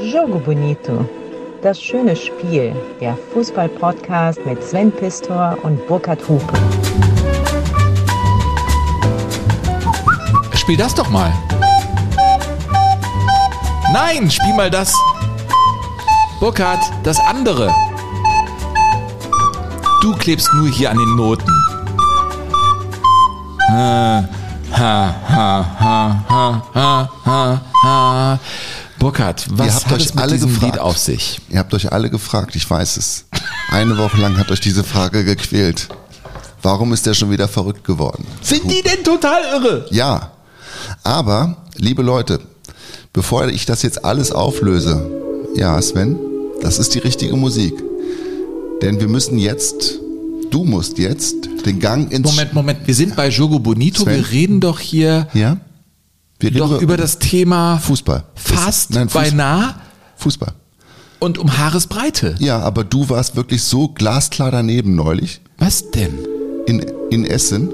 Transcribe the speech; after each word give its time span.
Jogo 0.00 0.38
Bonito. 0.38 1.04
Das 1.60 1.80
schöne 1.80 2.14
Spiel. 2.14 2.74
Der 3.00 3.16
Fußball-Podcast 3.32 4.38
mit 4.46 4.62
Sven 4.62 4.92
Pistor 4.92 5.58
und 5.64 5.84
Burkhard 5.88 6.20
Hupe. 6.28 6.52
Spiel 10.54 10.76
das 10.76 10.94
doch 10.94 11.10
mal. 11.10 11.32
Nein, 13.92 14.30
spiel 14.30 14.54
mal 14.54 14.70
das. 14.70 14.92
Burkhard, 16.38 16.80
das 17.02 17.18
andere. 17.20 17.74
Du 20.02 20.14
klebst 20.16 20.48
nur 20.54 20.68
hier 20.68 20.90
an 20.90 20.98
den 20.98 21.16
Noten. 21.16 21.52
Ha, 23.68 24.28
ha, 24.72 25.14
ha, 25.28 25.76
ha, 25.80 26.22
ha, 26.28 27.10
ha, 27.24 27.60
ha. 27.82 28.38
Burkhard, 28.98 29.46
was 29.50 29.84
hat 29.86 29.92
euch 29.92 30.06
es 30.06 30.14
mit 30.14 30.22
alle 30.22 30.32
diesem 30.34 30.50
gefragt. 30.50 30.74
Lied 30.74 30.80
auf 30.80 30.98
sich? 30.98 31.40
Ihr 31.50 31.58
habt 31.58 31.72
euch 31.74 31.92
alle 31.92 32.10
gefragt, 32.10 32.56
ich 32.56 32.68
weiß 32.68 32.96
es. 32.96 33.26
Eine 33.70 33.96
Woche 33.98 34.20
lang 34.20 34.36
hat 34.38 34.50
euch 34.50 34.60
diese 34.60 34.82
Frage 34.84 35.24
gequält. 35.24 35.88
Warum 36.62 36.92
ist 36.92 37.06
der 37.06 37.14
schon 37.14 37.30
wieder 37.30 37.46
verrückt 37.48 37.84
geworden? 37.84 38.26
Sind 38.42 38.64
die 38.70 38.82
denn 38.82 39.04
total 39.04 39.42
irre? 39.54 39.86
Ja. 39.90 40.32
Aber, 41.04 41.56
liebe 41.76 42.02
Leute, 42.02 42.40
bevor 43.12 43.46
ich 43.48 43.66
das 43.66 43.82
jetzt 43.82 44.04
alles 44.04 44.32
auflöse, 44.32 45.08
ja, 45.54 45.80
Sven, 45.80 46.18
das 46.60 46.78
ist 46.78 46.94
die 46.94 46.98
richtige 46.98 47.36
Musik. 47.36 47.74
Denn 48.82 48.98
wir 49.00 49.08
müssen 49.08 49.38
jetzt, 49.38 49.98
du 50.50 50.64
musst 50.64 50.98
jetzt 50.98 51.36
den 51.64 51.78
Gang 51.78 52.10
ins... 52.12 52.28
Moment, 52.28 52.54
Moment, 52.54 52.86
wir 52.86 52.94
sind 52.94 53.14
bei 53.14 53.28
Jogo 53.28 53.58
Bonito, 53.58 54.02
Sven? 54.02 54.16
wir 54.16 54.30
reden 54.30 54.60
doch 54.60 54.80
hier 54.80 55.28
Ja? 55.34 55.58
Wir 56.40 56.50
reden 56.50 56.58
doch 56.58 56.80
über 56.80 56.96
das 56.96 57.18
Thema 57.18 57.78
Fußball. 57.78 58.24
fast 58.34 58.90
Nein, 58.90 59.08
beinahe 59.12 59.74
Fußball. 60.16 60.52
und 61.18 61.38
um 61.38 61.58
Haaresbreite. 61.58 62.36
Ja, 62.38 62.60
aber 62.60 62.84
du 62.84 63.08
warst 63.08 63.34
wirklich 63.36 63.62
so 63.62 63.88
glasklar 63.88 64.50
daneben 64.50 64.94
neulich 64.94 65.40
Was 65.58 65.90
denn? 65.90 66.18
in, 66.66 66.80
in 67.10 67.24
Essen, 67.24 67.70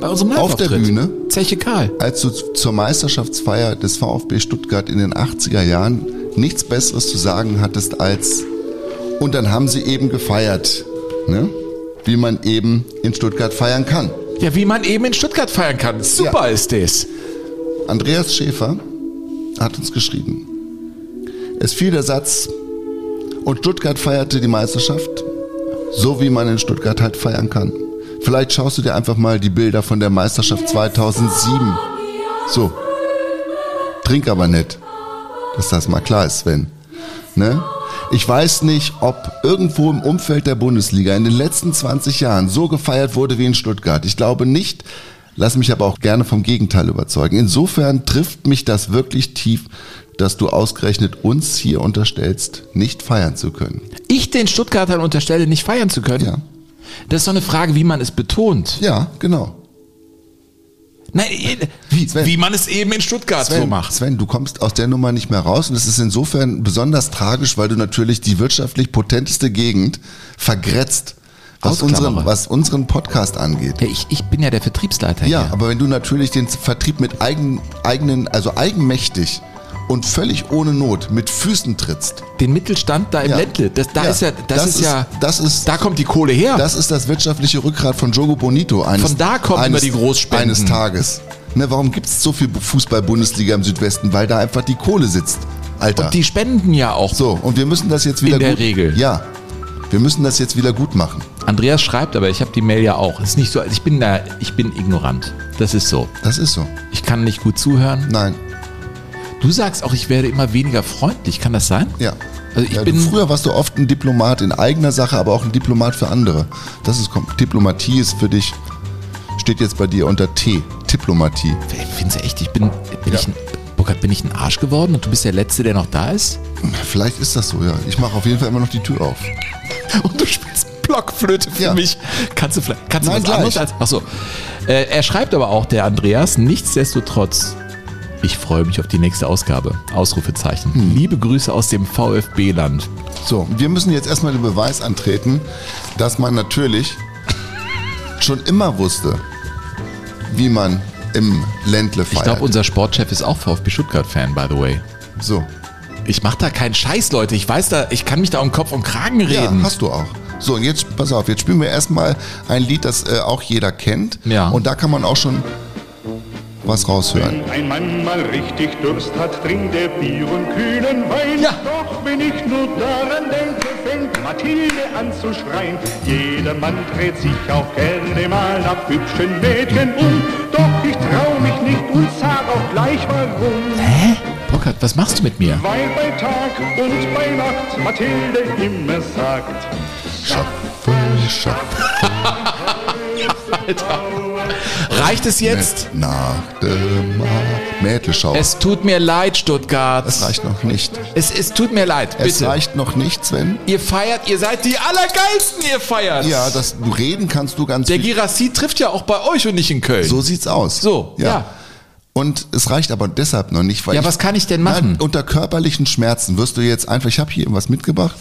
Bei 0.00 0.08
unserem 0.08 0.32
Auf 0.32 0.54
der. 0.56 0.68
Bühne? 0.68 1.08
Zeche 1.28 1.56
Karl. 1.56 1.90
als 1.98 2.20
du 2.20 2.30
zur 2.30 2.72
Meisterschaftsfeier 2.72 3.74
des 3.76 3.96
VfB 3.96 4.38
Stuttgart 4.38 4.88
in 4.88 4.98
den 4.98 5.14
80er 5.14 5.62
Jahren 5.62 6.04
nichts 6.36 6.62
Besseres 6.64 7.10
zu 7.10 7.18
sagen 7.18 7.60
hattest 7.60 8.00
als 8.00 8.42
und 9.20 9.34
dann 9.34 9.50
haben 9.50 9.66
sie 9.68 9.82
eben 9.82 10.08
gefeiert, 10.08 10.84
ne? 11.26 11.48
wie 12.04 12.16
man 12.16 12.38
eben 12.42 12.84
in 13.02 13.14
Stuttgart 13.14 13.52
feiern 13.54 13.86
kann. 13.86 14.10
Ja, 14.40 14.54
wie 14.54 14.64
man 14.64 14.82
eben 14.84 15.04
in 15.04 15.14
Stuttgart 15.14 15.50
feiern 15.50 15.78
kann. 15.78 16.02
Super 16.02 16.46
Ja. 16.46 16.54
ist 16.54 16.72
das. 16.72 17.06
Andreas 17.88 18.34
Schäfer 18.34 18.76
hat 19.60 19.78
uns 19.78 19.92
geschrieben. 19.92 20.46
Es 21.60 21.72
fiel 21.72 21.90
der 21.90 22.02
Satz, 22.02 22.48
und 23.44 23.58
Stuttgart 23.58 23.98
feierte 23.98 24.40
die 24.40 24.48
Meisterschaft, 24.48 25.24
so 25.92 26.20
wie 26.20 26.30
man 26.30 26.48
in 26.48 26.58
Stuttgart 26.58 27.00
halt 27.00 27.16
feiern 27.16 27.50
kann. 27.50 27.72
Vielleicht 28.22 28.52
schaust 28.52 28.78
du 28.78 28.82
dir 28.82 28.94
einfach 28.94 29.16
mal 29.16 29.40
die 29.40 29.50
Bilder 29.50 29.82
von 29.82 29.98
der 29.98 30.10
Meisterschaft 30.10 30.68
2007. 30.68 31.76
So. 32.48 32.70
Trink 34.04 34.28
aber 34.28 34.46
nicht. 34.46 34.78
Dass 35.56 35.70
das 35.70 35.88
mal 35.88 36.00
klar 36.00 36.26
ist, 36.26 36.40
Sven. 36.40 36.68
Ne? 37.34 37.62
Ich 38.12 38.28
weiß 38.28 38.62
nicht, 38.62 38.94
ob 39.00 39.32
irgendwo 39.42 39.90
im 39.90 40.02
Umfeld 40.02 40.46
der 40.46 40.54
Bundesliga 40.54 41.16
in 41.16 41.24
den 41.24 41.32
letzten 41.32 41.72
20 41.72 42.20
Jahren 42.20 42.48
so 42.48 42.68
gefeiert 42.68 43.16
wurde 43.16 43.38
wie 43.38 43.46
in 43.46 43.54
Stuttgart. 43.54 44.04
Ich 44.04 44.16
glaube 44.16 44.46
nicht, 44.46 44.84
lass 45.36 45.56
mich 45.56 45.72
aber 45.72 45.86
auch 45.86 45.98
gerne 45.98 46.24
vom 46.24 46.42
Gegenteil 46.42 46.88
überzeugen. 46.88 47.38
Insofern 47.38 48.04
trifft 48.04 48.46
mich 48.46 48.64
das 48.64 48.92
wirklich 48.92 49.34
tief, 49.34 49.64
dass 50.18 50.36
du 50.36 50.48
ausgerechnet 50.48 51.24
uns 51.24 51.56
hier 51.56 51.80
unterstellst, 51.80 52.64
nicht 52.74 53.02
feiern 53.02 53.36
zu 53.36 53.50
können. 53.50 53.80
Ich 54.08 54.30
den 54.30 54.46
Stuttgartern 54.46 55.00
unterstelle, 55.00 55.46
nicht 55.46 55.64
feiern 55.64 55.90
zu 55.90 56.02
können. 56.02 56.24
Ja. 56.24 56.38
Das 57.08 57.22
ist 57.22 57.26
doch 57.26 57.32
eine 57.32 57.42
Frage, 57.42 57.74
wie 57.74 57.84
man 57.84 58.00
es 58.00 58.10
betont. 58.10 58.78
Ja, 58.80 59.10
genau. 59.18 59.56
Nein, 61.14 61.30
äh, 61.30 61.66
wie, 61.90 62.08
Sven. 62.08 62.24
wie 62.26 62.36
man 62.36 62.54
es 62.54 62.68
eben 62.68 62.92
in 62.92 63.00
Stuttgart 63.00 63.46
so 63.46 63.54
Sven, 63.54 63.68
macht. 63.68 63.92
Sven, 63.92 64.16
du 64.16 64.26
kommst 64.26 64.62
aus 64.62 64.72
der 64.74 64.88
Nummer 64.88 65.12
nicht 65.12 65.30
mehr 65.30 65.40
raus 65.40 65.68
und 65.68 65.76
es 65.76 65.86
ist 65.86 65.98
insofern 65.98 66.62
besonders 66.62 67.10
tragisch, 67.10 67.58
weil 67.58 67.68
du 67.68 67.76
natürlich 67.76 68.20
die 68.20 68.38
wirtschaftlich 68.38 68.92
potenteste 68.92 69.50
Gegend 69.50 70.00
vergrätzt, 70.38 71.16
was 71.62 71.80
unseren, 71.82 72.24
was 72.24 72.46
unseren 72.48 72.86
Podcast 72.86 73.36
angeht. 73.38 73.80
Ja, 73.80 73.86
ich, 73.86 74.06
ich 74.08 74.24
bin 74.24 74.42
ja 74.42 74.50
der 74.50 74.60
Vertriebsleiter 74.60 75.26
Ja, 75.26 75.44
hier. 75.44 75.52
aber 75.52 75.68
wenn 75.68 75.78
du 75.78 75.86
natürlich 75.86 76.30
den 76.30 76.48
Vertrieb 76.48 77.00
mit 77.00 77.22
eigen, 77.22 77.60
eigenen, 77.84 78.26
also 78.28 78.56
eigenmächtig 78.56 79.40
und 79.88 80.04
völlig 80.06 80.50
ohne 80.50 80.72
Not 80.72 81.10
mit 81.10 81.30
Füßen 81.30 81.76
trittst, 81.76 82.22
Den 82.40 82.52
Mittelstand 82.52 83.14
da 83.14 83.20
im 83.20 83.30
Ja. 83.30 83.36
Ländle, 83.38 83.70
das, 83.70 83.88
da 83.94 84.04
Ja, 84.04 84.10
ist 84.10 84.22
ja, 84.22 84.30
das, 84.32 84.46
das 84.58 84.66
ist, 84.66 84.74
ist- 84.76 84.82
ja, 84.84 85.06
das 85.20 85.40
ist- 85.40 85.68
da 85.68 85.76
kommt 85.76 85.98
die 85.98 86.04
Kohle 86.04 86.32
her. 86.32 86.56
das 86.56 86.74
ist 86.74 86.90
das 86.90 87.06
wirtschaftliche 87.08 87.62
Rückgrat 87.62 87.94
von 87.96 88.10
Jogo 88.12 88.34
Bonito 88.36 88.82
eines, 88.82 89.02
Von 89.08 89.16
da 89.16 89.38
kommen 89.38 89.62
eines, 89.62 89.82
immer 89.84 89.92
die 89.92 89.98
Großspenden. 89.98 90.50
eines 90.50 90.64
Tages. 90.64 91.20
Ne, 91.54 91.70
warum 91.70 91.92
gibt 91.92 92.06
es 92.06 92.22
so 92.22 92.32
viel 92.32 92.48
Fußball-Bundesliga 92.48 93.54
im 93.54 93.62
Südwesten? 93.62 94.12
Weil 94.12 94.26
da 94.26 94.38
einfach 94.38 94.62
die 94.62 94.74
Kohle 94.74 95.06
sitzt. 95.06 95.38
Alter. 95.78 96.06
Und 96.06 96.14
die 96.14 96.24
spenden 96.24 96.72
ja 96.74 96.92
auch. 96.94 97.12
so, 97.12 97.38
und 97.42 97.56
wir 97.56 97.66
müssen 97.66 97.88
das 97.88 98.04
jetzt 98.04 98.22
wieder 98.22 98.34
In 98.36 98.40
der 98.40 98.50
gut, 98.50 98.58
Regel. 98.60 98.98
Ja. 98.98 99.22
Wir 99.92 100.00
müssen 100.00 100.24
das 100.24 100.38
jetzt 100.38 100.56
wieder 100.56 100.72
gut 100.72 100.94
machen. 100.94 101.22
Andreas 101.46 101.82
schreibt 101.82 102.16
aber, 102.16 102.30
ich 102.30 102.40
habe 102.40 102.50
die 102.50 102.62
Mail 102.62 102.82
ja 102.82 102.94
auch. 102.96 103.20
Ist 103.20 103.36
nicht 103.36 103.52
so, 103.52 103.62
ich 103.62 103.82
bin 103.82 104.00
da, 104.00 104.20
ich 104.40 104.54
bin 104.54 104.74
ignorant. 104.74 105.34
Das 105.58 105.74
ist 105.74 105.88
so. 105.88 106.08
Das 106.24 106.38
ist 106.38 106.54
so. 106.54 106.66
Ich 106.92 107.02
kann 107.02 107.24
nicht 107.24 107.42
gut 107.42 107.58
zuhören. 107.58 108.08
Nein. 108.10 108.34
Du 109.40 109.50
sagst 109.50 109.84
auch, 109.84 109.92
ich 109.92 110.08
werde 110.08 110.28
immer 110.28 110.52
weniger 110.54 110.82
freundlich. 110.82 111.40
Kann 111.40 111.52
das 111.52 111.66
sein? 111.66 111.88
Ja. 111.98 112.14
Also 112.54 112.66
ich 112.68 112.74
ja, 112.74 112.82
bin 112.84 112.98
früher 112.98 113.28
warst 113.28 113.46
du 113.46 113.52
oft 113.52 113.76
ein 113.76 113.86
Diplomat 113.86 114.40
in 114.40 114.52
eigener 114.52 114.92
Sache, 114.92 115.18
aber 115.18 115.32
auch 115.32 115.44
ein 115.44 115.52
Diplomat 115.52 115.94
für 115.94 116.08
andere. 116.08 116.46
Das 116.84 116.98
ist 116.98 117.10
Diplomatie 117.38 118.00
ist 118.00 118.18
für 118.18 118.28
dich 118.28 118.52
steht 119.42 119.60
jetzt 119.60 119.76
bei 119.76 119.86
dir 119.86 120.06
unter 120.06 120.32
T. 120.34 120.62
Diplomatie. 120.90 121.54
Findest 121.96 122.20
du 122.20 122.24
echt, 122.24 122.40
ich 122.40 122.50
bin, 122.50 122.70
bin 123.04 123.12
Ja. 123.12 123.18
ich 123.18 123.28
ein, 123.28 123.34
Burkhard, 123.82 124.00
bin 124.00 124.12
ich 124.12 124.22
ein 124.22 124.30
Arsch 124.30 124.60
geworden 124.60 124.94
und 124.94 125.04
du 125.04 125.10
bist 125.10 125.24
der 125.24 125.32
Letzte, 125.32 125.64
der 125.64 125.74
noch 125.74 125.86
da 125.86 126.12
ist? 126.12 126.38
Vielleicht 126.84 127.18
ist 127.18 127.34
das 127.34 127.48
so, 127.48 127.64
ja. 127.64 127.74
Ich 127.88 127.98
mache 127.98 128.16
auf 128.16 128.24
jeden 128.26 128.38
Fall 128.38 128.46
immer 128.46 128.60
noch 128.60 128.68
die 128.68 128.78
Tür 128.78 129.00
auf. 129.00 129.16
Und 130.04 130.20
du 130.20 130.24
spielst 130.24 130.82
Blockflöte 130.82 131.50
für 131.50 131.62
Ja. 131.64 131.74
mich. 131.74 131.98
Kannst 132.36 132.56
du 132.56 132.60
vielleicht, 132.60 132.88
kannst 132.88 133.08
du 133.08 133.12
Nein, 133.12 133.22
was 133.22 133.24
gleich. 133.26 133.36
anderes 133.38 133.56
als, 133.56 133.72
achso. 133.80 134.02
Äh, 134.68 134.84
er 134.84 135.02
schreibt 135.02 135.34
aber 135.34 135.48
auch, 135.48 135.66
der 135.66 135.84
Andreas, 135.84 136.38
nichtsdestotrotz, 136.38 137.56
ich 138.22 138.38
freue 138.38 138.64
mich 138.64 138.78
auf 138.78 138.86
die 138.86 138.98
nächste 139.00 139.26
Ausgabe. 139.26 139.74
Ausrufezeichen. 139.92 140.72
Hm. 140.72 140.94
Liebe 140.94 141.18
Grüße 141.18 141.52
aus 141.52 141.66
dem 141.66 141.84
VfB-Land. 141.84 142.88
So, 143.26 143.48
wir 143.56 143.68
müssen 143.68 143.92
jetzt 143.92 144.06
erstmal 144.06 144.32
den 144.32 144.42
Beweis 144.42 144.80
antreten, 144.80 145.40
dass 145.98 146.20
man 146.20 146.36
natürlich 146.36 146.94
schon 148.20 148.40
immer 148.44 148.78
wusste, 148.78 149.18
wie 150.36 150.48
man 150.48 150.80
im 151.14 151.44
Ländle 151.64 152.04
feiert. 152.04 152.12
Ich 152.12 152.22
glaube, 152.22 152.42
unser 152.42 152.64
Sportchef 152.64 153.10
ist 153.12 153.22
auch 153.22 153.36
VfB 153.36 153.70
Stuttgart-Fan, 153.70 154.34
by 154.34 154.46
the 154.50 154.58
way. 154.58 154.80
so. 155.20 155.44
Ich 156.04 156.24
mache 156.24 156.36
da 156.36 156.50
keinen 156.50 156.74
Scheiß, 156.74 157.12
Leute. 157.12 157.36
Ich 157.36 157.48
weiß 157.48 157.68
da, 157.68 157.86
ich 157.90 158.04
kann 158.04 158.20
mich 158.20 158.30
da 158.30 158.40
um 158.40 158.50
Kopf 158.50 158.72
und 158.72 158.82
Kragen 158.82 159.20
Ja, 159.20 159.42
reden. 159.42 159.62
hast 159.62 159.82
du 159.82 159.88
auch. 159.92 160.04
So, 160.40 160.54
und 160.56 160.64
jetzt, 160.64 160.96
pass 160.96 161.12
auf, 161.12 161.28
jetzt 161.28 161.42
spielen 161.42 161.60
wir 161.60 161.68
erstmal 161.68 162.16
ein 162.48 162.62
Lied, 162.62 162.84
das 162.84 163.04
äh, 163.04 163.20
auch 163.20 163.40
jeder 163.42 163.70
kennt. 163.70 164.18
Ja. 164.24 164.48
Und 164.48 164.66
da 164.66 164.74
kann 164.74 164.90
man 164.90 165.04
auch 165.04 165.14
schon 165.16 165.44
was 166.64 166.88
raushören. 166.88 167.42
Wenn 167.46 167.50
ein 167.50 167.68
Mann 167.68 168.04
mal 168.04 168.20
richtig 168.20 168.70
Durst 168.82 169.12
hat, 169.18 169.42
trinkt 169.42 169.74
er 169.74 169.88
Bier 169.88 170.26
und 170.30 170.48
kühlen 170.54 171.08
Wein. 171.08 171.40
Ja. 171.40 171.50
Doch 171.64 172.04
wenn 172.04 172.20
ich 172.20 172.34
nur 172.46 172.68
daran 172.78 173.30
denke, 173.30 173.68
fängt 173.84 174.22
Mathilde 174.22 174.82
an 174.98 175.12
zu 175.12 175.32
schreien. 175.32 175.78
Jeder 176.04 176.54
Mann 176.54 176.78
dreht 176.94 177.16
sich 177.18 177.32
auch 177.50 177.74
gerne 177.74 178.28
mal 178.28 178.60
nach 178.60 178.88
hübschen 178.88 179.40
Mädchen 179.40 179.94
um. 179.94 180.22
Doch 180.52 180.84
ich 180.84 180.96
trau 180.96 181.38
mich 181.40 181.60
nicht 181.70 181.90
und 181.92 182.08
sag 182.20 182.44
auch 182.48 182.72
gleich 182.72 183.00
warum. 183.08 183.62
Hä? 183.78 184.16
Burkhard, 184.50 184.76
was 184.80 184.94
machst 184.96 185.18
du 185.18 185.22
mit 185.24 185.38
mir? 185.40 185.58
Weil 185.62 185.88
bei 185.96 186.10
Tag 186.18 186.52
und 186.78 187.14
bei 187.14 187.30
Nacht 187.36 187.78
Mathilde 187.82 188.40
immer 188.62 189.00
sagt. 189.00 189.66
Schaffe, 190.24 190.92
schaffe 191.28 192.38
Reicht 194.90 195.26
es 195.26 195.40
jetzt? 195.40 195.88
nach 195.94 196.34
dem 196.60 197.22
Mädelschau. 197.82 198.34
Es, 198.34 198.48
Es 198.54 198.58
tut 198.58 198.84
mir 198.84 198.98
leid, 198.98 199.36
Stuttgart. 199.36 200.06
reicht 200.22 200.44
noch 200.44 200.62
nicht. 200.62 200.92
Es, 201.14 201.30
es 201.30 201.52
tut 201.52 201.72
mir 201.72 201.86
leid, 201.86 202.16
Es 202.18 202.38
bitte. 202.38 202.48
reicht 202.48 202.76
noch 202.76 202.96
nicht, 202.96 203.24
Sven. 203.24 203.58
Ihr 203.66 203.80
feiert, 203.80 204.28
ihr 204.28 204.38
seid 204.38 204.64
die 204.64 204.76
Allergeilsten, 204.78 205.62
ihr 205.70 205.80
feiert. 205.80 206.26
Ja, 206.26 206.50
das 206.50 206.76
du 206.78 206.90
reden 206.90 207.28
kannst 207.28 207.58
du 207.58 207.66
ganz 207.66 207.86
Der 207.88 208.00
viel. 208.00 208.14
Girassi 208.14 208.52
trifft 208.52 208.78
ja 208.80 208.88
auch 208.88 209.02
bei 209.02 209.20
euch 209.22 209.46
und 209.46 209.54
nicht 209.54 209.70
in 209.70 209.80
Köln. 209.80 210.04
So 210.08 210.20
sieht's 210.20 210.46
aus. 210.46 210.80
So, 210.80 211.14
ja. 211.18 211.44
Und 212.14 212.46
es 212.52 212.68
reicht 212.70 212.90
aber 212.92 213.08
deshalb 213.08 213.52
noch 213.52 213.62
nicht, 213.62 213.86
weil 213.86 213.94
Ja, 213.94 214.02
ich, 214.02 214.06
was 214.06 214.18
kann 214.18 214.34
ich 214.34 214.46
denn 214.46 214.62
machen? 214.62 214.92
Nein, 214.92 215.00
unter 215.00 215.22
körperlichen 215.22 215.86
Schmerzen 215.86 216.36
wirst 216.36 216.56
du 216.58 216.60
jetzt 216.60 216.88
einfach, 216.88 217.08
ich 217.08 217.18
habe 217.18 217.30
hier 217.30 217.46
was 217.48 217.68
mitgebracht. 217.70 218.16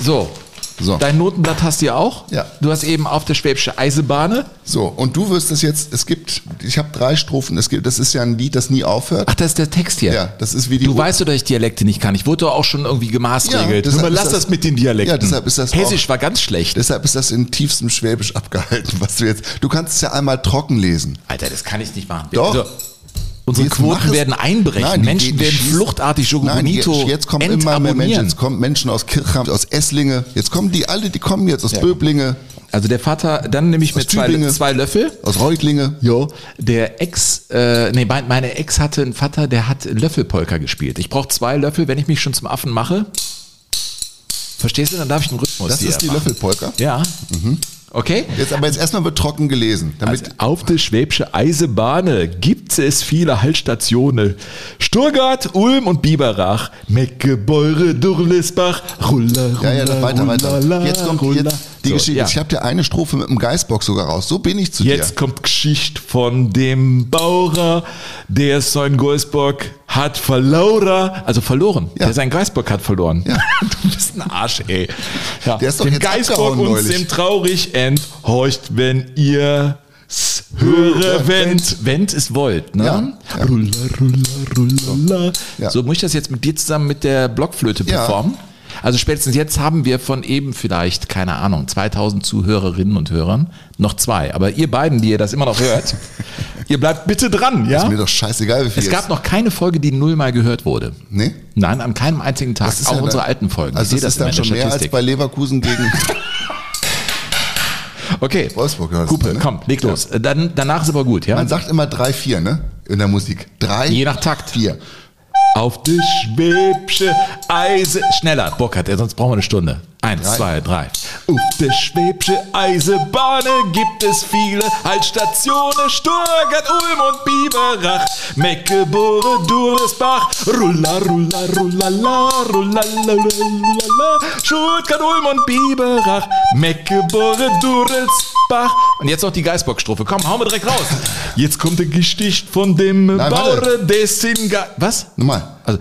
So, 0.00 0.30
So. 0.80 0.96
Dein 0.96 1.18
Notenblatt 1.18 1.62
hast 1.62 1.80
du 1.82 1.86
ja 1.86 1.94
auch. 1.96 2.24
Ja. 2.30 2.46
Du 2.60 2.70
hast 2.70 2.82
eben 2.84 3.06
auf 3.06 3.24
der 3.24 3.34
Schwäbische 3.34 3.78
Eisebahne. 3.78 4.46
So, 4.64 4.84
und 4.86 5.16
du 5.16 5.28
wirst 5.30 5.50
es 5.50 5.62
jetzt, 5.62 5.92
es 5.92 6.06
gibt, 6.06 6.42
ich 6.62 6.78
habe 6.78 6.88
drei 6.92 7.14
Strophen, 7.16 7.58
es 7.58 7.68
gibt, 7.68 7.84
das 7.86 7.98
ist 7.98 8.12
ja 8.14 8.22
ein 8.22 8.38
Lied, 8.38 8.54
das 8.54 8.70
nie 8.70 8.82
aufhört. 8.84 9.28
Ach, 9.30 9.34
das 9.34 9.48
ist 9.48 9.58
der 9.58 9.70
Text 9.70 10.00
hier. 10.00 10.12
Ja, 10.12 10.32
das 10.38 10.54
ist 10.54 10.70
wie 10.70 10.78
die 10.78 10.84
Du 10.86 10.96
weißt 10.96 11.20
doch, 11.20 11.24
dass 11.26 11.34
ich 11.36 11.44
Dialekte 11.44 11.84
nicht 11.84 12.00
kann. 12.00 12.14
Ich 12.14 12.26
wurde 12.26 12.44
doch 12.46 12.52
auch 12.54 12.64
schon 12.64 12.84
irgendwie 12.84 13.08
gemaßregelt. 13.08 13.86
Ja, 13.86 14.08
lass 14.08 14.24
das, 14.24 14.32
das- 14.32 14.48
mit 14.48 14.64
den 14.64 14.76
Dialekten. 14.76 15.14
Ja, 15.14 15.18
deshalb 15.18 15.46
ist 15.46 15.58
das 15.58 15.74
Hessisch 15.74 16.04
auch- 16.04 16.08
war 16.10 16.18
ganz 16.18 16.40
schlecht. 16.40 16.76
Deshalb 16.76 17.04
ist 17.04 17.14
das 17.14 17.30
in 17.30 17.50
tiefstem 17.50 17.88
Schwäbisch 17.90 18.34
abgehalten, 18.36 19.00
was 19.00 19.16
du 19.16 19.26
jetzt. 19.26 19.44
Du 19.60 19.68
kannst 19.68 19.94
es 19.96 20.00
ja 20.00 20.12
einmal 20.12 20.40
trocken 20.42 20.78
lesen. 20.78 21.18
Alter, 21.28 21.50
das 21.50 21.64
kann 21.64 21.80
ich 21.80 21.94
nicht 21.94 22.08
machen. 22.08 22.28
Doch. 22.32 22.54
Also, 22.54 22.64
unsere 23.44 23.66
Jetzt 23.66 23.76
Quoten 23.76 24.12
werden 24.12 24.32
einbrechen. 24.34 24.82
Nein, 24.82 25.00
Menschen 25.02 25.38
werden 25.38 25.54
schießen- 25.54 25.70
fluchtartig 25.74 26.32
Nein, 26.32 26.42
Jogonito 26.66 27.08
jetzt, 27.08 27.26
kommen 27.26 27.50
immer 27.50 27.78
mehr 27.80 27.94
Menschen. 27.94 28.22
Jetzt 28.24 28.36
kommen 28.36 28.58
Menschen 28.58 28.90
aus 28.90 29.06
Kirchheim, 29.06 29.48
aus 29.48 29.64
Esslinge. 29.64 30.24
Jetzt 30.34 30.50
kommen 30.50 30.70
die 30.70 30.88
alle, 30.88 31.10
die 31.10 31.18
kommen 31.18 31.48
jetzt 31.48 31.64
aus 31.64 31.72
Böblinge, 31.72 32.36
Also 32.70 32.88
der 32.88 32.98
Vater, 33.00 33.46
dann 33.50 33.68
nehme 33.68 33.84
ich 33.84 33.94
mir 33.94 34.06
zwei, 34.06 34.28
zwei 34.50 34.72
Löffel. 34.72 35.12
aus 35.22 35.38
Reutlinge. 35.38 35.96
Jo. 36.00 36.28
Der 36.56 37.02
Ex, 37.02 37.42
äh, 37.50 37.92
nee, 37.92 38.06
mein- 38.06 38.28
meine 38.28 38.54
Ex 38.56 38.78
hatte 38.78 39.02
einen 39.02 39.12
Vater, 39.12 39.46
der 39.46 39.68
hat 39.68 39.84
Löffelpolka 39.84 40.56
gespielt. 40.56 40.98
Ich 40.98 41.10
brauche 41.10 41.28
zwei 41.28 41.58
Löffel, 41.58 41.86
wenn 41.86 41.98
ich 41.98 42.06
mich 42.08 42.20
schon 42.20 42.32
zum 42.32 42.46
Affen 42.46 42.70
mache. 42.72 43.04
Verstehst 44.58 44.92
du? 44.92 44.96
Dann 44.96 45.08
darf 45.08 45.22
ich 45.24 45.30
einen 45.30 45.40
Rhythmus 45.40 45.68
Das 45.68 45.82
ist 45.82 46.00
die 46.02 46.06
machen. 46.06 46.14
Löffelpolka. 46.18 46.72
Ja. 46.78 47.02
Okay. 47.94 48.24
Jetzt 48.38 48.52
aber 48.54 48.66
jetzt 48.66 48.78
erstmal 48.78 49.04
wird 49.04 49.18
trocken 49.18 49.48
gelesen. 49.50 49.94
Damit, 49.98 50.22
Also 50.22 50.32
auf 50.38 50.64
der 50.64 50.78
Schwäbische 50.78 51.34
Eisebahne 51.34 52.26
gibt 52.28 52.78
es 52.78 53.02
viele 53.02 53.42
Haltstationen. 53.42 54.34
Sturgart, 54.78 55.50
Ulm 55.54 55.86
und 55.86 56.00
Biberach, 56.00 56.70
Meckebeure, 56.88 57.94
Durlesbach, 57.94 58.82
Rulla, 59.10 59.46
Rulla, 59.46 59.62
ja, 59.62 59.72
ja, 59.74 59.84
das 59.84 60.02
weiter, 60.02 60.26
weiter. 60.26 60.84
Jetzt 60.86 61.04
kommt 61.06 61.20
Rulla. 61.22 61.42
jetzt 61.50 61.56
die 61.84 61.88
So, 61.88 61.94
Geschichte. 61.94 62.18
ja. 62.20 62.26
Ich 62.26 62.36
habe 62.38 62.48
dir 62.48 62.62
eine 62.62 62.82
Strophe 62.84 63.16
mit 63.16 63.28
dem 63.28 63.38
Geistbox 63.38 63.86
sogar 63.86 64.06
raus. 64.06 64.26
So 64.28 64.38
bin 64.38 64.58
ich 64.58 64.72
zu 64.72 64.84
Jetzt 64.84 65.10
dir. 65.10 65.14
kommt 65.16 65.42
Geschichte 65.42 66.00
von 66.00 66.50
dem 66.52 67.10
Bauer, 67.10 67.84
der 68.28 68.60
sein 68.62 68.96
Geisbock 68.96 69.64
hat 69.94 70.16
verloren. 70.18 71.10
Also 71.24 71.40
verloren. 71.40 71.90
Ja. 71.98 72.06
Der 72.06 72.14
sein 72.14 72.30
Geisbock 72.30 72.70
hat 72.70 72.82
verloren. 72.82 73.24
Ja. 73.26 73.38
Du 73.82 73.88
bist 73.88 74.14
ein 74.16 74.22
Arsch, 74.22 74.62
ey. 74.66 74.88
Ja. 75.44 75.58
Der 75.58 75.68
ist 75.68 75.80
doch 75.80 75.84
dem 75.84 75.94
jetzt 75.94 76.06
abgehauen 76.06 76.58
uns 76.58 76.70
neulich. 76.70 76.96
dem 76.96 77.08
traurig 77.08 77.74
enthorcht, 77.74 78.60
wenn 78.70 79.12
ihr 79.16 79.78
höre, 80.56 81.26
wennt. 81.26 81.84
Wennt 81.84 82.12
ist 82.12 82.34
wollt, 82.34 82.76
ne? 82.76 82.84
Ja, 82.84 83.12
ja. 83.38 83.44
Rulla, 83.44 83.70
rulla, 84.00 84.28
rulla. 84.56 85.32
Ja. 85.58 85.70
So, 85.70 85.82
muss 85.82 85.96
ich 85.96 86.02
das 86.02 86.12
jetzt 86.12 86.30
mit 86.30 86.44
dir 86.44 86.54
zusammen 86.54 86.86
mit 86.86 87.04
der 87.04 87.28
Blockflöte 87.28 87.84
Ja. 87.84 88.24
Also 88.80 88.98
spätestens 88.98 89.34
jetzt 89.34 89.58
haben 89.58 89.84
wir 89.84 89.98
von 89.98 90.22
eben 90.22 90.52
vielleicht, 90.54 91.08
keine 91.08 91.36
Ahnung, 91.36 91.68
2000 91.68 92.24
Zuhörerinnen 92.24 92.96
und 92.96 93.10
Hörern, 93.10 93.50
noch 93.78 93.94
zwei. 93.94 94.34
Aber 94.34 94.50
ihr 94.50 94.70
beiden, 94.70 95.00
die 95.00 95.10
ihr 95.10 95.18
das 95.18 95.32
immer 95.32 95.44
noch 95.44 95.60
hört, 95.60 95.94
ihr 96.68 96.78
bleibt 96.80 97.06
bitte 97.06 97.28
dran, 97.30 97.68
ja? 97.68 97.82
Ist 97.82 97.88
mir 97.90 97.96
doch 97.96 98.08
scheißegal, 98.08 98.64
wie 98.66 98.70
viel 98.70 98.82
Es 98.82 98.90
gab 98.90 99.08
noch 99.08 99.22
keine 99.22 99.50
Folge, 99.50 99.80
die 99.80 99.92
nullmal 99.92 100.32
gehört 100.32 100.64
wurde. 100.64 100.92
Nee? 101.10 101.34
Nein, 101.54 101.80
an 101.80 101.94
keinem 101.94 102.20
einzigen 102.20 102.54
Tag. 102.54 102.68
Das 102.68 102.80
ist 102.80 102.88
Auch 102.88 102.96
ja 102.96 103.02
unsere 103.02 103.24
alten 103.24 103.50
Folgen. 103.50 103.76
Also 103.76 103.94
ich 103.96 104.02
das 104.02 104.14
ist 104.14 104.20
das 104.20 104.26
dann 104.34 104.44
schon 104.44 104.54
mehr 104.56 104.70
als 104.72 104.88
bei 104.88 105.00
Leverkusen 105.00 105.60
gegen 105.60 105.92
Okay. 108.20 108.48
Wolfsburg. 108.54 109.06
Kupe, 109.08 109.32
ne? 109.34 109.40
komm, 109.40 109.60
leg 109.66 109.82
los. 109.82 110.08
Dann, 110.20 110.52
danach 110.54 110.82
ist 110.82 110.90
aber 110.90 111.04
gut, 111.04 111.26
ja? 111.26 111.34
Man 111.34 111.48
sagt 111.48 111.68
immer 111.68 111.86
drei, 111.86 112.12
vier, 112.12 112.40
ne? 112.40 112.60
In 112.88 112.98
der 112.98 113.08
Musik. 113.08 113.48
Drei, 113.58 113.88
Je 113.88 114.04
nach 114.04 114.16
Takt. 114.16 114.50
vier. 114.50 114.78
Auf 115.54 115.82
die 115.82 116.00
schwäbsche 116.00 117.14
Eise. 117.48 118.00
Schneller, 118.18 118.50
Burkhard, 118.56 118.88
ja, 118.88 118.96
sonst 118.96 119.14
brauchen 119.14 119.30
wir 119.30 119.34
eine 119.34 119.42
Stunde. 119.42 119.80
Eins, 120.04 120.22
Drei. 120.26 120.36
zwei, 120.36 120.60
drei. 120.60 120.90
Auf 121.28 121.56
der 121.60 121.72
schwäbsche 121.72 122.36
Eisebahne 122.52 123.50
gibt 123.72 124.02
es 124.02 124.24
viele 124.24 124.64
Haltstationen. 124.82 125.88
Sturgart, 125.88 126.68
Ulm 126.68 127.00
und 127.08 127.24
Biberach. 127.24 128.04
Meckebore, 128.34 129.46
Duresbach. 129.46 130.28
Rulla, 130.48 130.98
rulla, 130.98 131.38
rullala, 131.56 132.28
rullala, 132.52 133.14
Stuttgart, 134.42 135.00
Ulm 135.00 135.26
und 135.26 135.46
Biberach. 135.46 136.26
Meckebore, 136.56 137.48
Duresbach. 137.60 138.72
Und 138.98 139.06
jetzt 139.08 139.22
noch 139.22 139.30
die 139.30 139.42
Geisbock-Strophe. 139.42 140.04
Komm, 140.04 140.26
hauen 140.28 140.40
wir 140.40 140.46
direkt 140.46 140.66
raus. 140.66 140.82
Jetzt 141.36 141.60
kommt 141.60 141.78
der 141.78 141.86
Gesticht 141.86 142.50
von 142.50 142.74
dem 142.76 143.06
Nein, 143.06 143.30
Bauer, 143.30 143.78
dessen 143.78 144.34
Ge 144.48 144.58
Was? 144.78 145.06
Nochmal. 145.16 145.42
Also, 145.64 145.78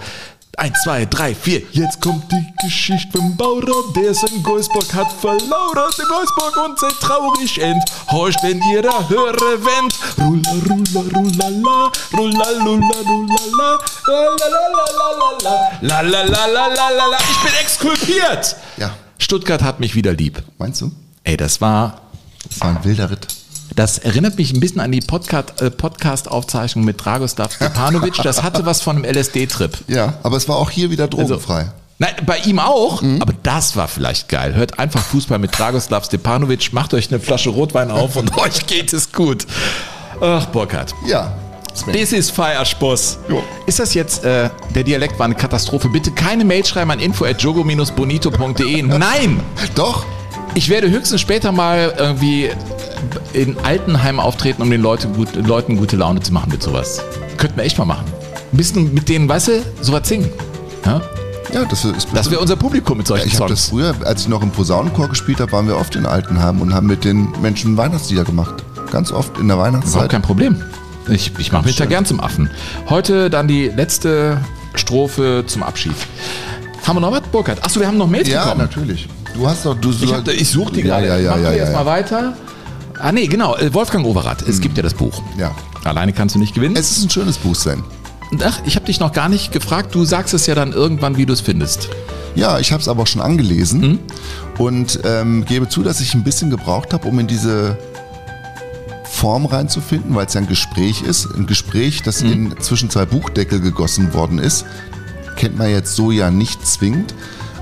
eins, 0.62 0.82
zwei, 0.84 1.06
drei, 1.06 1.34
vier. 1.34 1.64
Jetzt 1.72 2.02
kommt 2.02 2.32
die 2.32 2.54
Geschichte 2.64 3.18
vom 3.18 3.36
Bauer, 3.36 3.94
der 3.96 4.14
sein 4.14 4.44
Geusbock 4.44 4.94
hat 4.94 5.12
verloren. 5.12 5.92
Den 5.98 6.06
Geusbock 6.08 6.56
und 6.66 6.80
sehr 6.80 6.92
traurig 7.00 7.58
enthorcht, 7.60 8.44
wenn 8.44 8.62
ihr 8.72 8.84
da 8.84 9.10
höre 9.10 9.66
wennt. 9.66 9.94
Rulla, 10.20 10.52
rulla, 10.70 11.02
rulla, 11.16 11.50
la, 11.50 11.92
rulla, 12.16 12.52
lulla, 12.52 12.96
rulla, 13.08 13.42
la, 13.58 13.80
la, 14.08 14.28
la, 14.38 14.50
la, 14.52 14.86
la, 15.00 15.62
la, 15.82 16.02
la, 16.02 16.02
la, 16.02 16.22
la, 16.24 16.46
la, 16.46 16.68
la, 16.68 16.90
la, 16.90 17.06
la. 17.08 17.18
Ich 17.32 17.40
bin 17.40 17.54
exkulpiert. 17.60 18.56
Ja. 18.78 18.92
Stuttgart 19.18 19.64
hat 19.64 19.80
mich 19.80 19.96
wieder 19.96 20.14
lieb. 20.14 20.44
Meinst 20.58 20.82
du? 20.82 20.92
Ey, 21.24 21.38
das 21.38 21.60
war 21.62 22.02
Das 22.48 22.62
war 22.62 22.70
ein 22.70 22.84
wilder 22.84 23.10
Ritt. 23.10 23.28
Das 23.82 23.98
erinnert 23.98 24.38
mich 24.38 24.54
ein 24.54 24.60
bisschen 24.60 24.80
an 24.80 24.92
die 24.92 25.00
äh, 25.00 25.72
Podcast-Aufzeichnung 25.72 26.86
mit 26.86 27.04
Dragoslav 27.04 27.52
Stepanovic. 27.52 28.14
Das 28.22 28.44
hatte 28.44 28.64
was 28.64 28.80
von 28.80 28.96
einem 28.96 29.06
LSD-Trip. 29.12 29.76
Ja, 29.88 30.14
aber 30.22 30.38
es 30.38 30.48
war 30.48 30.58
auch 30.58 30.70
hier 30.70 30.92
wieder 30.92 31.08
drogenfrei. 31.08 31.72
Nein, 31.98 32.14
bei 32.28 32.38
ihm 32.38 32.60
auch, 32.60 33.02
aber 33.02 33.34
das 33.42 33.76
war 33.76 33.88
vielleicht 33.88 34.30
geil. 34.30 34.54
Hört 34.54 34.78
einfach 34.78 35.02
Fußball 35.04 35.40
mit 35.40 35.58
Dragoslav 35.58 36.06
Stepanovic, 36.06 36.74
macht 36.74 36.94
euch 36.94 37.10
eine 37.10 37.20
Flasche 37.20 37.50
Rotwein 37.50 37.90
auf 37.90 38.18
und 38.18 38.38
euch 38.44 38.68
geht 38.68 38.94
es 38.94 39.12
gut. 39.12 39.48
Ach, 40.22 40.46
Burkhard. 40.48 40.94
ja. 41.08 41.34
Das 41.92 42.12
ist 42.12 42.32
Feiersposs. 42.32 43.18
Ist 43.66 43.80
das 43.80 43.96
jetzt, 43.96 44.26
äh, 44.26 44.50
der 44.76 44.84
Dialekt 44.84 45.18
war 45.18 45.26
eine 45.26 45.36
Katastrophe. 45.36 45.90
Bitte 45.90 46.12
keine 46.12 46.44
Mail 46.44 46.66
schreiben 46.66 46.92
an 46.92 47.00
info.jogo-bonito.de. 47.00 48.84
Nein! 48.84 49.40
Doch. 49.74 50.06
Ich 50.54 50.70
werde 50.70 50.90
höchstens 50.90 51.22
später 51.22 51.52
mal 51.52 51.94
irgendwie 51.98 52.50
in 53.34 53.58
Altenheim 53.60 54.20
auftreten, 54.20 54.62
um 54.62 54.70
den 54.70 54.82
Leute 54.82 55.08
gut, 55.08 55.30
Leuten 55.36 55.78
gute 55.78 55.96
Laune 55.96 56.20
zu 56.20 56.34
machen 56.34 56.52
mit 56.52 56.62
sowas. 56.62 57.02
Könnten 57.38 57.58
wir 57.58 57.64
echt 57.64 57.78
mal 57.78 57.86
machen. 57.86 58.06
Ein 58.52 58.58
bisschen 58.58 58.94
mit 58.94 59.08
denen, 59.08 59.30
weißt 59.30 59.48
du, 59.48 59.64
sowas 59.82 60.08
singen. 60.08 60.30
Ja? 60.86 61.02
Ja, 61.54 61.66
das 61.66 61.86
ist. 61.86 62.08
Das 62.14 62.30
wäre 62.30 62.40
unser 62.42 62.56
Publikum 62.56 62.98
mit 62.98 63.08
solchen 63.08 63.28
ich 63.28 63.40
habe 63.40 63.50
das 63.50 63.66
Songs. 63.68 63.70
früher, 63.70 64.08
als 64.08 64.22
ich 64.22 64.28
noch 64.28 64.42
im 64.42 64.52
Posaunenchor 64.52 65.08
gespielt 65.10 65.40
habe, 65.40 65.52
waren 65.54 65.68
wir 65.68 65.78
oft 65.78 65.96
in 65.96 66.06
Altenheim 66.06 66.62
und 66.62 66.74
haben 66.74 66.88
mit 66.88 67.04
den 67.06 67.30
Menschen 67.42 67.76
Weihnachtslieder 67.78 68.24
gemacht. 68.24 68.56
Ganz 68.92 69.12
oft 69.12 69.38
in 69.38 69.48
der 69.48 69.56
Überhaupt 69.56 69.74
Weihnachtszeit. 69.74 70.10
kein 70.10 70.22
Problem. 70.22 70.62
Ich, 71.10 71.32
ich 71.40 71.52
mache 71.52 71.66
mich 71.66 71.76
da 71.78 71.84
schön. 71.86 71.90
gern 71.90 72.06
zum 72.06 72.20
Affen. 72.20 72.50
Heute 72.90 73.30
dann 73.30 73.48
die 73.48 73.68
letzte 73.70 74.38
Strophe 74.76 75.44
zum 75.48 75.64
Abschied. 75.64 75.96
Haben 76.86 76.98
wir 76.98 77.02
noch 77.02 77.12
was, 77.12 77.22
Burkhard? 77.22 77.64
Achso, 77.64 77.80
wir 77.80 77.88
haben 77.88 77.98
noch 77.98 78.08
Mails 78.08 78.28
Ja, 78.30 78.44
bekommen. 78.44 78.62
natürlich. 78.62 79.08
Du 79.42 79.48
hast 79.50 79.66
doch. 79.66 79.76
Du, 79.76 79.90
Ich, 79.90 80.14
hab, 80.14 80.28
ich 80.28 80.48
suche 80.50 80.72
die 80.74 80.82
ja, 80.82 80.86
gerade. 81.00 81.08
Ja, 81.08 81.18
ja, 81.18 81.32
Machen 81.32 81.44
ja. 81.44 81.50
wir 81.50 81.58
ja, 81.58 81.64
jetzt 81.64 81.74
mal 81.74 81.80
ja. 81.80 81.86
weiter. 81.88 82.34
Ah, 83.00 83.12
nee, 83.12 83.26
genau. 83.26 83.56
äh, 83.58 83.74
Wolfgang 83.74 84.06
Overath. 84.06 84.44
Es 84.48 84.62
gibt 84.62 84.78
ja 84.78 84.84
das 84.84 84.94
Buch. 84.94 85.20
ja. 85.38 85.52
Alleine 85.84 86.14
kannst 86.14 86.36
du 86.36 86.40
nicht 86.40 86.54
gewinnen. 86.54 86.76
Es 86.76 86.92
ist 86.92 87.04
ein 87.04 87.10
schönes 87.10 87.40
Buch, 87.40 87.56
Sven. 87.56 87.84
Ach, 88.44 88.60
ich 88.66 88.76
habe 88.76 88.86
dich 88.86 89.00
noch 89.00 89.14
gar 89.14 89.30
nicht 89.30 89.52
gefragt. 89.52 89.96
Du 89.96 90.06
sagst 90.06 90.36
es 90.36 90.46
ja 90.46 90.54
dann 90.54 90.74
irgendwann, 90.74 91.18
wie 91.18 91.26
du 91.26 91.34
es 91.34 91.42
findest. 91.42 91.90
Ja, 92.36 92.60
ich 92.60 92.72
habe 92.72 92.82
es 92.84 92.88
aber 92.88 93.02
auch 93.02 93.08
schon 93.08 93.20
angelesen 93.24 93.82
Mhm. 93.82 94.00
und 94.60 95.00
ähm, 95.06 95.44
gebe 95.46 95.68
zu, 95.70 95.82
dass 95.82 96.00
ich 96.02 96.14
ein 96.14 96.24
bisschen 96.24 96.52
gebraucht 96.52 96.94
habe, 96.94 97.08
um 97.08 97.18
in 97.18 97.26
diese 97.26 97.80
Form 99.06 99.48
reinzufinden, 99.48 100.14
weil 100.14 100.28
es 100.28 100.36
ja 100.36 100.42
ein 100.42 100.48
Gespräch 100.48 101.02
ist. 101.02 101.26
Ein 101.36 101.48
Gespräch, 101.48 102.04
das 102.04 102.22
Mhm. 102.22 102.32
in 102.32 102.56
zwischen 102.60 102.92
zwei 102.92 103.06
Buchdeckel 103.08 103.60
gegossen 103.60 104.14
worden 104.14 104.38
ist, 104.38 104.66
kennt 105.36 105.58
man 105.58 105.72
jetzt 105.72 105.96
so 105.96 106.12
ja 106.12 106.30
nicht 106.30 106.64
zwingend. 106.68 107.16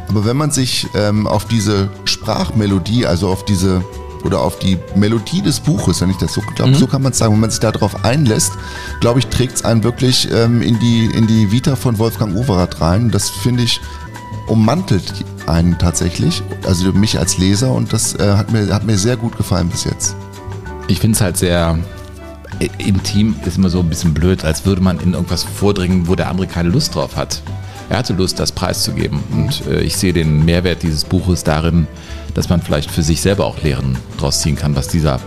Aber 0.09 0.25
wenn 0.25 0.37
man 0.37 0.51
sich 0.51 0.87
ähm, 0.95 1.27
auf 1.27 1.45
diese 1.45 1.89
Sprachmelodie, 2.05 3.05
also 3.05 3.29
auf 3.29 3.45
diese 3.45 3.83
oder 4.25 4.41
auf 4.41 4.59
die 4.59 4.77
Melodie 4.95 5.41
des 5.41 5.59
Buches, 5.61 6.01
wenn 6.01 6.09
ich 6.09 6.17
das 6.17 6.33
so 6.33 6.41
glaube, 6.55 6.75
so 6.75 6.87
kann 6.87 7.01
man 7.01 7.13
es 7.13 7.19
sagen, 7.19 7.33
wenn 7.33 7.39
man 7.39 7.51
sich 7.51 7.59
darauf 7.59 8.03
einlässt, 8.03 8.53
glaube 8.99 9.19
ich, 9.19 9.27
trägt 9.27 9.55
es 9.55 9.63
einen 9.63 9.83
wirklich 9.83 10.27
ähm, 10.31 10.61
in, 10.61 10.77
die, 10.79 11.05
in 11.05 11.25
die 11.27 11.51
Vita 11.51 11.75
von 11.75 11.97
Wolfgang 11.99 12.35
Overath 12.35 12.81
rein. 12.81 13.11
Das 13.11 13.29
finde 13.29 13.63
ich 13.63 13.79
ummantelt 14.47 15.25
einen 15.45 15.77
tatsächlich, 15.77 16.41
also 16.65 16.91
mich 16.91 17.17
als 17.19 17.37
Leser 17.37 17.71
und 17.71 17.93
das 17.93 18.15
äh, 18.15 18.33
hat, 18.33 18.51
mir, 18.51 18.73
hat 18.73 18.83
mir 18.83 18.97
sehr 18.97 19.15
gut 19.15 19.37
gefallen 19.37 19.69
bis 19.69 19.83
jetzt. 19.83 20.15
Ich 20.87 20.99
finde 20.99 21.15
es 21.15 21.21
halt 21.21 21.37
sehr 21.37 21.77
äh, 22.59 22.67
intim, 22.79 23.35
ist 23.45 23.57
immer 23.57 23.69
so 23.69 23.79
ein 23.79 23.89
bisschen 23.89 24.13
blöd, 24.13 24.43
als 24.43 24.65
würde 24.65 24.81
man 24.81 24.99
in 24.99 25.13
irgendwas 25.13 25.43
vordringen, 25.43 26.07
wo 26.07 26.15
der 26.15 26.29
andere 26.29 26.47
keine 26.47 26.69
Lust 26.69 26.95
drauf 26.95 27.15
hat. 27.15 27.41
Er 27.89 27.97
hatte 27.97 28.13
Lust, 28.13 28.39
das 28.39 28.51
preiszugeben. 28.51 29.19
Und 29.31 29.65
äh, 29.67 29.81
ich 29.81 29.97
sehe 29.97 30.13
den 30.13 30.45
Mehrwert 30.45 30.83
dieses 30.83 31.03
Buches 31.05 31.43
darin, 31.43 31.87
dass 32.35 32.49
man 32.49 32.61
vielleicht 32.61 32.91
für 32.91 33.01
sich 33.01 33.21
selber 33.21 33.45
auch 33.45 33.61
Lehren 33.63 33.97
draus 34.17 34.41
ziehen 34.41 34.55
kann, 34.55 34.75
was 34.75 34.87
dieser 34.87 35.19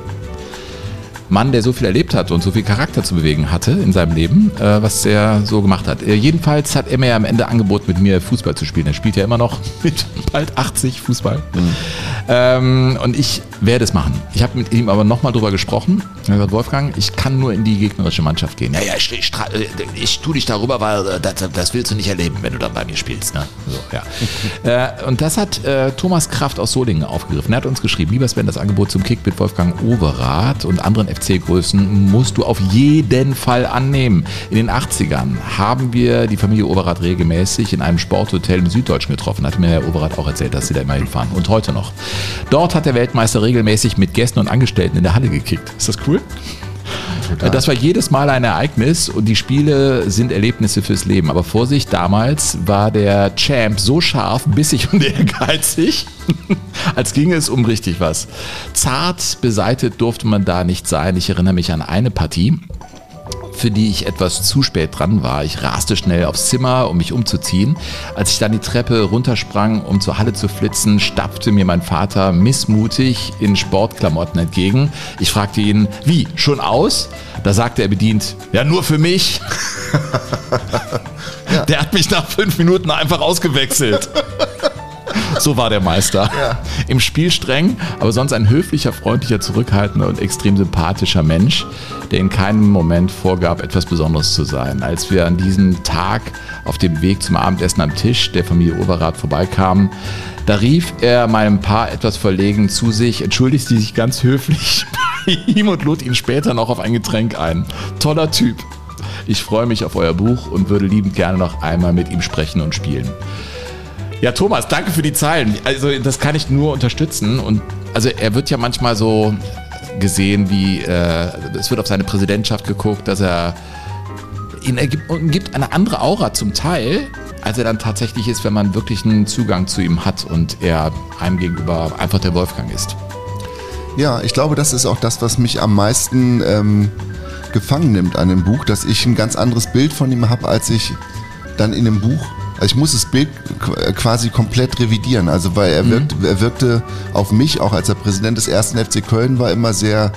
Mann, 1.32 1.50
der 1.50 1.62
so 1.62 1.72
viel 1.72 1.86
erlebt 1.86 2.14
hat 2.14 2.30
und 2.30 2.42
so 2.42 2.50
viel 2.50 2.62
Charakter 2.62 3.02
zu 3.02 3.14
bewegen 3.14 3.50
hatte 3.50 3.70
in 3.70 3.92
seinem 3.92 4.14
Leben, 4.14 4.52
äh, 4.58 4.82
was 4.82 5.06
er 5.06 5.40
so 5.46 5.62
gemacht 5.62 5.88
hat. 5.88 6.02
Äh, 6.02 6.14
jedenfalls 6.14 6.76
hat 6.76 6.88
er 6.88 6.98
mir 6.98 7.08
ja 7.08 7.16
am 7.16 7.24
Ende 7.24 7.48
angeboten, 7.48 7.84
mit 7.88 8.00
mir 8.00 8.20
Fußball 8.20 8.54
zu 8.54 8.66
spielen. 8.66 8.86
Er 8.86 8.92
spielt 8.92 9.16
ja 9.16 9.24
immer 9.24 9.38
noch 9.38 9.58
mit 9.82 10.04
bald 10.30 10.58
80 10.58 11.00
Fußball. 11.00 11.42
Mhm. 11.54 11.74
Ähm, 12.28 12.98
und 13.02 13.18
ich 13.18 13.42
werde 13.62 13.84
es 13.84 13.94
machen. 13.94 14.12
Ich 14.34 14.42
habe 14.42 14.58
mit 14.58 14.72
ihm 14.72 14.88
aber 14.88 15.04
nochmal 15.04 15.32
drüber 15.32 15.50
gesprochen. 15.50 16.02
Er 16.02 16.18
hat 16.20 16.26
gesagt, 16.34 16.52
Wolfgang, 16.52 16.96
ich 16.98 17.16
kann 17.16 17.38
nur 17.38 17.52
in 17.52 17.64
die 17.64 17.78
gegnerische 17.78 18.22
Mannschaft 18.22 18.58
gehen. 18.58 18.74
Ja, 18.74 18.80
ja, 18.80 18.94
ich, 18.96 19.10
ich, 19.12 19.32
äh, 19.52 19.66
ich 19.94 20.20
tue 20.20 20.34
dich 20.34 20.44
darüber, 20.44 20.80
weil 20.80 21.06
äh, 21.06 21.20
das, 21.20 21.34
das, 21.52 21.72
willst 21.74 21.90
du 21.90 21.94
nicht 21.94 22.08
erleben, 22.08 22.38
wenn 22.42 22.52
du 22.52 22.58
dann 22.58 22.74
bei 22.74 22.84
mir 22.84 22.96
spielst. 22.96 23.34
Ne? 23.34 23.44
So, 23.66 23.78
ja. 23.92 24.92
äh, 24.98 25.04
und 25.06 25.20
das 25.20 25.36
hat 25.36 25.64
äh, 25.64 25.92
Thomas 25.92 26.28
Kraft 26.28 26.60
aus 26.60 26.72
Solingen 26.72 27.04
aufgegriffen. 27.04 27.52
Er 27.54 27.58
hat 27.58 27.66
uns 27.66 27.80
geschrieben, 27.80 28.12
lieber 28.12 28.28
Sven, 28.28 28.46
das 28.46 28.58
Angebot 28.58 28.90
zum 28.90 29.02
Kick 29.02 29.24
mit 29.24 29.38
Wolfgang 29.38 29.80
Overath 29.82 30.64
und 30.64 30.84
anderen 30.84 31.08
FC-Größen 31.22 32.10
musst 32.10 32.38
du 32.38 32.44
auf 32.44 32.60
jeden 32.72 33.34
Fall 33.34 33.66
annehmen. 33.66 34.24
In 34.50 34.56
den 34.56 34.70
80ern 34.70 35.36
haben 35.56 35.92
wir 35.92 36.26
die 36.26 36.36
Familie 36.36 36.66
Overath 36.66 37.02
regelmäßig 37.02 37.72
in 37.72 37.82
einem 37.82 37.98
Sporthotel 37.98 38.58
im 38.58 38.68
Süddeutschen 38.68 39.14
getroffen. 39.16 39.46
Hat 39.46 39.58
mir 39.58 39.68
Herr 39.68 39.88
Overath 39.88 40.18
auch 40.18 40.26
erzählt, 40.26 40.54
dass 40.54 40.68
sie 40.68 40.74
da 40.74 40.80
immer 40.80 40.94
hinfahren. 40.94 41.28
Und 41.34 41.48
heute 41.48 41.72
noch. 41.72 41.92
Dort 42.50 42.74
hat 42.74 42.86
der 42.86 42.94
Weltmeister 42.94 43.42
regelmäßig 43.42 43.96
mit 43.98 44.14
Gästen 44.14 44.40
und 44.40 44.48
Angestellten 44.48 44.96
in 44.96 45.02
der 45.02 45.14
Halle 45.14 45.28
gekickt. 45.28 45.72
Ist 45.76 45.88
das 45.88 45.96
cool? 46.06 46.20
Total. 47.36 47.50
Das 47.50 47.68
war 47.68 47.74
jedes 47.74 48.10
Mal 48.10 48.30
ein 48.30 48.44
Ereignis 48.44 49.08
und 49.08 49.24
die 49.26 49.36
Spiele 49.36 50.10
sind 50.10 50.32
Erlebnisse 50.32 50.82
fürs 50.82 51.04
Leben. 51.04 51.30
Aber 51.30 51.44
Vorsicht, 51.44 51.92
damals 51.92 52.58
war 52.66 52.90
der 52.90 53.34
Champ 53.36 53.80
so 53.80 54.00
scharf, 54.00 54.44
bissig 54.46 54.88
und 54.92 55.04
ehrgeizig, 55.04 56.06
als 56.94 57.12
ginge 57.12 57.34
es 57.34 57.48
um 57.48 57.64
richtig 57.64 58.00
was. 58.00 58.28
Zart 58.72 59.38
beseitet 59.40 60.00
durfte 60.00 60.26
man 60.26 60.44
da 60.44 60.64
nicht 60.64 60.86
sein. 60.86 61.16
Ich 61.16 61.30
erinnere 61.30 61.54
mich 61.54 61.72
an 61.72 61.82
eine 61.82 62.10
Partie 62.10 62.58
für 63.54 63.70
die 63.70 63.88
ich 63.88 64.06
etwas 64.06 64.42
zu 64.42 64.62
spät 64.62 64.98
dran 64.98 65.22
war. 65.22 65.44
Ich 65.44 65.62
raste 65.62 65.96
schnell 65.96 66.24
aufs 66.24 66.48
Zimmer, 66.48 66.88
um 66.88 66.96
mich 66.96 67.12
umzuziehen. 67.12 67.76
Als 68.14 68.32
ich 68.32 68.38
dann 68.38 68.52
die 68.52 68.58
Treppe 68.58 69.02
runtersprang, 69.02 69.82
um 69.82 70.00
zur 70.00 70.18
Halle 70.18 70.32
zu 70.32 70.48
flitzen, 70.48 71.00
stapfte 71.00 71.52
mir 71.52 71.64
mein 71.64 71.82
Vater 71.82 72.32
missmutig 72.32 73.32
in 73.40 73.56
Sportklamotten 73.56 74.40
entgegen. 74.40 74.92
Ich 75.20 75.30
fragte 75.30 75.60
ihn, 75.60 75.88
wie, 76.04 76.28
schon 76.34 76.60
aus? 76.60 77.08
Da 77.44 77.52
sagte 77.52 77.82
er 77.82 77.88
bedient, 77.88 78.36
ja, 78.52 78.64
nur 78.64 78.82
für 78.82 78.98
mich. 78.98 79.40
ja. 81.50 81.64
Der 81.66 81.80
hat 81.80 81.92
mich 81.92 82.10
nach 82.10 82.26
fünf 82.28 82.58
Minuten 82.58 82.90
einfach 82.90 83.20
ausgewechselt. 83.20 84.08
So 85.42 85.56
war 85.56 85.70
der 85.70 85.80
Meister. 85.80 86.30
Ja. 86.38 86.60
Im 86.86 87.00
Spiel 87.00 87.32
streng, 87.32 87.76
aber 87.98 88.12
sonst 88.12 88.32
ein 88.32 88.48
höflicher, 88.48 88.92
freundlicher, 88.92 89.40
zurückhaltender 89.40 90.06
und 90.06 90.20
extrem 90.20 90.56
sympathischer 90.56 91.24
Mensch, 91.24 91.66
der 92.12 92.20
in 92.20 92.28
keinem 92.28 92.70
Moment 92.70 93.10
vorgab, 93.10 93.60
etwas 93.60 93.84
Besonderes 93.86 94.34
zu 94.34 94.44
sein. 94.44 94.84
Als 94.84 95.10
wir 95.10 95.26
an 95.26 95.36
diesem 95.36 95.82
Tag 95.82 96.22
auf 96.64 96.78
dem 96.78 97.02
Weg 97.02 97.24
zum 97.24 97.34
Abendessen 97.34 97.80
am 97.80 97.92
Tisch 97.92 98.30
der 98.30 98.44
Familie 98.44 98.78
Overath 98.78 99.16
vorbeikamen, 99.16 99.90
da 100.46 100.54
rief 100.54 100.92
er 101.00 101.26
meinem 101.26 101.60
Paar 101.60 101.90
etwas 101.90 102.16
verlegen 102.16 102.68
zu 102.68 102.92
sich, 102.92 103.20
entschuldigte 103.20 103.76
sich 103.76 103.94
ganz 103.94 104.22
höflich 104.22 104.86
bei 105.26 105.32
ihm 105.48 105.66
und 105.66 105.82
lud 105.82 106.02
ihn 106.02 106.14
später 106.14 106.54
noch 106.54 106.68
auf 106.68 106.78
ein 106.78 106.92
Getränk 106.92 107.36
ein. 107.36 107.66
Toller 107.98 108.30
Typ. 108.30 108.58
Ich 109.26 109.42
freue 109.42 109.66
mich 109.66 109.84
auf 109.84 109.96
euer 109.96 110.14
Buch 110.14 110.52
und 110.52 110.68
würde 110.68 110.86
liebend 110.86 111.16
gerne 111.16 111.36
noch 111.36 111.62
einmal 111.62 111.92
mit 111.92 112.12
ihm 112.12 112.22
sprechen 112.22 112.60
und 112.60 112.76
spielen. 112.76 113.10
Ja, 114.22 114.30
Thomas, 114.30 114.68
danke 114.68 114.92
für 114.92 115.02
die 115.02 115.12
Zeilen. 115.12 115.58
Also 115.64 115.98
das 115.98 116.20
kann 116.20 116.36
ich 116.36 116.48
nur 116.48 116.72
unterstützen. 116.72 117.40
Und 117.40 117.60
also 117.92 118.08
er 118.08 118.34
wird 118.34 118.50
ja 118.50 118.56
manchmal 118.56 118.94
so 118.94 119.34
gesehen, 119.98 120.48
wie 120.48 120.78
äh, 120.78 121.26
es 121.58 121.70
wird 121.70 121.80
auf 121.80 121.88
seine 121.88 122.04
Präsidentschaft 122.04 122.64
geguckt, 122.64 123.08
dass 123.08 123.18
er 123.18 123.56
ihn 124.62 124.78
ergibt, 124.78 125.02
gibt 125.32 125.56
eine 125.56 125.72
andere 125.72 126.00
Aura 126.00 126.32
zum 126.32 126.54
Teil, 126.54 127.08
als 127.42 127.58
er 127.58 127.64
dann 127.64 127.80
tatsächlich 127.80 128.28
ist, 128.28 128.44
wenn 128.44 128.52
man 128.52 128.76
wirklich 128.76 129.04
einen 129.04 129.26
Zugang 129.26 129.66
zu 129.66 129.80
ihm 129.80 130.04
hat 130.04 130.24
und 130.24 130.58
er 130.60 130.92
einem 131.18 131.38
gegenüber 131.38 131.90
einfach 131.98 132.20
der 132.20 132.32
Wolfgang 132.32 132.72
ist. 132.72 132.94
Ja, 133.96 134.20
ich 134.20 134.32
glaube, 134.32 134.54
das 134.54 134.72
ist 134.72 134.86
auch 134.86 135.00
das, 135.00 135.20
was 135.20 135.36
mich 135.36 135.60
am 135.60 135.74
meisten 135.74 136.40
ähm, 136.46 136.92
gefangen 137.52 137.90
nimmt 137.90 138.14
an 138.14 138.28
dem 138.28 138.44
Buch, 138.44 138.64
dass 138.66 138.84
ich 138.84 139.04
ein 139.04 139.16
ganz 139.16 139.34
anderes 139.34 139.72
Bild 139.72 139.92
von 139.92 140.12
ihm 140.12 140.30
habe, 140.30 140.46
als 140.46 140.70
ich 140.70 140.92
dann 141.56 141.72
in 141.72 141.84
dem 141.84 142.00
Buch 142.00 142.24
also 142.62 142.74
ich 142.74 142.78
muss 142.78 142.92
das 142.92 143.06
Bild 143.06 143.28
quasi 143.96 144.28
komplett 144.28 144.78
revidieren. 144.78 145.28
Also 145.28 145.56
weil 145.56 145.72
er, 145.72 145.90
wirkt, 145.90 146.16
mhm. 146.16 146.24
er 146.24 146.40
wirkte 146.40 146.84
auf 147.12 147.32
mich, 147.32 147.60
auch 147.60 147.72
als 147.72 147.88
er 147.88 147.96
Präsident 147.96 148.38
des 148.38 148.46
ersten 148.46 148.78
FC 148.78 149.04
Köln 149.04 149.40
war, 149.40 149.50
immer 149.50 149.72
sehr 149.72 150.12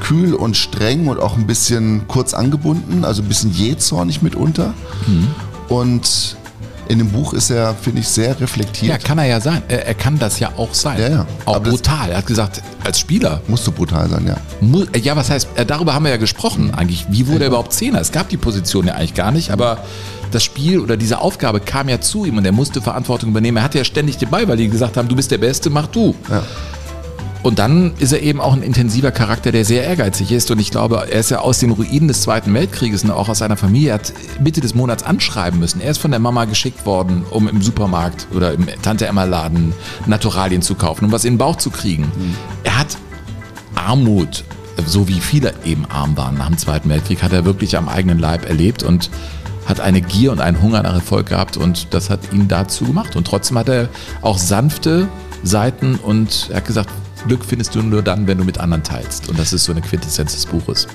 kühl 0.00 0.32
und 0.32 0.56
streng 0.56 1.08
und 1.08 1.20
auch 1.20 1.36
ein 1.36 1.46
bisschen 1.46 2.08
kurz 2.08 2.32
angebunden, 2.32 3.04
also 3.04 3.20
ein 3.20 3.28
bisschen 3.28 3.52
jähzornig 3.52 4.22
mitunter. 4.22 4.72
Mhm. 5.06 5.28
Und 5.68 6.36
in 6.90 6.98
dem 6.98 7.08
Buch 7.08 7.34
ist 7.34 7.50
er, 7.50 7.72
finde 7.74 8.00
ich, 8.00 8.08
sehr 8.08 8.38
reflektiert. 8.40 8.90
Ja, 8.90 8.98
kann 8.98 9.16
er 9.18 9.26
ja 9.26 9.40
sein. 9.40 9.62
Er, 9.68 9.86
er 9.86 9.94
kann 9.94 10.18
das 10.18 10.40
ja 10.40 10.50
auch 10.56 10.74
sein. 10.74 11.00
Ja, 11.00 11.08
ja. 11.08 11.26
Auch 11.44 11.56
Aber 11.56 11.70
brutal. 11.70 12.10
Er 12.10 12.18
hat 12.18 12.26
gesagt, 12.26 12.62
als 12.82 12.98
Spieler. 12.98 13.40
Musst 13.46 13.64
du 13.64 13.70
brutal 13.70 14.08
sein, 14.08 14.26
ja. 14.26 14.98
ja, 14.98 15.14
was 15.14 15.30
heißt, 15.30 15.48
äh, 15.54 15.64
darüber 15.64 15.94
haben 15.94 16.04
wir 16.04 16.10
ja 16.10 16.16
gesprochen 16.16 16.74
eigentlich. 16.74 17.06
Wie 17.08 17.28
wurde 17.28 17.44
er 17.44 17.48
überhaupt 17.48 17.72
Zehner? 17.72 18.00
Es 18.00 18.10
gab 18.10 18.28
die 18.28 18.36
Position 18.36 18.88
ja 18.88 18.94
eigentlich 18.94 19.14
gar 19.14 19.30
nicht, 19.30 19.52
aber 19.52 19.78
das 20.32 20.42
Spiel 20.42 20.80
oder 20.80 20.96
diese 20.96 21.20
Aufgabe 21.20 21.60
kam 21.60 21.88
ja 21.88 22.00
zu 22.00 22.24
ihm 22.24 22.38
und 22.38 22.44
er 22.44 22.52
musste 22.52 22.82
Verantwortung 22.82 23.30
übernehmen. 23.30 23.58
Er 23.58 23.62
hatte 23.62 23.78
ja 23.78 23.84
ständig 23.84 24.18
dabei, 24.18 24.48
weil 24.48 24.56
die 24.56 24.68
gesagt 24.68 24.96
haben, 24.96 25.06
du 25.06 25.14
bist 25.14 25.30
der 25.30 25.38
Beste, 25.38 25.70
mach 25.70 25.86
du. 25.86 26.16
Ja. 26.28 26.42
Und 27.42 27.58
dann 27.58 27.92
ist 27.98 28.12
er 28.12 28.20
eben 28.20 28.40
auch 28.40 28.52
ein 28.52 28.62
intensiver 28.62 29.10
Charakter, 29.10 29.50
der 29.50 29.64
sehr 29.64 29.84
ehrgeizig 29.84 30.30
ist. 30.30 30.50
Und 30.50 30.58
ich 30.58 30.70
glaube, 30.70 31.06
er 31.10 31.20
ist 31.20 31.30
ja 31.30 31.40
aus 31.40 31.58
den 31.58 31.70
Ruinen 31.70 32.08
des 32.08 32.22
Zweiten 32.22 32.52
Weltkrieges 32.52 33.04
und 33.04 33.10
auch 33.10 33.28
aus 33.28 33.38
seiner 33.38 33.56
Familie, 33.56 33.94
hat 33.94 34.12
Mitte 34.40 34.60
des 34.60 34.74
Monats 34.74 35.02
anschreiben 35.02 35.58
müssen. 35.58 35.80
Er 35.80 35.90
ist 35.90 35.98
von 35.98 36.10
der 36.10 36.20
Mama 36.20 36.44
geschickt 36.44 36.84
worden, 36.84 37.24
um 37.30 37.48
im 37.48 37.62
Supermarkt 37.62 38.26
oder 38.34 38.52
im 38.52 38.66
Tante-Emma-Laden 38.82 39.72
Naturalien 40.06 40.60
zu 40.60 40.74
kaufen, 40.74 41.06
um 41.06 41.12
was 41.12 41.24
in 41.24 41.34
den 41.34 41.38
Bauch 41.38 41.56
zu 41.56 41.70
kriegen. 41.70 42.02
Mhm. 42.02 42.36
Er 42.64 42.78
hat 42.78 42.98
Armut, 43.74 44.44
so 44.86 45.08
wie 45.08 45.20
viele 45.20 45.54
eben 45.64 45.86
arm 45.86 46.16
waren 46.16 46.36
nach 46.36 46.48
dem 46.48 46.58
Zweiten 46.58 46.90
Weltkrieg, 46.90 47.22
hat 47.22 47.32
er 47.32 47.46
wirklich 47.46 47.76
am 47.78 47.88
eigenen 47.88 48.18
Leib 48.18 48.46
erlebt 48.48 48.82
und 48.82 49.10
hat 49.66 49.80
eine 49.80 50.02
Gier 50.02 50.32
und 50.32 50.40
einen 50.40 50.60
Hunger 50.60 50.82
nach 50.82 50.94
Erfolg 50.94 51.28
gehabt 51.28 51.56
und 51.56 51.94
das 51.94 52.10
hat 52.10 52.32
ihn 52.32 52.48
dazu 52.48 52.84
gemacht. 52.84 53.16
Und 53.16 53.26
trotzdem 53.26 53.56
hat 53.58 53.68
er 53.68 53.88
auch 54.20 54.36
sanfte 54.36 55.08
Seiten 55.42 55.94
und 55.96 56.48
er 56.50 56.56
hat 56.56 56.66
gesagt, 56.66 56.90
Glück 57.26 57.44
findest 57.44 57.74
du 57.74 57.82
nur 57.82 58.02
dann, 58.02 58.26
wenn 58.26 58.38
du 58.38 58.44
mit 58.44 58.58
anderen 58.58 58.82
teilst. 58.82 59.28
Und 59.28 59.38
das 59.38 59.52
ist 59.52 59.64
so 59.64 59.72
eine 59.72 59.80
Quintessenz 59.80 60.34
des 60.34 60.46
Buches 60.46 60.86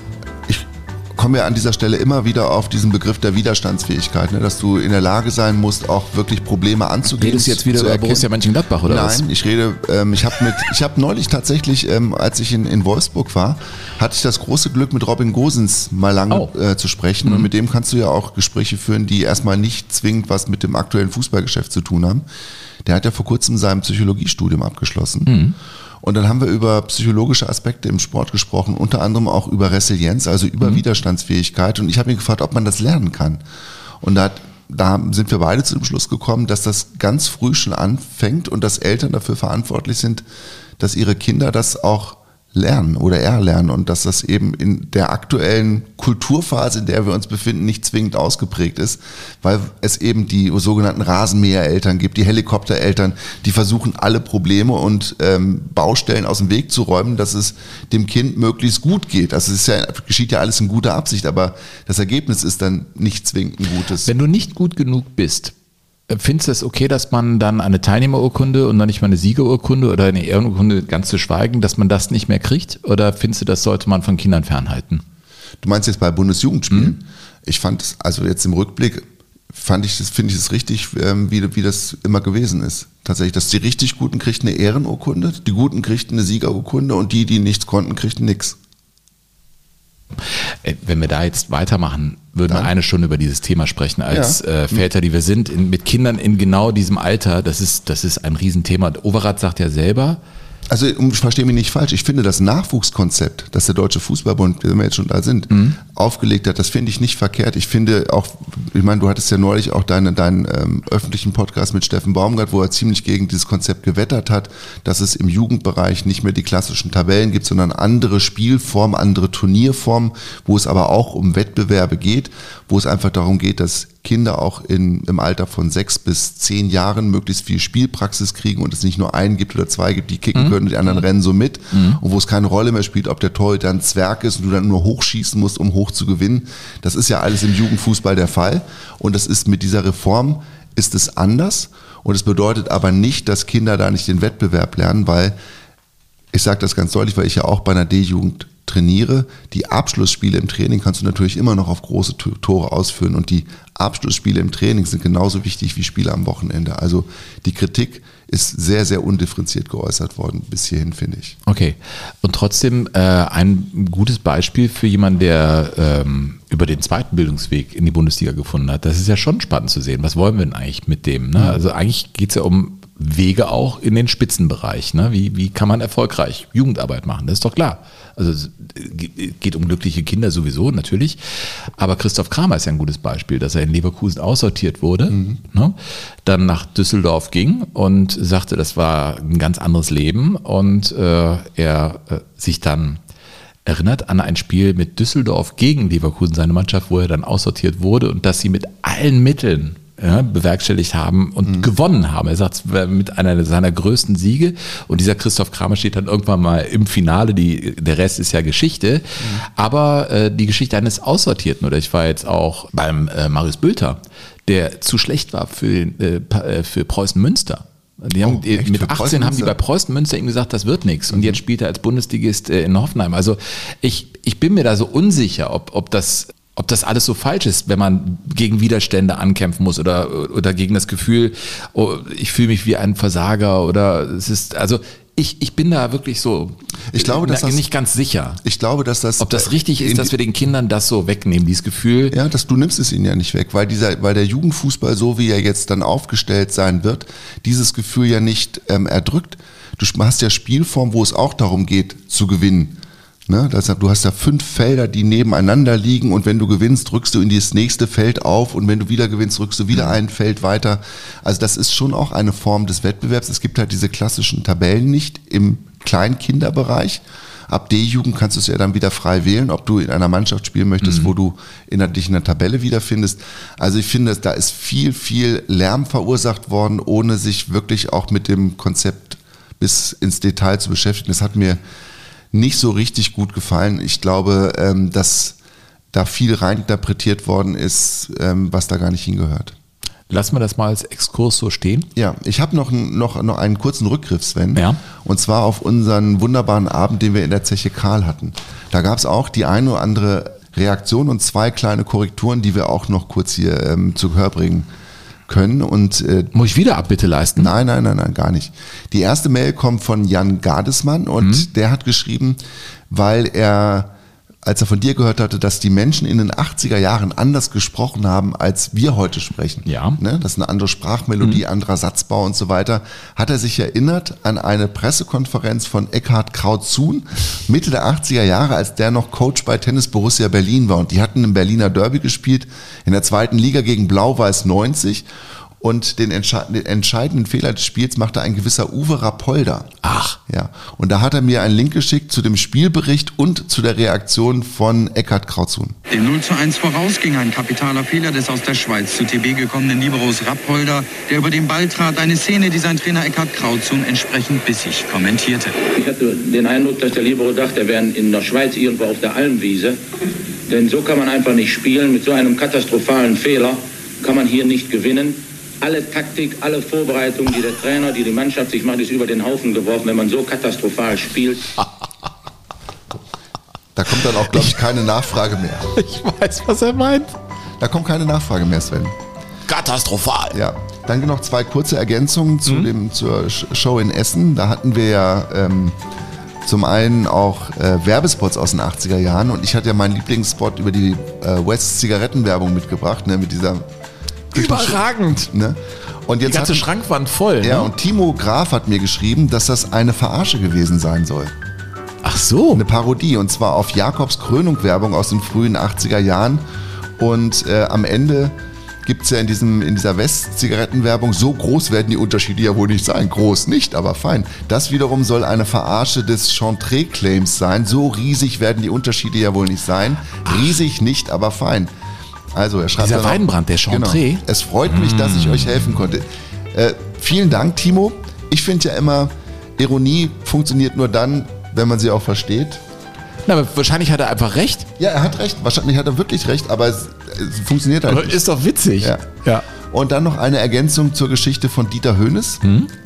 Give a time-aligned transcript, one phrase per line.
[1.16, 4.38] komme ja an dieser Stelle immer wieder auf diesen Begriff der Widerstandsfähigkeit, ne?
[4.38, 7.32] dass du in der Lage sein musst, auch wirklich Probleme anzugehen.
[7.32, 9.20] Redest du jetzt wieder über Borussia Mönchengladbach oder Nein, was?
[9.20, 10.34] Nein, ich rede, ähm, ich habe
[10.72, 13.58] ich habe neulich tatsächlich, ähm, als ich in, in Wolfsburg war,
[13.98, 16.58] hatte ich das große Glück, mit Robin Gosens mal lange oh.
[16.58, 17.30] äh, zu sprechen.
[17.30, 17.36] Mhm.
[17.36, 20.62] Und mit dem kannst du ja auch Gespräche führen, die erstmal nicht zwingend was mit
[20.62, 22.22] dem aktuellen Fußballgeschäft zu tun haben.
[22.86, 25.24] Der hat ja vor kurzem sein Psychologiestudium abgeschlossen.
[25.26, 25.54] Mhm.
[26.06, 30.28] Und dann haben wir über psychologische Aspekte im Sport gesprochen, unter anderem auch über Resilienz,
[30.28, 30.76] also über mhm.
[30.76, 31.80] Widerstandsfähigkeit.
[31.80, 33.40] Und ich habe mich gefragt, ob man das lernen kann.
[34.00, 34.30] Und da,
[34.68, 38.62] da sind wir beide zu dem Schluss gekommen, dass das ganz früh schon anfängt und
[38.62, 40.22] dass Eltern dafür verantwortlich sind,
[40.78, 42.15] dass ihre Kinder das auch
[42.56, 47.26] lernen oder erlernen und dass das eben in der aktuellen Kulturphase, in der wir uns
[47.26, 49.00] befinden, nicht zwingend ausgeprägt ist,
[49.42, 53.12] weil es eben die sogenannten Rasenmähereltern gibt, die Helikoptereltern,
[53.44, 57.54] die versuchen alle Probleme und ähm, Baustellen aus dem Weg zu räumen, dass es
[57.92, 59.34] dem Kind möglichst gut geht.
[59.34, 61.54] Also es ist ja, geschieht ja alles in guter Absicht, aber
[61.86, 64.08] das Ergebnis ist dann nicht zwingend ein gutes.
[64.08, 65.52] Wenn du nicht gut genug bist,
[66.08, 69.90] Findest du es okay, dass man dann eine Teilnehmerurkunde und noch nicht mal eine Siegerurkunde
[69.90, 72.78] oder eine Ehrenurkunde ganz zu schweigen, dass man das nicht mehr kriegt?
[72.84, 75.00] Oder findest du, das sollte man von Kindern fernhalten?
[75.62, 76.84] Du meinst jetzt bei Bundesjugendspielen?
[76.84, 76.98] Mhm.
[77.44, 79.02] Ich fand es, also jetzt im Rückblick,
[79.52, 82.86] fand ich das, finde ich es richtig, ähm, wie, wie das immer gewesen ist.
[83.02, 87.26] Tatsächlich, dass die richtig Guten kriegten eine Ehrenurkunde, die Guten kriegten eine Siegerurkunde und die,
[87.26, 88.58] die nichts konnten, kriegten nichts.
[90.62, 92.66] Äh, Wenn wir da jetzt weitermachen, würden wir Dann?
[92.66, 94.02] eine Stunde über dieses Thema sprechen.
[94.02, 94.64] Als Ja.
[94.64, 98.04] äh, Väter, die wir sind, in, mit Kindern in genau diesem Alter, das ist, das
[98.04, 98.92] ist ein Riesenthema.
[99.02, 100.18] Overath sagt ja selber,
[100.68, 101.92] Also ich verstehe mich nicht falsch.
[101.92, 105.48] Ich finde das Nachwuchskonzept, das der Deutsche Fußballbund, wenn wir jetzt schon da sind,
[105.94, 107.56] aufgelegt hat, das finde ich nicht verkehrt.
[107.56, 108.26] Ich finde auch,
[108.74, 112.52] ich meine, du hattest ja neulich auch deine, deinen ähm, öffentlichen Podcast mit Steffen Baumgart,
[112.52, 114.50] wo er ziemlich gegen dieses Konzept gewettert hat,
[114.84, 120.12] dass es im Jugendbereich nicht mehr die klassischen Tabellen gibt, sondern andere Spielformen, andere Turnierformen,
[120.44, 122.30] wo es aber auch um Wettbewerbe geht,
[122.68, 126.70] wo es einfach darum geht, dass Kinder auch in, im Alter von sechs bis zehn
[126.70, 130.18] Jahren möglichst viel Spielpraxis kriegen und es nicht nur einen gibt oder zwei gibt, die
[130.18, 131.58] kicken können und die anderen rennen so mit.
[132.00, 134.52] Und wo es keine Rolle mehr spielt, ob der Torhüter ein Zwerg ist und du
[134.52, 136.46] dann nur hochschießen musst, um hoch zu gewinnen.
[136.82, 138.62] Das ist ja alles im Jugendfußball der Fall.
[139.00, 140.40] Und das ist mit dieser Reform
[140.76, 141.70] ist es anders.
[142.04, 145.34] Und es bedeutet aber nicht, dass Kinder da nicht den Wettbewerb lernen, weil
[146.30, 149.26] ich sage das ganz deutlich, weil ich ja auch bei einer D-Jugend trainiere.
[149.52, 153.44] Die Abschlussspiele im Training kannst du natürlich immer noch auf große Tore ausführen und die
[153.74, 156.80] Abschlussspiele im Training sind genauso wichtig wie Spiele am Wochenende.
[156.80, 157.04] Also
[157.44, 161.36] die Kritik ist sehr, sehr undifferenziert geäußert worden bis hierhin, finde ich.
[161.46, 161.76] Okay.
[162.22, 167.84] Und trotzdem äh, ein gutes Beispiel für jemanden, der ähm, über den zweiten Bildungsweg in
[167.84, 168.84] die Bundesliga gefunden hat.
[168.84, 170.02] Das ist ja schon spannend zu sehen.
[170.02, 171.30] Was wollen wir denn eigentlich mit dem?
[171.30, 171.50] Ne?
[171.50, 174.94] Also eigentlich geht es ja um Wege auch in den Spitzenbereich.
[174.94, 175.12] Ne?
[175.12, 177.26] Wie, wie kann man erfolgreich Jugendarbeit machen?
[177.26, 177.84] Das ist doch klar.
[178.16, 178.50] Also es
[179.40, 181.18] geht um glückliche Kinder sowieso, natürlich.
[181.76, 185.12] Aber Christoph Kramer ist ja ein gutes Beispiel, dass er in Leverkusen aussortiert wurde,
[185.52, 185.74] ne?
[186.24, 192.00] dann nach Düsseldorf ging und sagte, das war ein ganz anderes Leben und äh, er
[192.08, 192.98] äh, sich dann
[193.66, 198.10] erinnert an ein Spiel mit Düsseldorf gegen Leverkusen, seine Mannschaft, wo er dann aussortiert wurde
[198.10, 202.28] und dass sie mit allen Mitteln ja, bewerkstelligt haben und gewonnen haben.
[202.28, 204.54] Er sagt, mit einer seiner größten Siege
[204.88, 208.42] und dieser Christoph Kramer steht dann irgendwann mal im Finale, die, der Rest ist ja
[208.42, 209.00] Geschichte,
[209.54, 214.00] aber äh, die Geschichte eines Aussortierten oder ich war jetzt auch beim äh, Marius Bülter,
[214.48, 217.66] der zu schlecht war für, äh, äh, für Preußen Münster.
[217.98, 220.66] Die haben, Oh, mit Für 18 Preußen haben die bei Preußen Münster ihm gesagt, das
[220.66, 221.12] wird nichts.
[221.12, 223.14] Und jetzt spielt er als Bundesligist äh, in Hoffenheim.
[223.14, 223.38] Also
[223.80, 227.46] ich, ich bin mir da so unsicher, ob, ob, das, ob das alles so falsch
[227.46, 231.32] ist, wenn man gegen Widerstände ankämpfen muss oder, oder gegen das Gefühl,
[231.74, 234.80] oh, ich fühle mich wie ein Versager oder es ist, also
[235.18, 236.50] ich, ich bin da wirklich so
[236.92, 238.36] Ich glaube, dass na, das- nicht ganz sicher.
[238.44, 239.20] Ich glaube, dass das.
[239.22, 242.14] Ob das richtig in ist, dass wir den Kindern das so wegnehmen, dieses Gefühl.
[242.14, 245.16] Ja, das, du nimmst es ihnen ja nicht weg, weil dieser, weil der Jugendfußball, so
[245.18, 247.06] wie er jetzt dann aufgestellt sein wird,
[247.46, 249.38] dieses Gefühl ja nicht ähm, erdrückt.
[249.78, 252.76] Du hast ja Spielform, wo es auch darum geht, zu gewinnen.
[253.28, 253.48] Ne?
[253.50, 257.20] Das, du hast ja fünf Felder, die nebeneinander liegen und wenn du gewinnst, drückst du
[257.20, 260.44] in das nächste Feld auf und wenn du wieder gewinnst, drückst du wieder ein Feld
[260.44, 260.80] weiter.
[261.24, 263.28] Also das ist schon auch eine Form des Wettbewerbs.
[263.28, 267.00] Es gibt halt diese klassischen Tabellen nicht im Kleinkinderbereich.
[267.48, 270.46] Ab D-Jugend kannst du es ja dann wieder frei wählen, ob du in einer Mannschaft
[270.46, 271.36] spielen möchtest, wo du
[271.68, 273.20] in der, dich in der Tabelle wiederfindest.
[273.58, 278.26] Also ich finde, da ist viel, viel Lärm verursacht worden, ohne sich wirklich auch mit
[278.26, 279.16] dem Konzept
[279.60, 281.08] bis ins Detail zu beschäftigen.
[281.08, 281.56] Das hat mir
[282.32, 283.80] nicht so richtig gut gefallen.
[283.80, 285.36] Ich glaube, ähm, dass
[285.92, 289.54] da viel reininterpretiert worden ist, ähm, was da gar nicht hingehört.
[290.08, 291.84] Lassen wir das mal als Exkurs so stehen.
[291.96, 294.56] Ja, ich habe noch, noch, noch einen kurzen Rückgriff, Sven.
[294.56, 294.76] Ja.
[295.04, 298.32] Und zwar auf unseren wunderbaren Abend, den wir in der Zeche Karl hatten.
[298.70, 302.68] Da gab es auch die eine oder andere Reaktion und zwei kleine Korrekturen, die wir
[302.68, 304.66] auch noch kurz hier ähm, zu Gehör bringen
[305.28, 305.62] können.
[305.62, 307.42] Und äh, Muss ich wieder Abbitte leisten?
[307.42, 308.52] Nein, nein, nein, nein, gar nicht.
[308.92, 311.52] Die erste Mail kommt von Jan Gardesmann und Mhm.
[311.54, 312.36] der hat geschrieben,
[312.90, 313.95] weil er,
[314.46, 318.06] als er von dir gehört hatte, dass die Menschen in den 80er Jahren anders gesprochen
[318.06, 319.62] haben, als wir heute sprechen.
[319.66, 319.90] Ja.
[319.90, 319.96] Mhm.
[320.00, 320.18] Ne?
[320.22, 322.82] Das ist eine andere Sprachmelodie, anderer Satzbau und so weiter.
[323.16, 327.02] Hat er sich erinnert an eine Pressekonferenz von Eckhard Kraut-Zun,
[327.48, 330.78] Mitte der 80er Jahre, als der noch Coach bei Tennis Borussia Berlin war.
[330.78, 332.46] Und die hatten im Berliner Derby gespielt,
[332.84, 335.04] in der zweiten Liga gegen Blau-Weiß 90.
[335.66, 339.64] Und den, entsche den entscheidenden Fehler des Spiels machte ein gewisser Uwe Rapolda.
[339.82, 340.20] Ach.
[340.32, 340.50] Ja.
[340.78, 344.44] Und da hat er mir einen Link geschickt zu dem Spielbericht und zu der Reaktion
[344.44, 345.70] von Eckhard Krautzun.
[345.92, 349.36] Dem 0 zu 1 voraus ging ein kapitaler Fehler des aus der Schweiz zu TB
[349.36, 351.98] gekommenen Liberos Rappolder, der über den Ball trat.
[351.98, 355.50] Eine Szene, die sein Trainer Eckhard Krautzun entsprechend bissig kommentierte.
[355.76, 359.00] Ich hatte den Eindruck, dass der Libero dachte, er wäre in der Schweiz irgendwo auf
[359.00, 359.76] der Almwiese.
[360.48, 361.92] Denn so kann man einfach nicht spielen.
[361.92, 363.56] Mit so einem katastrophalen Fehler
[364.04, 365.25] kann man hier nicht gewinnen.
[365.60, 369.24] Alle Taktik, alle Vorbereitungen, die der Trainer, die die Mannschaft sich macht, ist über den
[369.24, 371.38] Haufen geworfen, wenn man so katastrophal spielt.
[373.74, 375.58] Da kommt dann auch, glaube ich, keine Nachfrage mehr.
[375.76, 377.06] Ich weiß, was er meint.
[377.60, 378.86] Da kommt keine Nachfrage mehr, Sven.
[379.46, 380.30] Katastrophal.
[380.36, 380.54] Ja.
[380.86, 384.34] Dann noch zwei kurze Ergänzungen zu dem, zur Sh- Show in Essen.
[384.34, 385.72] Da hatten wir ja ähm,
[386.46, 390.58] zum einen auch äh, Werbespots aus den 80er Jahren und ich hatte ja meinen Lieblingsspot
[390.58, 390.92] über die
[391.22, 393.56] äh, West Zigarettenwerbung mitgebracht, ne, mit dieser
[394.44, 395.34] Überragend.
[395.34, 395.54] ne?
[396.06, 397.44] Und Die jetzt ganze hat, Schrankwand voll.
[397.44, 397.62] ja, ne?
[397.62, 401.26] und Timo Graf hat mir geschrieben, dass das eine Verarsche gewesen sein soll.
[402.02, 402.52] Ach so.
[402.52, 406.38] Eine Parodie und zwar auf Jakobs Krönung Werbung aus den frühen 80er Jahren
[406.98, 408.30] und äh, am Ende
[408.86, 412.68] gibt es ja in, diesem, in dieser West-Zigarettenwerbung, so groß werden die Unterschiede ja wohl
[412.68, 413.10] nicht sein.
[413.10, 414.24] Groß nicht, aber fein.
[414.46, 417.66] Das wiederum soll eine Verarsche des Chantre-Claims sein.
[417.66, 419.96] So riesig werden die Unterschiede ja wohl nicht sein.
[420.38, 421.66] Riesig nicht, aber fein.
[422.36, 423.98] Also er schreibt Dieser dann Weidenbrand, der Chantre?
[423.98, 424.18] Genau.
[424.26, 426.02] Es freut mich, dass ich euch helfen konnte.
[426.54, 427.92] Äh, vielen Dank, Timo.
[428.30, 429.08] Ich finde ja immer,
[429.58, 432.58] Ironie funktioniert nur dann, wenn man sie auch versteht.
[433.26, 434.66] Na, aber wahrscheinlich hat er einfach recht.
[434.78, 435.38] Ja, er hat recht.
[435.42, 438.14] Wahrscheinlich hat er wirklich recht, aber es, es funktioniert halt Aber nicht.
[438.14, 438.84] ist doch witzig.
[438.84, 438.98] Ja.
[439.24, 439.42] ja.
[439.72, 442.38] Und dann noch eine Ergänzung zur Geschichte von Dieter Höhnes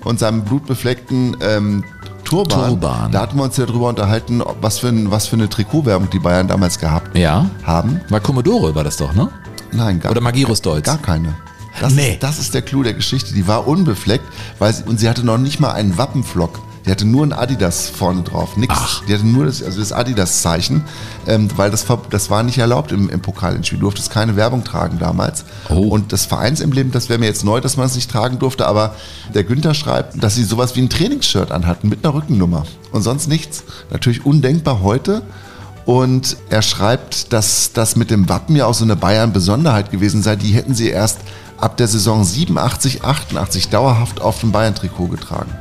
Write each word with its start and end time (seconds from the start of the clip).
und 0.05 0.19
seinem 0.19 0.45
blutbefleckten 0.45 1.37
ähm, 1.43 1.85
Turban. 2.31 2.69
Turban. 2.69 3.13
Da 3.13 3.21
hatten 3.21 3.37
wir 3.37 3.43
uns 3.45 3.57
ja 3.57 3.67
drüber 3.67 3.89
unterhalten, 3.89 4.43
was 4.61 4.79
für, 4.79 4.89
ein, 4.89 5.11
was 5.11 5.27
für 5.27 5.37
eine 5.37 5.49
Trikotwerbung 5.49 6.09
die 6.11 6.19
Bayern 6.21 6.49
damals 6.49 6.79
gehabt 6.79 7.17
Ja. 7.19 7.47
haben. 7.65 8.01
War 8.09 8.21
Commodore, 8.21 8.75
war 8.75 8.85
das 8.85 8.97
doch, 8.97 9.13
ne? 9.15 9.29
Nein, 9.73 10.01
gar 10.01 10.11
Oder 10.13 10.21
Magirus 10.21 10.63
Deutz. 10.63 10.87
Gar 10.87 10.99
keine. 10.99 11.35
Das, 11.81 11.95
Nee. 11.95 12.13
ist, 12.15 12.23
das 12.23 12.39
ist 12.39 12.55
der 12.55 12.63
Clou 12.63 12.83
der 12.83 12.95
Geschichte. 12.95 13.33
Die 13.35 13.47
war 13.47 13.67
unbefleckt 13.67 14.25
weil 14.59 14.73
sie, 14.73 14.83
und 14.85 14.99
sie 14.99 15.09
hatte 15.09 15.25
noch 15.25 15.39
nicht 15.39 15.61
mal 15.61 15.73
einen 15.73 15.97
Wappenflock. 15.99 16.59
Die 16.91 16.93
hatte 16.93 17.07
nur 17.07 17.25
ein 17.25 17.33
Adidas 17.33 17.89
vorne 17.89 18.23
drauf, 18.23 18.57
nix. 18.57 18.75
Ach. 18.77 19.05
Die 19.07 19.15
hatte 19.15 19.25
nur 19.25 19.47
das, 19.47 19.63
also 19.63 19.79
das 19.79 19.93
Adidas-Zeichen, 19.93 20.83
ähm, 21.29 21.49
weil 21.55 21.71
das, 21.71 21.87
das 22.11 22.31
war 22.31 22.43
nicht 22.43 22.59
erlaubt 22.59 22.91
im, 22.91 23.09
im 23.09 23.21
Pokalendspiel. 23.21 23.79
Du 23.79 23.83
durftest 23.83 24.11
keine 24.11 24.35
Werbung 24.35 24.65
tragen 24.65 24.99
damals. 24.99 25.45
Oh. 25.69 25.87
Und 25.87 26.13
das 26.13 26.27
Vereinsemblem, 26.27 26.91
das 26.91 27.09
wäre 27.09 27.21
mir 27.21 27.27
jetzt 27.27 27.45
neu, 27.45 27.61
dass 27.61 27.77
man 27.77 27.87
es 27.87 27.95
nicht 27.95 28.11
tragen 28.11 28.41
durfte, 28.41 28.67
aber 28.67 28.97
der 29.33 29.45
Günther 29.45 29.73
schreibt, 29.75 30.21
dass 30.21 30.35
sie 30.35 30.43
sowas 30.43 30.75
wie 30.75 30.81
ein 30.81 30.91
Trainingsshirt 30.91 31.53
anhatten 31.53 31.89
mit 31.89 32.05
einer 32.05 32.13
Rückennummer 32.13 32.65
und 32.91 33.03
sonst 33.03 33.29
nichts. 33.29 33.63
Natürlich 33.93 34.27
undenkbar 34.27 34.83
heute. 34.83 35.23
Und 35.87 36.39
er 36.49 36.63
schreibt, 36.63 37.33
dass 37.33 37.71
das 37.73 37.95
mit 37.95 38.11
dem 38.11 38.29
Wappen 38.29 38.57
ja 38.57 38.67
auch 38.67 38.75
so 38.75 38.83
eine 38.83 38.97
Bayern-Besonderheit 38.97 39.93
gewesen 39.93 40.25
sei. 40.25 40.35
Die 40.35 40.51
hätten 40.51 40.75
sie 40.75 40.89
erst 40.89 41.19
ab 41.57 41.77
der 41.77 41.87
Saison 41.87 42.25
87, 42.25 43.05
88 43.05 43.69
dauerhaft 43.69 44.21
auf 44.21 44.41
dem 44.41 44.51
Bayern-Trikot 44.51 45.07
getragen. 45.07 45.53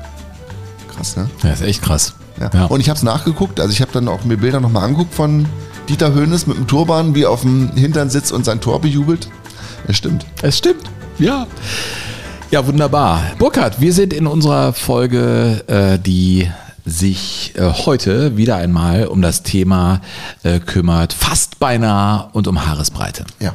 Krass, 0.99 1.15
ne? 1.15 1.29
Ja, 1.43 1.51
ist 1.51 1.61
echt 1.61 1.81
krass. 1.81 2.13
Ja. 2.41 2.49
Ja. 2.53 2.65
Und 2.65 2.81
ich 2.81 2.89
habe 2.89 2.97
es 2.97 3.03
nachgeguckt, 3.03 3.61
also 3.61 3.71
ich 3.71 3.79
habe 3.79 3.93
dann 3.93 4.09
auch 4.09 4.25
mir 4.25 4.35
Bilder 4.35 4.59
nochmal 4.59 4.83
angeguckt 4.83 5.13
von 5.13 5.45
Dieter 5.87 6.13
Höhnes 6.13 6.45
mit 6.45 6.57
dem 6.57 6.67
Turban, 6.67 7.15
wie 7.15 7.23
er 7.23 7.31
auf 7.31 7.39
dem 7.39 7.71
Hintern 7.71 8.09
sitzt 8.09 8.33
und 8.33 8.43
sein 8.43 8.59
Tor 8.59 8.81
bejubelt. 8.81 9.29
Es 9.87 9.95
stimmt. 9.95 10.25
Es 10.41 10.57
stimmt. 10.57 10.83
Ja. 11.17 11.47
Ja, 12.51 12.67
wunderbar. 12.67 13.23
Burkhard, 13.37 13.79
wir 13.79 13.93
sind 13.93 14.11
in 14.11 14.27
unserer 14.27 14.73
Folge, 14.73 15.63
äh, 15.67 15.99
die 15.99 16.49
sich 16.85 17.53
äh, 17.55 17.61
heute 17.61 18.35
wieder 18.35 18.57
einmal 18.57 19.07
um 19.07 19.21
das 19.21 19.43
Thema 19.43 20.01
äh, 20.43 20.59
kümmert, 20.59 21.13
fast 21.13 21.59
beinahe 21.59 22.27
und 22.33 22.45
um 22.49 22.65
Haaresbreite. 22.65 23.23
Ja. 23.39 23.53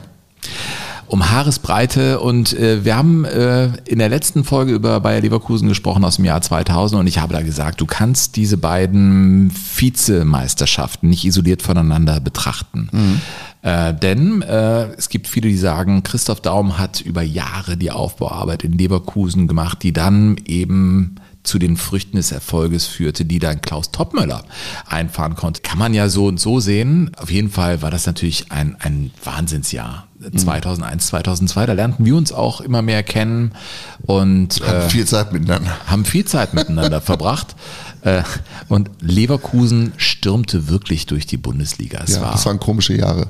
Um 1.14 1.30
Haaresbreite 1.30 2.18
und 2.18 2.58
äh, 2.58 2.84
wir 2.84 2.96
haben 2.96 3.24
äh, 3.24 3.66
in 3.84 4.00
der 4.00 4.08
letzten 4.08 4.42
Folge 4.42 4.72
über 4.72 4.98
Bayer 4.98 5.20
Leverkusen 5.20 5.68
gesprochen 5.68 6.04
aus 6.04 6.16
dem 6.16 6.24
Jahr 6.24 6.40
2000 6.40 6.98
und 6.98 7.06
ich 7.06 7.18
habe 7.18 7.32
da 7.32 7.42
gesagt, 7.42 7.80
du 7.80 7.86
kannst 7.86 8.34
diese 8.34 8.58
beiden 8.58 9.52
Vizemeisterschaften 9.76 11.08
nicht 11.08 11.24
isoliert 11.24 11.62
voneinander 11.62 12.18
betrachten. 12.18 13.20
Äh, 13.62 13.94
denn 13.94 14.42
äh, 14.42 14.86
es 14.94 15.08
gibt 15.08 15.28
viele, 15.28 15.48
die 15.48 15.56
sagen, 15.56 16.02
Christoph 16.02 16.40
Daum 16.40 16.78
hat 16.78 17.00
über 17.00 17.22
Jahre 17.22 17.76
die 17.76 17.92
Aufbauarbeit 17.92 18.64
in 18.64 18.72
Leverkusen 18.72 19.46
gemacht, 19.46 19.84
die 19.84 19.92
dann 19.92 20.36
eben 20.46 21.14
zu 21.44 21.58
den 21.58 21.76
Früchten 21.76 22.16
des 22.16 22.32
Erfolges 22.32 22.86
führte, 22.86 23.24
die 23.24 23.38
dann 23.38 23.60
Klaus 23.60 23.90
Toppmöller 23.92 24.44
einfahren 24.86 25.36
konnte. 25.36 25.60
Kann 25.62 25.78
man 25.78 25.94
ja 25.94 26.08
so 26.08 26.26
und 26.26 26.40
so 26.40 26.58
sehen. 26.58 27.12
Auf 27.18 27.30
jeden 27.30 27.50
Fall 27.50 27.82
war 27.82 27.90
das 27.90 28.06
natürlich 28.06 28.50
ein, 28.50 28.76
ein 28.80 29.10
Wahnsinnsjahr. 29.22 30.08
2001, 30.36 31.08
2002, 31.08 31.66
da 31.66 31.72
lernten 31.74 32.04
wir 32.06 32.16
uns 32.16 32.32
auch 32.32 32.62
immer 32.62 32.80
mehr 32.80 33.02
kennen 33.02 33.52
und 34.02 34.58
äh, 34.62 34.64
Haben 34.64 34.90
viel 34.90 35.04
Zeit 35.06 35.32
miteinander. 35.34 35.76
haben 35.86 36.04
viel 36.06 36.24
Zeit 36.24 36.54
miteinander 36.54 37.00
verbracht. 37.02 37.54
Äh, 38.00 38.22
und 38.68 38.88
Leverkusen 39.00 39.92
stürmte 39.98 40.68
wirklich 40.68 41.04
durch 41.06 41.26
die 41.26 41.36
Bundesliga. 41.36 42.00
Es 42.04 42.14
Ja, 42.16 42.22
war, 42.22 42.32
das 42.32 42.46
waren 42.46 42.58
komische 42.58 42.96
Jahre. 42.96 43.26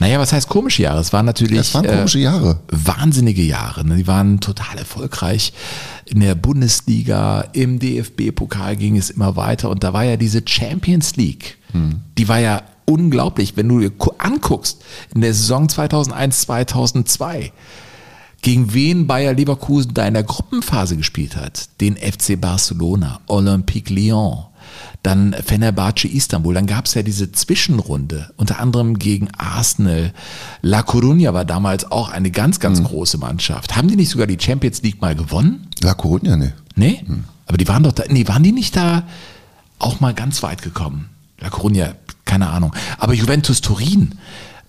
naja, 0.00 0.18
was 0.18 0.32
heißt 0.32 0.48
komische 0.48 0.82
Jahre? 0.82 1.00
Es 1.00 1.12
waren 1.12 1.26
natürlich 1.26 1.58
Es 1.60 1.74
waren 1.74 1.84
äh, 1.84 1.94
komische 1.94 2.18
Jahre. 2.18 2.58
wahnsinnige 2.72 3.42
Jahre. 3.42 3.84
Ne? 3.86 3.96
Die 3.96 4.06
waren 4.08 4.40
total 4.40 4.78
erfolgreich. 4.78 5.52
In 6.12 6.20
der 6.20 6.34
Bundesliga, 6.34 7.42
im 7.52 7.78
DFB-Pokal 7.78 8.74
ging 8.76 8.96
es 8.96 9.10
immer 9.10 9.36
weiter. 9.36 9.70
Und 9.70 9.84
da 9.84 9.92
war 9.92 10.04
ja 10.04 10.16
diese 10.16 10.42
Champions 10.46 11.14
League. 11.16 11.56
Die 12.18 12.28
war 12.28 12.40
ja 12.40 12.62
unglaublich, 12.84 13.56
wenn 13.56 13.68
du 13.68 13.78
dir 13.78 13.90
gu- 13.90 14.10
anguckst, 14.18 14.82
in 15.14 15.20
der 15.20 15.32
Saison 15.34 15.68
2001, 15.68 16.40
2002, 16.40 17.52
gegen 18.42 18.74
wen 18.74 19.06
Bayer 19.06 19.34
Leverkusen 19.34 19.94
da 19.94 20.04
in 20.08 20.14
der 20.14 20.24
Gruppenphase 20.24 20.96
gespielt 20.96 21.36
hat. 21.36 21.68
Den 21.80 21.96
FC 21.96 22.40
Barcelona, 22.40 23.20
Olympique 23.28 23.94
Lyon, 23.94 24.46
dann 25.02 25.34
Fenerbahce 25.34 26.08
Istanbul. 26.08 26.54
Dann 26.54 26.66
gab 26.66 26.86
es 26.86 26.94
ja 26.94 27.02
diese 27.02 27.32
Zwischenrunde, 27.32 28.30
unter 28.36 28.60
anderem 28.60 28.98
gegen 28.98 29.28
Arsenal. 29.36 30.12
La 30.62 30.80
Coruña 30.80 31.32
war 31.32 31.44
damals 31.44 31.90
auch 31.90 32.10
eine 32.10 32.30
ganz, 32.30 32.60
ganz 32.60 32.82
große 32.82 33.18
Mannschaft. 33.18 33.76
Haben 33.76 33.88
die 33.88 33.96
nicht 33.96 34.10
sogar 34.10 34.26
die 34.26 34.38
Champions 34.38 34.82
League 34.82 35.00
mal 35.00 35.14
gewonnen? 35.14 35.68
La 35.80 35.92
Coruña, 35.92 36.36
ne. 36.36 36.52
Nee? 36.74 37.02
Aber 37.46 37.56
die 37.56 37.66
waren 37.66 37.82
doch 37.82 37.92
da, 37.92 38.04
nee, 38.08 38.28
waren 38.28 38.42
die 38.42 38.52
nicht 38.52 38.76
da 38.76 39.04
auch 39.78 40.00
mal 40.00 40.14
ganz 40.14 40.42
weit 40.42 40.62
gekommen? 40.62 41.08
La 41.40 41.48
Coruña, 41.48 41.94
keine 42.24 42.50
Ahnung. 42.50 42.74
Aber 42.98 43.14
Juventus 43.14 43.60
Turin 43.60 44.18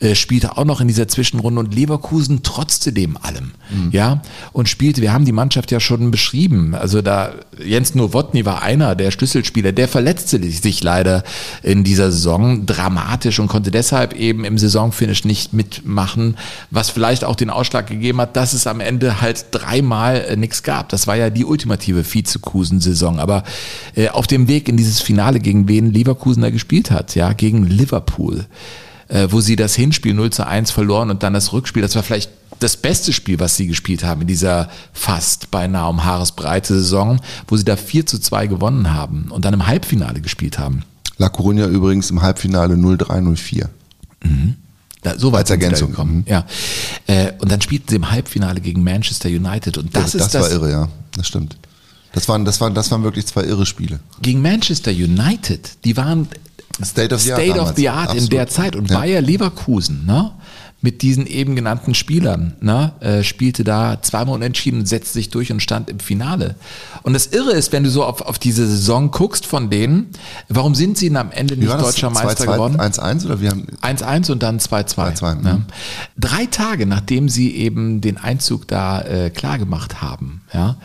äh, 0.02 0.16
spielte 0.16 0.58
auch 0.58 0.66
noch 0.66 0.82
in 0.82 0.88
dieser 0.88 1.08
Zwischenrunde 1.08 1.60
und 1.60 1.76
Leverkusen 1.76 2.42
trotzdem 2.44 3.18
allem. 3.22 3.52
Ja, 3.92 4.22
und 4.52 4.68
spielte, 4.68 5.02
wir 5.02 5.14
haben 5.14 5.26
die 5.26 5.32
Mannschaft 5.32 5.72
ja 5.72 5.80
schon 5.80 6.12
beschrieben. 6.12 6.76
Also 6.76 7.02
da, 7.02 7.34
Jens 7.64 7.96
Nowotny 7.96 8.46
war 8.46 8.62
einer 8.64 8.96
der 8.96 9.12
Schlüsselspieler, 9.12 9.72
der 9.72 9.88
verletzte 9.88 10.42
sich 10.44 10.84
leider 10.84 11.24
in 11.64 11.84
dieser 11.84 12.12
Saison 12.12 12.66
dramatisch 12.66 13.40
und 13.40 13.48
konnte 13.48 13.72
deshalb 13.72 14.14
eben 14.14 14.44
im 14.44 14.58
Saisonfinish 14.58 15.24
nicht 15.24 15.54
mitmachen, 15.54 16.36
was 16.70 16.90
vielleicht 16.90 17.24
auch 17.24 17.36
den 17.36 17.50
Ausschlag 17.50 17.88
gegeben 17.88 18.20
hat, 18.22 18.36
dass 18.36 18.54
es 18.54 18.68
am 18.68 18.80
Ende 18.80 19.22
halt 19.22 19.46
dreimal 19.52 20.18
äh, 20.18 20.36
nichts 20.36 20.64
gab. 20.64 20.90
Das 20.90 21.08
war 21.08 21.16
ja 21.16 21.30
die 21.30 21.46
ultimative 21.46 22.04
Vizekusen-Saison. 22.04 23.20
Aber 23.20 23.44
äh, 23.96 24.10
auf 24.10 24.28
dem 24.28 24.48
Weg 24.48 24.68
in 24.68 24.78
dieses 24.78 25.00
Finale, 25.00 25.40
gegen 25.40 25.68
wen 25.68 25.92
Leverkusen 25.94 26.42
da 26.42 26.50
gespielt 26.50 26.92
hat, 26.92 27.16
ja, 27.16 27.34
gegen 27.34 27.66
Liverpool, 27.68 28.48
äh, 29.12 29.28
wo 29.30 29.42
sie 29.42 29.56
das 29.56 29.76
Hinspiel 29.76 30.14
0 30.14 30.32
zu 30.32 30.48
1 30.48 30.72
verloren 30.72 31.10
und 31.10 31.22
dann 31.24 31.34
das 31.34 31.52
Rückspiel, 31.54 31.82
das 31.82 31.96
war 31.96 32.04
vielleicht 32.04 32.32
das 32.60 32.78
beste 32.78 33.12
Spiel, 33.12 33.40
was 33.40 33.58
sie 33.58 33.68
gespielt 33.68 34.04
haben 34.04 34.22
in 34.22 34.28
dieser 34.28 34.70
fast 34.94 35.52
beinahe 35.52 35.90
um 35.90 36.04
Haaresbreite 36.06 36.76
Saison, 36.76 37.20
wo 37.48 37.58
sie 37.58 37.64
da 37.66 37.76
4 37.76 38.06
zu 38.06 38.20
2 38.20 38.48
gewonnen 38.48 38.94
haben 38.94 39.28
und 39.30 39.46
dann 39.46 39.54
im 39.54 39.68
Halbfinale 39.68 40.22
gespielt 40.22 40.58
haben. 40.60 40.84
La 41.18 41.28
Coruña 41.28 41.68
übrigens 41.68 42.10
im 42.10 42.22
Halbfinale 42.22 42.76
0-3-0-4. 42.76 43.68
Da, 45.04 45.18
so 45.18 45.32
weit 45.32 45.40
Als 45.40 45.48
da 45.50 45.54
Ergänzung, 45.56 45.90
gekommen. 45.92 46.18
mhm. 46.18 46.24
Ja. 46.28 46.46
Äh, 47.08 47.34
und 47.40 47.52
dann 47.52 47.60
spielten 47.62 47.88
sie 47.90 47.96
im 47.96 48.12
Halbfinale 48.12 48.62
gegen 48.62 48.84
Manchester 48.84 49.30
United 49.30 49.78
und 49.80 49.96
das, 49.96 50.12
das 50.12 50.16
ist 50.16 50.36
das 50.36 50.44
war 50.44 50.52
irre, 50.52 50.72
ja. 50.72 50.88
Das 51.16 51.28
stimmt. 51.28 51.58
Das 52.14 52.28
waren, 52.28 52.46
das 52.46 52.62
waren, 52.62 52.76
das 52.76 52.92
waren 52.92 53.04
wirklich 53.04 53.26
zwei 53.26 53.44
irre 53.46 53.66
Spiele. 53.66 54.00
gegen 54.22 54.42
Manchester 54.42 54.92
United. 54.92 55.72
Die 55.86 55.98
waren 55.98 56.28
State 56.84 57.14
of 57.14 57.22
the 57.22 57.34
Art 57.34 57.42
State 57.42 57.60
of 57.60 57.74
the 57.76 57.90
Art 57.90 58.16
in 58.16 58.30
der 58.30 58.48
Zeit. 58.48 58.76
Und 58.76 58.90
Ja. 58.90 59.00
Bayer 59.00 59.22
Leverkusen, 59.22 60.06
ne? 60.06 60.32
Mit 60.84 61.04
diesen 61.04 61.28
eben 61.28 61.56
genannten 61.56 61.94
Spielern, 61.94 62.56
ne, 62.60 62.94
äh, 63.02 63.22
spielte 63.22 63.64
da 63.64 64.02
zweimal 64.02 64.34
unentschieden 64.34 64.80
und 64.80 64.88
setzte 64.88 65.14
sich 65.14 65.30
durch 65.30 65.52
und 65.52 65.62
stand 65.62 65.92
im 65.92 66.00
Finale. 66.00 66.56
Und 67.04 67.14
das 67.14 67.28
Irre 67.28 67.52
ist, 67.52 67.72
wenn 67.72 67.84
du 67.84 67.92
so 67.92 68.04
auf, 68.04 68.22
auf 68.22 68.40
diese 68.40 68.66
Saison 68.66 69.12
guckst 69.12 69.46
von 69.46 69.70
denen, 69.70 70.08
warum 70.50 70.74
sind 70.74 70.98
sie 70.98 71.10
denn 71.10 71.18
am 71.18 71.32
Ende 71.32 71.56
nicht 71.56 71.72
deutscher 71.72 72.10
Meister 72.10 72.46
2-2, 72.46 72.54
geworden? 72.54 72.78
1-1 72.80 73.26
oder 73.26 73.40
wir 73.40 73.52
haben 73.52 73.68
1-1 73.84 74.32
und 74.32 74.42
dann 74.42 74.58
2-2. 74.58 75.18
2-2, 75.18 75.42
ne? 75.44 75.54
mhm. 75.54 75.66
Drei 76.18 76.48
Tage 76.48 76.88
nachdem 76.88 77.30
sie 77.30 77.56
eben 77.58 78.02
den 78.02 78.18
Einzug 78.18 78.68
da 78.68 79.02
äh, 79.02 79.30
klar 79.30 79.60
gemacht 79.60 80.02
haben, 80.02 80.42
ja, 80.52 80.78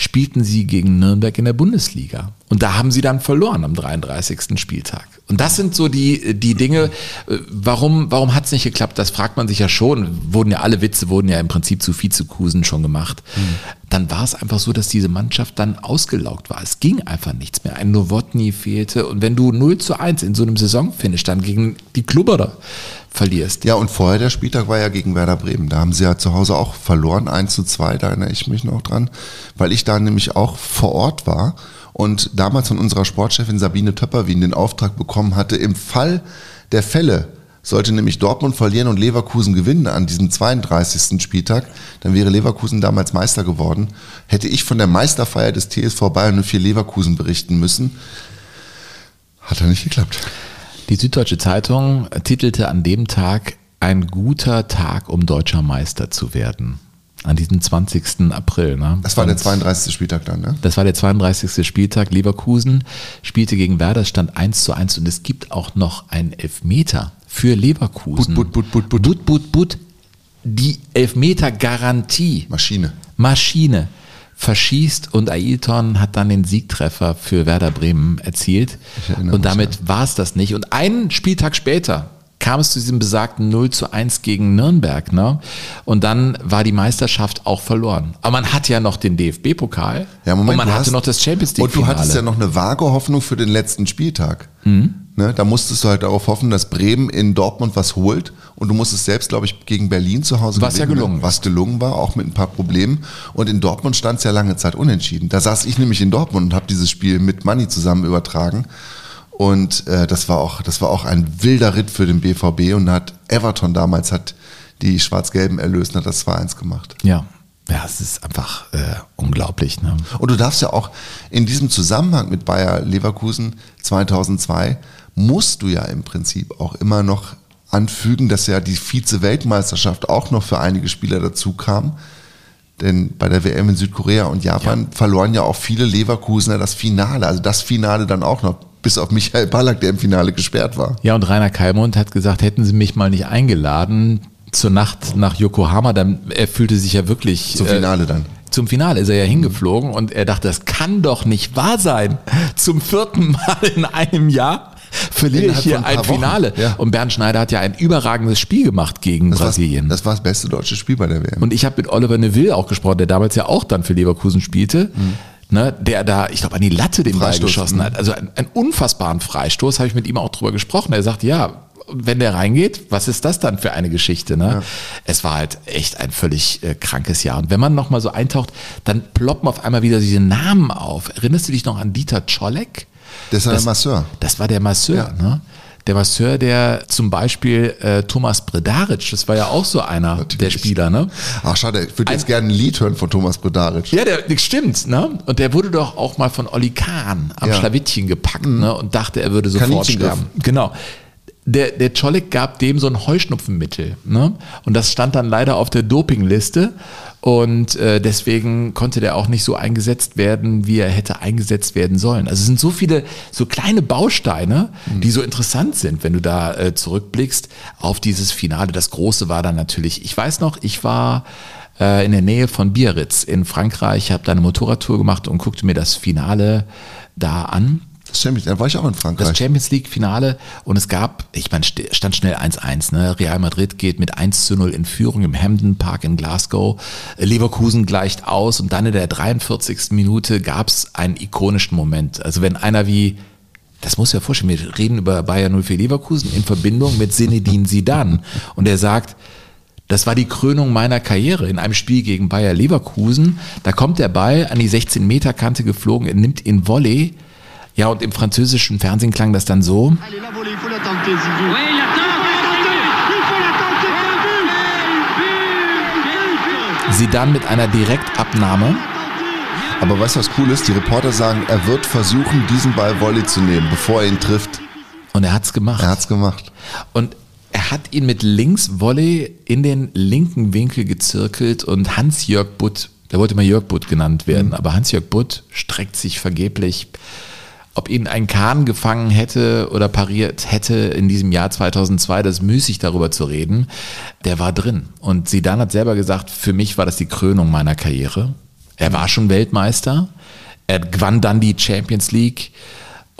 spielten 0.00 0.44
sie 0.44 0.64
gegen 0.64 0.98
Nürnberg 0.98 1.36
in 1.38 1.44
der 1.44 1.52
Bundesliga. 1.52 2.32
Und 2.48 2.62
da 2.62 2.76
haben 2.76 2.90
sie 2.90 3.02
dann 3.02 3.20
verloren 3.20 3.64
am 3.64 3.74
33. 3.74 4.58
Spieltag. 4.58 5.06
Und 5.28 5.40
das 5.40 5.56
sind 5.56 5.76
so 5.76 5.88
die, 5.88 6.34
die 6.34 6.54
Dinge, 6.54 6.90
äh, 7.28 7.38
warum, 7.48 8.10
warum 8.10 8.34
hat 8.34 8.46
es 8.46 8.52
nicht 8.52 8.64
geklappt? 8.64 8.98
Das 8.98 9.10
fragt 9.10 9.36
man 9.36 9.46
sich 9.46 9.60
ja 9.60 9.68
schon. 9.68 10.32
Wurden 10.32 10.50
ja 10.50 10.60
alle 10.60 10.80
Witze, 10.80 11.08
wurden 11.08 11.28
ja 11.28 11.38
im 11.38 11.48
Prinzip 11.48 11.82
zu 11.82 11.92
Vizekusen 11.92 12.64
schon 12.64 12.82
gemacht. 12.82 13.22
Mhm. 13.36 13.40
Dann 13.90 14.10
war 14.10 14.24
es 14.24 14.34
einfach 14.34 14.58
so, 14.58 14.72
dass 14.72 14.88
diese 14.88 15.08
Mannschaft 15.08 15.58
dann 15.58 15.78
ausgelaugt 15.78 16.50
war. 16.50 16.62
Es 16.62 16.80
ging 16.80 17.02
einfach 17.02 17.34
nichts 17.34 17.62
mehr. 17.62 17.76
Ein 17.76 17.90
Nowotny 17.90 18.52
fehlte. 18.52 19.06
Und 19.06 19.22
wenn 19.22 19.36
du 19.36 19.52
0 19.52 19.78
zu 19.78 20.00
1 20.00 20.22
in 20.22 20.34
so 20.34 20.42
einem 20.42 20.56
Saisonfinish 20.56 21.22
dann 21.22 21.42
gegen 21.42 21.76
die 21.94 22.02
Klubberer 22.02 22.56
verlierst. 23.10 23.64
Ja, 23.64 23.74
und 23.74 23.90
vorher 23.90 24.18
der 24.18 24.30
Spieltag 24.30 24.68
war 24.68 24.78
ja 24.78 24.88
gegen 24.88 25.14
Werder 25.14 25.36
Bremen. 25.36 25.68
Da 25.68 25.78
haben 25.78 25.92
sie 25.92 26.04
ja 26.04 26.16
zu 26.16 26.32
Hause 26.32 26.56
auch 26.56 26.74
verloren, 26.74 27.28
1 27.28 27.54
zu 27.54 27.64
2, 27.64 27.98
da 27.98 28.08
erinnere 28.08 28.30
ich 28.30 28.46
mich 28.46 28.64
noch 28.64 28.82
dran, 28.82 29.10
weil 29.56 29.72
ich 29.72 29.84
da 29.84 29.98
nämlich 29.98 30.36
auch 30.36 30.56
vor 30.56 30.92
Ort 30.92 31.26
war 31.26 31.56
und 31.92 32.30
damals 32.34 32.68
von 32.68 32.78
unserer 32.78 33.04
Sportchefin 33.04 33.58
Sabine 33.58 33.94
Töpperwien 33.94 34.40
den 34.40 34.54
Auftrag 34.54 34.96
bekommen 34.96 35.36
hatte, 35.36 35.56
im 35.56 35.74
Fall 35.74 36.22
der 36.72 36.82
Fälle 36.82 37.28
sollte 37.62 37.92
nämlich 37.92 38.18
Dortmund 38.18 38.56
verlieren 38.56 38.88
und 38.88 38.98
Leverkusen 38.98 39.52
gewinnen 39.52 39.86
an 39.86 40.06
diesem 40.06 40.30
32. 40.30 41.20
Spieltag, 41.22 41.68
dann 42.00 42.14
wäre 42.14 42.30
Leverkusen 42.30 42.80
damals 42.80 43.12
Meister 43.12 43.44
geworden. 43.44 43.88
Hätte 44.28 44.48
ich 44.48 44.64
von 44.64 44.78
der 44.78 44.86
Meisterfeier 44.86 45.52
des 45.52 45.68
TSV 45.68 46.00
Bayern 46.10 46.42
04 46.42 46.58
Leverkusen 46.58 47.16
berichten 47.16 47.60
müssen, 47.60 47.98
hat 49.42 49.60
er 49.60 49.66
nicht 49.66 49.84
geklappt. 49.84 50.20
Die 50.90 50.96
Süddeutsche 50.96 51.38
Zeitung 51.38 52.08
titelte 52.24 52.68
an 52.68 52.82
dem 52.82 53.06
Tag 53.06 53.56
ein 53.78 54.08
guter 54.08 54.66
Tag, 54.66 55.08
um 55.08 55.24
deutscher 55.24 55.62
Meister 55.62 56.10
zu 56.10 56.34
werden. 56.34 56.80
An 57.22 57.36
diesem 57.36 57.60
20. 57.60 58.32
April. 58.32 58.76
Ne? 58.76 58.98
Das 59.02 59.16
war 59.16 59.22
Und 59.22 59.28
der 59.28 59.36
32. 59.36 59.94
Spieltag 59.94 60.24
dann, 60.24 60.40
ne? 60.40 60.56
Das 60.62 60.76
war 60.76 60.82
der 60.82 60.94
32. 60.94 61.64
Spieltag. 61.64 62.10
Leverkusen 62.10 62.82
spielte 63.22 63.56
gegen 63.56 63.78
Werder, 63.78 64.04
stand 64.04 64.36
1 64.36 64.64
zu 64.64 64.72
1 64.72 64.98
und 64.98 65.06
es 65.06 65.22
gibt 65.22 65.52
auch 65.52 65.76
noch 65.76 66.08
einen 66.08 66.32
Elfmeter 66.32 67.12
für 67.24 67.54
Leverkusen. 67.54 68.34
But, 68.34 68.50
but, 68.50 68.72
but, 68.72 68.88
but, 68.88 69.02
but. 69.02 69.02
But, 69.02 69.26
but, 69.26 69.52
but. 69.52 69.78
Die 70.42 70.78
Elfmeter-Garantie. 70.94 72.46
Maschine. 72.48 72.94
Maschine 73.16 73.86
verschießt 74.40 75.12
und 75.12 75.28
Ailton 75.28 76.00
hat 76.00 76.16
dann 76.16 76.30
den 76.30 76.44
Siegtreffer 76.44 77.14
für 77.14 77.44
Werder 77.44 77.70
Bremen 77.70 78.16
erzielt. 78.20 78.78
Und 79.30 79.44
damit 79.44 79.86
war 79.86 80.02
es 80.02 80.14
das 80.14 80.34
nicht. 80.34 80.54
Und 80.54 80.72
einen 80.72 81.10
Spieltag 81.10 81.54
später 81.54 82.08
kam 82.40 82.58
es 82.58 82.72
zu 82.72 82.80
diesem 82.80 82.98
besagten 82.98 83.48
0 83.50 83.70
zu 83.70 83.92
1 83.92 84.22
gegen 84.22 84.56
Nürnberg. 84.56 85.12
Ne? 85.12 85.38
Und 85.84 86.02
dann 86.02 86.36
war 86.42 86.64
die 86.64 86.72
Meisterschaft 86.72 87.46
auch 87.46 87.60
verloren. 87.60 88.14
Aber 88.22 88.32
man 88.32 88.52
hatte 88.52 88.72
ja 88.72 88.80
noch 88.80 88.96
den 88.96 89.16
DFB-Pokal 89.16 90.06
ja, 90.24 90.34
Moment, 90.34 90.50
und 90.50 90.56
man 90.56 90.68
hatte 90.68 90.86
hast, 90.86 90.92
noch 90.92 91.02
das 91.02 91.22
Champions 91.22 91.56
League. 91.56 91.64
Und 91.64 91.76
du 91.76 91.86
hattest 91.86 92.14
ja 92.14 92.22
noch 92.22 92.36
eine 92.36 92.54
vage 92.54 92.84
Hoffnung 92.84 93.20
für 93.20 93.36
den 93.36 93.48
letzten 93.48 93.86
Spieltag. 93.86 94.48
Mhm. 94.64 94.94
Ne? 95.16 95.34
Da 95.34 95.44
musstest 95.44 95.84
du 95.84 95.88
halt 95.88 96.02
darauf 96.02 96.28
hoffen, 96.28 96.50
dass 96.50 96.70
Bremen 96.70 97.10
in 97.10 97.34
Dortmund 97.34 97.76
was 97.76 97.94
holt 97.94 98.32
und 98.56 98.68
du 98.68 98.74
musstest 98.74 99.04
selbst, 99.04 99.28
glaube 99.28 99.44
ich, 99.44 99.66
gegen 99.66 99.90
Berlin 99.90 100.22
zu 100.22 100.40
Hause 100.40 100.62
was 100.62 100.74
gewinnen, 100.74 100.90
ja 100.90 100.94
gelungen 100.94 101.22
was 101.22 101.40
gelungen 101.42 101.80
war, 101.80 101.94
auch 101.96 102.16
mit 102.16 102.26
ein 102.26 102.32
paar 102.32 102.46
Problemen. 102.46 103.04
Und 103.34 103.48
in 103.48 103.60
Dortmund 103.60 103.96
stand 103.96 104.18
es 104.18 104.24
ja 104.24 104.30
lange 104.30 104.56
Zeit 104.56 104.74
unentschieden. 104.74 105.28
Da 105.28 105.40
saß 105.40 105.66
ich 105.66 105.78
nämlich 105.78 106.00
in 106.00 106.10
Dortmund 106.10 106.46
und 106.46 106.54
habe 106.54 106.66
dieses 106.66 106.88
Spiel 106.88 107.18
mit 107.18 107.44
Money 107.44 107.68
zusammen 107.68 108.04
übertragen. 108.04 108.64
Und 109.40 109.86
äh, 109.86 110.06
das 110.06 110.28
war 110.28 110.36
auch, 110.36 110.60
das 110.60 110.82
war 110.82 110.90
auch 110.90 111.06
ein 111.06 111.42
wilder 111.42 111.74
Ritt 111.74 111.90
für 111.90 112.04
den 112.04 112.20
BVB 112.20 112.74
und 112.74 112.90
hat 112.90 113.14
Everton 113.28 113.72
damals 113.72 114.12
hat 114.12 114.34
die 114.82 115.00
Schwarz-Gelben 115.00 115.58
erlöst 115.58 115.94
und 115.94 116.00
hat 116.00 116.06
das 116.06 116.26
2-1 116.26 116.58
gemacht. 116.58 116.94
Ja, 117.02 117.24
ja, 117.70 117.82
es 117.86 118.02
ist 118.02 118.22
einfach 118.22 118.70
äh, 118.74 118.96
unglaublich. 119.16 119.80
Ne? 119.80 119.96
Und 120.18 120.30
du 120.30 120.36
darfst 120.36 120.60
ja 120.60 120.74
auch 120.74 120.90
in 121.30 121.46
diesem 121.46 121.70
Zusammenhang 121.70 122.28
mit 122.28 122.44
Bayer 122.44 122.82
Leverkusen 122.82 123.56
2002 123.80 124.76
musst 125.14 125.62
du 125.62 125.68
ja 125.68 125.86
im 125.86 126.02
Prinzip 126.02 126.60
auch 126.60 126.74
immer 126.74 127.02
noch 127.02 127.34
anfügen, 127.70 128.28
dass 128.28 128.46
ja 128.46 128.60
die 128.60 128.76
Vize-Weltmeisterschaft 128.76 130.10
auch 130.10 130.30
noch 130.30 130.42
für 130.42 130.60
einige 130.60 130.88
Spieler 130.88 131.18
dazu 131.18 131.54
kam. 131.54 131.96
Denn 132.82 133.16
bei 133.16 133.30
der 133.30 133.42
WM 133.42 133.70
in 133.70 133.76
Südkorea 133.76 134.26
und 134.26 134.44
Japan 134.44 134.82
ja. 134.82 134.88
verloren 134.90 135.32
ja 135.32 135.40
auch 135.40 135.56
viele 135.56 135.86
Leverkusener 135.86 136.58
das 136.58 136.74
Finale. 136.74 137.26
Also 137.26 137.40
das 137.40 137.62
Finale 137.62 138.06
dann 138.06 138.22
auch 138.22 138.42
noch, 138.42 138.56
bis 138.82 138.98
auf 138.98 139.10
Michael 139.10 139.46
Ballack, 139.46 139.80
der 139.80 139.90
im 139.90 139.98
Finale 139.98 140.32
gesperrt 140.32 140.76
war. 140.76 140.96
Ja, 141.02 141.14
und 141.14 141.22
Rainer 141.22 141.50
Kalmund 141.50 141.96
hat 141.96 142.12
gesagt, 142.12 142.42
hätten 142.42 142.64
sie 142.64 142.72
mich 142.72 142.96
mal 142.96 143.10
nicht 143.10 143.26
eingeladen 143.26 144.20
zur 144.52 144.70
Nacht 144.70 145.16
nach 145.16 145.36
Yokohama, 145.36 145.92
dann 145.92 146.18
er 146.34 146.48
fühlte 146.48 146.76
sich 146.76 146.92
ja 146.94 147.08
wirklich. 147.08 147.54
Zum 147.56 147.66
Finale 147.66 148.04
äh, 148.04 148.06
dann. 148.06 148.26
Zum 148.50 148.66
Finale 148.66 149.00
ist 149.00 149.08
er 149.08 149.16
ja 149.16 149.24
hingeflogen 149.24 149.90
und 149.90 150.10
er 150.10 150.24
dachte, 150.24 150.48
das 150.48 150.64
kann 150.64 151.02
doch 151.02 151.24
nicht 151.24 151.54
wahr 151.54 151.78
sein. 151.78 152.18
Zum 152.56 152.80
vierten 152.80 153.32
Mal 153.32 153.58
in 153.76 153.84
einem 153.84 154.28
Jahr 154.28 154.74
verliere 154.90 155.52
ich 155.52 155.58
hier 155.60 155.78
ein, 155.78 155.98
ein 155.98 156.04
Finale. 156.04 156.52
Ja. 156.56 156.74
Und 156.74 156.90
Bernd 156.90 157.12
Schneider 157.12 157.40
hat 157.40 157.52
ja 157.52 157.60
ein 157.60 157.74
überragendes 157.74 158.40
Spiel 158.40 158.64
gemacht 158.64 159.02
gegen 159.02 159.30
das 159.30 159.38
Brasilien. 159.38 159.88
das 159.88 160.04
war 160.04 160.14
das 160.14 160.22
beste 160.22 160.48
deutsche 160.48 160.74
Spiel 160.74 160.96
bei 160.96 161.06
der 161.06 161.22
WM. 161.22 161.42
Und 161.42 161.52
ich 161.52 161.64
habe 161.64 161.76
mit 161.76 161.88
Oliver 161.88 162.18
Neville 162.18 162.56
auch 162.56 162.66
gesprochen, 162.66 162.98
der 162.98 163.06
damals 163.06 163.36
ja 163.36 163.46
auch 163.46 163.62
dann 163.62 163.84
für 163.84 163.92
Leverkusen 163.92 164.40
spielte. 164.40 164.90
Mhm. 164.94 165.14
Ne, 165.52 165.74
der 165.80 166.04
da, 166.04 166.28
ich 166.28 166.40
glaube, 166.40 166.54
an 166.54 166.60
die 166.60 166.68
Latte 166.68 167.02
den 167.02 167.18
Ball 167.18 167.36
geschossen 167.38 167.78
mhm. 167.78 167.82
hat. 167.82 167.96
Also 167.96 168.12
einen, 168.12 168.30
einen 168.36 168.48
unfassbaren 168.54 169.18
Freistoß, 169.18 169.80
habe 169.80 169.88
ich 169.88 169.94
mit 169.96 170.06
ihm 170.06 170.16
auch 170.16 170.28
drüber 170.28 170.52
gesprochen. 170.52 170.92
Er 170.92 171.02
sagt, 171.02 171.24
ja, 171.24 171.54
wenn 171.92 172.18
der 172.18 172.34
reingeht, 172.34 172.90
was 172.90 173.08
ist 173.08 173.24
das 173.24 173.40
dann 173.40 173.58
für 173.58 173.72
eine 173.72 173.90
Geschichte? 173.90 174.36
Ne? 174.36 174.46
Ja. 174.46 174.62
Es 175.04 175.24
war 175.24 175.34
halt 175.34 175.58
echt 175.66 175.98
ein 175.98 176.10
völlig 176.10 176.62
äh, 176.62 176.74
krankes 176.74 177.24
Jahr. 177.24 177.38
Und 177.38 177.50
wenn 177.50 177.60
man 177.60 177.74
nochmal 177.74 178.00
so 178.00 178.10
eintaucht, 178.10 178.52
dann 178.84 179.02
ploppen 179.14 179.48
auf 179.48 179.64
einmal 179.64 179.82
wieder 179.82 179.98
diese 179.98 180.20
Namen 180.20 180.70
auf. 180.70 181.08
Erinnerst 181.16 181.48
du 181.48 181.52
dich 181.52 181.64
noch 181.64 181.78
an 181.78 181.92
Dieter 181.92 182.26
Czolek? 182.26 182.86
Das 183.30 183.46
war 183.46 183.54
das, 183.54 183.62
der 183.62 183.70
Masseur. 183.70 184.04
Das 184.20 184.38
war 184.38 184.48
der 184.48 184.60
Masseur, 184.60 185.12
ja. 185.18 185.22
ne? 185.22 185.40
Der 185.86 185.94
Masseur, 185.94 186.38
der 186.38 186.84
zum 186.88 187.10
Beispiel 187.10 187.74
äh, 187.80 188.02
Thomas 188.02 188.44
Bredaric, 188.44 189.10
das 189.10 189.26
war 189.28 189.36
ja 189.36 189.46
auch 189.46 189.64
so 189.64 189.80
einer 189.80 190.16
Natürlich. 190.16 190.38
der 190.38 190.50
Spieler, 190.50 190.90
ne? 190.90 191.08
Ach 191.42 191.56
schade, 191.56 191.86
ich 191.86 191.98
würde 191.98 192.12
jetzt 192.12 192.26
gerne 192.26 192.48
ein 192.48 192.50
Lied 192.50 192.78
hören 192.80 192.96
von 192.96 193.08
Thomas 193.08 193.38
Bredaric. 193.38 193.92
Ja, 193.92 194.04
der, 194.04 194.38
stimmt, 194.38 194.86
ne? 194.86 195.18
Und 195.26 195.38
der 195.38 195.52
wurde 195.52 195.70
doch 195.70 195.96
auch 195.96 196.18
mal 196.18 196.28
von 196.28 196.46
Olli 196.46 196.70
Kahn 196.70 197.32
am 197.36 197.48
ja. 197.48 197.54
Schlawittchen 197.54 198.06
gepackt, 198.06 198.46
mhm. 198.46 198.60
ne? 198.60 198.74
Und 198.74 198.94
dachte, 198.94 199.22
er 199.22 199.32
würde 199.32 199.48
sofort 199.48 199.86
sterben. 199.86 200.26
Genau 200.42 200.72
der, 201.52 201.72
der 201.72 201.94
Czolik 201.94 202.30
gab 202.30 202.58
dem 202.58 202.78
so 202.78 202.86
ein 202.86 203.06
Heuschnupfenmittel. 203.06 203.96
Ne? 204.04 204.34
Und 204.64 204.74
das 204.74 204.92
stand 204.92 205.14
dann 205.14 205.28
leider 205.28 205.56
auf 205.56 205.70
der 205.70 205.82
Dopingliste. 205.82 206.72
Und 207.20 207.76
äh, 207.76 208.00
deswegen 208.00 208.72
konnte 208.72 209.00
der 209.00 209.16
auch 209.16 209.28
nicht 209.28 209.44
so 209.44 209.54
eingesetzt 209.54 210.16
werden, 210.16 210.66
wie 210.66 210.78
er 210.78 210.88
hätte 210.88 211.20
eingesetzt 211.20 211.74
werden 211.74 211.98
sollen. 211.98 212.28
Also 212.28 212.40
es 212.40 212.46
sind 212.46 212.58
so 212.58 212.70
viele, 212.70 213.04
so 213.30 213.44
kleine 213.44 213.82
Bausteine, 213.82 214.70
mhm. 214.86 215.00
die 215.02 215.10
so 215.10 215.20
interessant 215.20 215.76
sind, 215.76 216.02
wenn 216.02 216.14
du 216.14 216.20
da 216.20 216.54
äh, 216.54 216.74
zurückblickst 216.74 217.48
auf 217.78 218.00
dieses 218.00 218.32
Finale. 218.32 218.72
Das 218.72 218.90
Große 218.90 219.28
war 219.28 219.42
dann 219.42 219.56
natürlich, 219.56 220.04
ich 220.04 220.16
weiß 220.16 220.40
noch, 220.40 220.58
ich 220.62 220.82
war 220.82 221.24
äh, 221.78 222.06
in 222.06 222.12
der 222.12 222.22
Nähe 222.22 222.48
von 222.48 222.72
Biarritz 222.72 223.22
in 223.24 223.44
Frankreich, 223.44 224.12
habe 224.12 224.22
da 224.24 224.32
eine 224.32 224.40
Motorradtour 224.40 224.96
gemacht 224.96 225.28
und 225.28 225.38
guckte 225.38 225.66
mir 225.66 225.74
das 225.74 225.96
Finale 225.96 226.64
da 227.16 227.44
an. 227.44 227.82
Das 228.10 228.20
Champions, 228.20 228.46
da 228.46 228.58
war 228.58 228.66
ich 228.66 228.76
auch 228.76 228.86
in 228.86 228.94
Frankreich. 228.94 229.28
Das 229.28 229.38
Champions 229.38 229.70
League 229.70 229.88
Finale 229.88 230.38
und 230.64 230.76
es 230.76 230.88
gab, 230.88 231.24
ich 231.32 231.50
meine, 231.50 231.64
stand 231.64 232.16
schnell 232.16 232.34
1-1. 232.34 232.94
Ne? 232.94 233.18
Real 233.18 233.38
Madrid 233.38 233.78
geht 233.78 233.98
mit 234.00 234.18
1 234.18 234.46
zu 234.46 234.56
0 234.56 234.70
in 234.70 234.84
Führung 234.84 235.22
im 235.22 235.34
Hampden 235.34 235.76
Park 235.76 236.04
in 236.04 236.16
Glasgow. 236.16 236.80
Leverkusen 237.16 237.86
gleicht 237.86 238.26
aus 238.26 238.60
und 238.60 238.72
dann 238.72 238.86
in 238.86 238.92
der 238.92 239.06
43. 239.06 239.92
Minute 239.92 240.40
gab 240.40 240.68
es 240.68 240.94
einen 240.94 241.16
ikonischen 241.16 241.76
Moment. 241.76 242.24
Also 242.24 242.42
wenn 242.42 242.56
einer 242.56 242.86
wie 242.86 243.16
das 243.80 243.96
muss 243.96 244.12
ja 244.12 244.20
vorstellen, 244.20 244.50
wir 244.50 244.78
reden 244.78 244.98
über 244.98 245.22
Bayern 245.22 245.62
04 245.62 245.78
Leverkusen 245.78 246.30
in 246.34 246.44
Verbindung 246.44 246.98
mit 246.98 247.14
Zinedine 247.14 247.64
Zidane 247.64 248.20
und 248.54 248.68
er 248.68 248.76
sagt, 248.76 249.16
das 249.88 250.06
war 250.06 250.14
die 250.14 250.26
Krönung 250.26 250.72
meiner 250.72 251.00
Karriere 251.00 251.48
in 251.48 251.58
einem 251.58 251.74
Spiel 251.74 252.02
gegen 252.02 252.28
Bayer 252.28 252.54
Leverkusen. 252.54 253.40
Da 253.64 253.72
kommt 253.72 253.98
der 253.98 254.08
Ball 254.08 254.46
an 254.48 254.60
die 254.60 254.68
16 254.68 255.04
Meter 255.04 255.32
Kante 255.32 255.64
geflogen, 255.64 256.06
er 256.06 256.14
nimmt 256.14 256.40
in 256.40 256.68
Volley 256.68 257.14
ja, 257.74 257.88
und 257.88 258.02
im 258.02 258.12
französischen 258.12 258.78
Fernsehen 258.78 259.12
klang 259.12 259.32
das 259.32 259.44
dann 259.44 259.62
so. 259.62 259.96
Sie 266.90 267.06
dann 267.06 267.32
mit 267.32 267.46
einer 267.46 267.68
Direktabnahme. 267.68 268.76
Aber 269.80 269.98
weißt 269.98 270.16
du, 270.16 270.20
was 270.20 270.30
cool 270.36 270.50
ist? 270.50 270.68
Die 270.68 270.72
Reporter 270.72 271.12
sagen, 271.12 271.44
er 271.48 271.66
wird 271.66 271.86
versuchen, 271.86 272.44
diesen 272.50 272.74
Ball 272.74 273.00
Volley 273.00 273.24
zu 273.24 273.40
nehmen, 273.40 273.66
bevor 273.70 274.02
er 274.02 274.08
ihn 274.08 274.20
trifft. 274.20 274.60
Und 275.14 275.24
er 275.24 275.32
hat's 275.32 275.52
gemacht. 275.52 275.82
Er 275.82 275.88
hat's 275.88 276.08
gemacht. 276.08 276.52
Und 276.92 277.16
er 277.52 277.70
hat 277.70 277.92
ihn 277.92 278.06
mit 278.06 278.22
links 278.22 278.80
Volley 278.80 279.34
in 279.44 279.62
den 279.62 279.90
linken 279.94 280.52
Winkel 280.52 280.84
gezirkelt 280.84 281.64
und 281.64 281.96
Hans-Jörg 281.96 282.58
Butt, 282.58 282.90
der 283.10 283.18
wollte 283.18 283.34
mal 283.34 283.44
Jörg 283.44 283.64
Butt 283.64 283.88
genannt 283.88 284.26
werden, 284.26 284.48
mhm. 284.48 284.54
aber 284.54 284.74
Hans-Jörg 284.74 285.06
Butt 285.08 285.44
streckt 285.50 285.96
sich 285.96 286.20
vergeblich 286.20 286.88
ob 287.80 287.88
ihn 287.88 288.06
ein 288.06 288.26
Kahn 288.26 288.66
gefangen 288.66 289.08
hätte 289.08 289.70
oder 289.72 289.88
pariert 289.88 290.52
hätte 290.52 290.74
in 290.74 291.08
diesem 291.08 291.32
Jahr 291.32 291.50
2002, 291.50 292.22
das 292.22 292.34
ist 292.34 292.42
müßig 292.42 292.78
darüber 292.78 293.10
zu 293.10 293.24
reden, 293.24 293.68
der 294.26 294.38
war 294.38 294.52
drin. 294.52 294.90
Und 295.00 295.30
Sidan 295.30 295.60
hat 295.60 295.72
selber 295.72 295.94
gesagt, 295.94 296.28
für 296.28 296.52
mich 296.52 296.76
war 296.76 296.84
das 296.84 296.96
die 296.96 297.06
Krönung 297.06 297.50
meiner 297.50 297.74
Karriere. 297.74 298.34
Er 298.76 298.92
war 298.92 299.08
schon 299.08 299.30
Weltmeister. 299.30 300.08
Er 300.66 300.80
gewann 300.80 301.22
dann 301.22 301.40
die 301.40 301.54
Champions 301.56 302.12
League. 302.12 302.52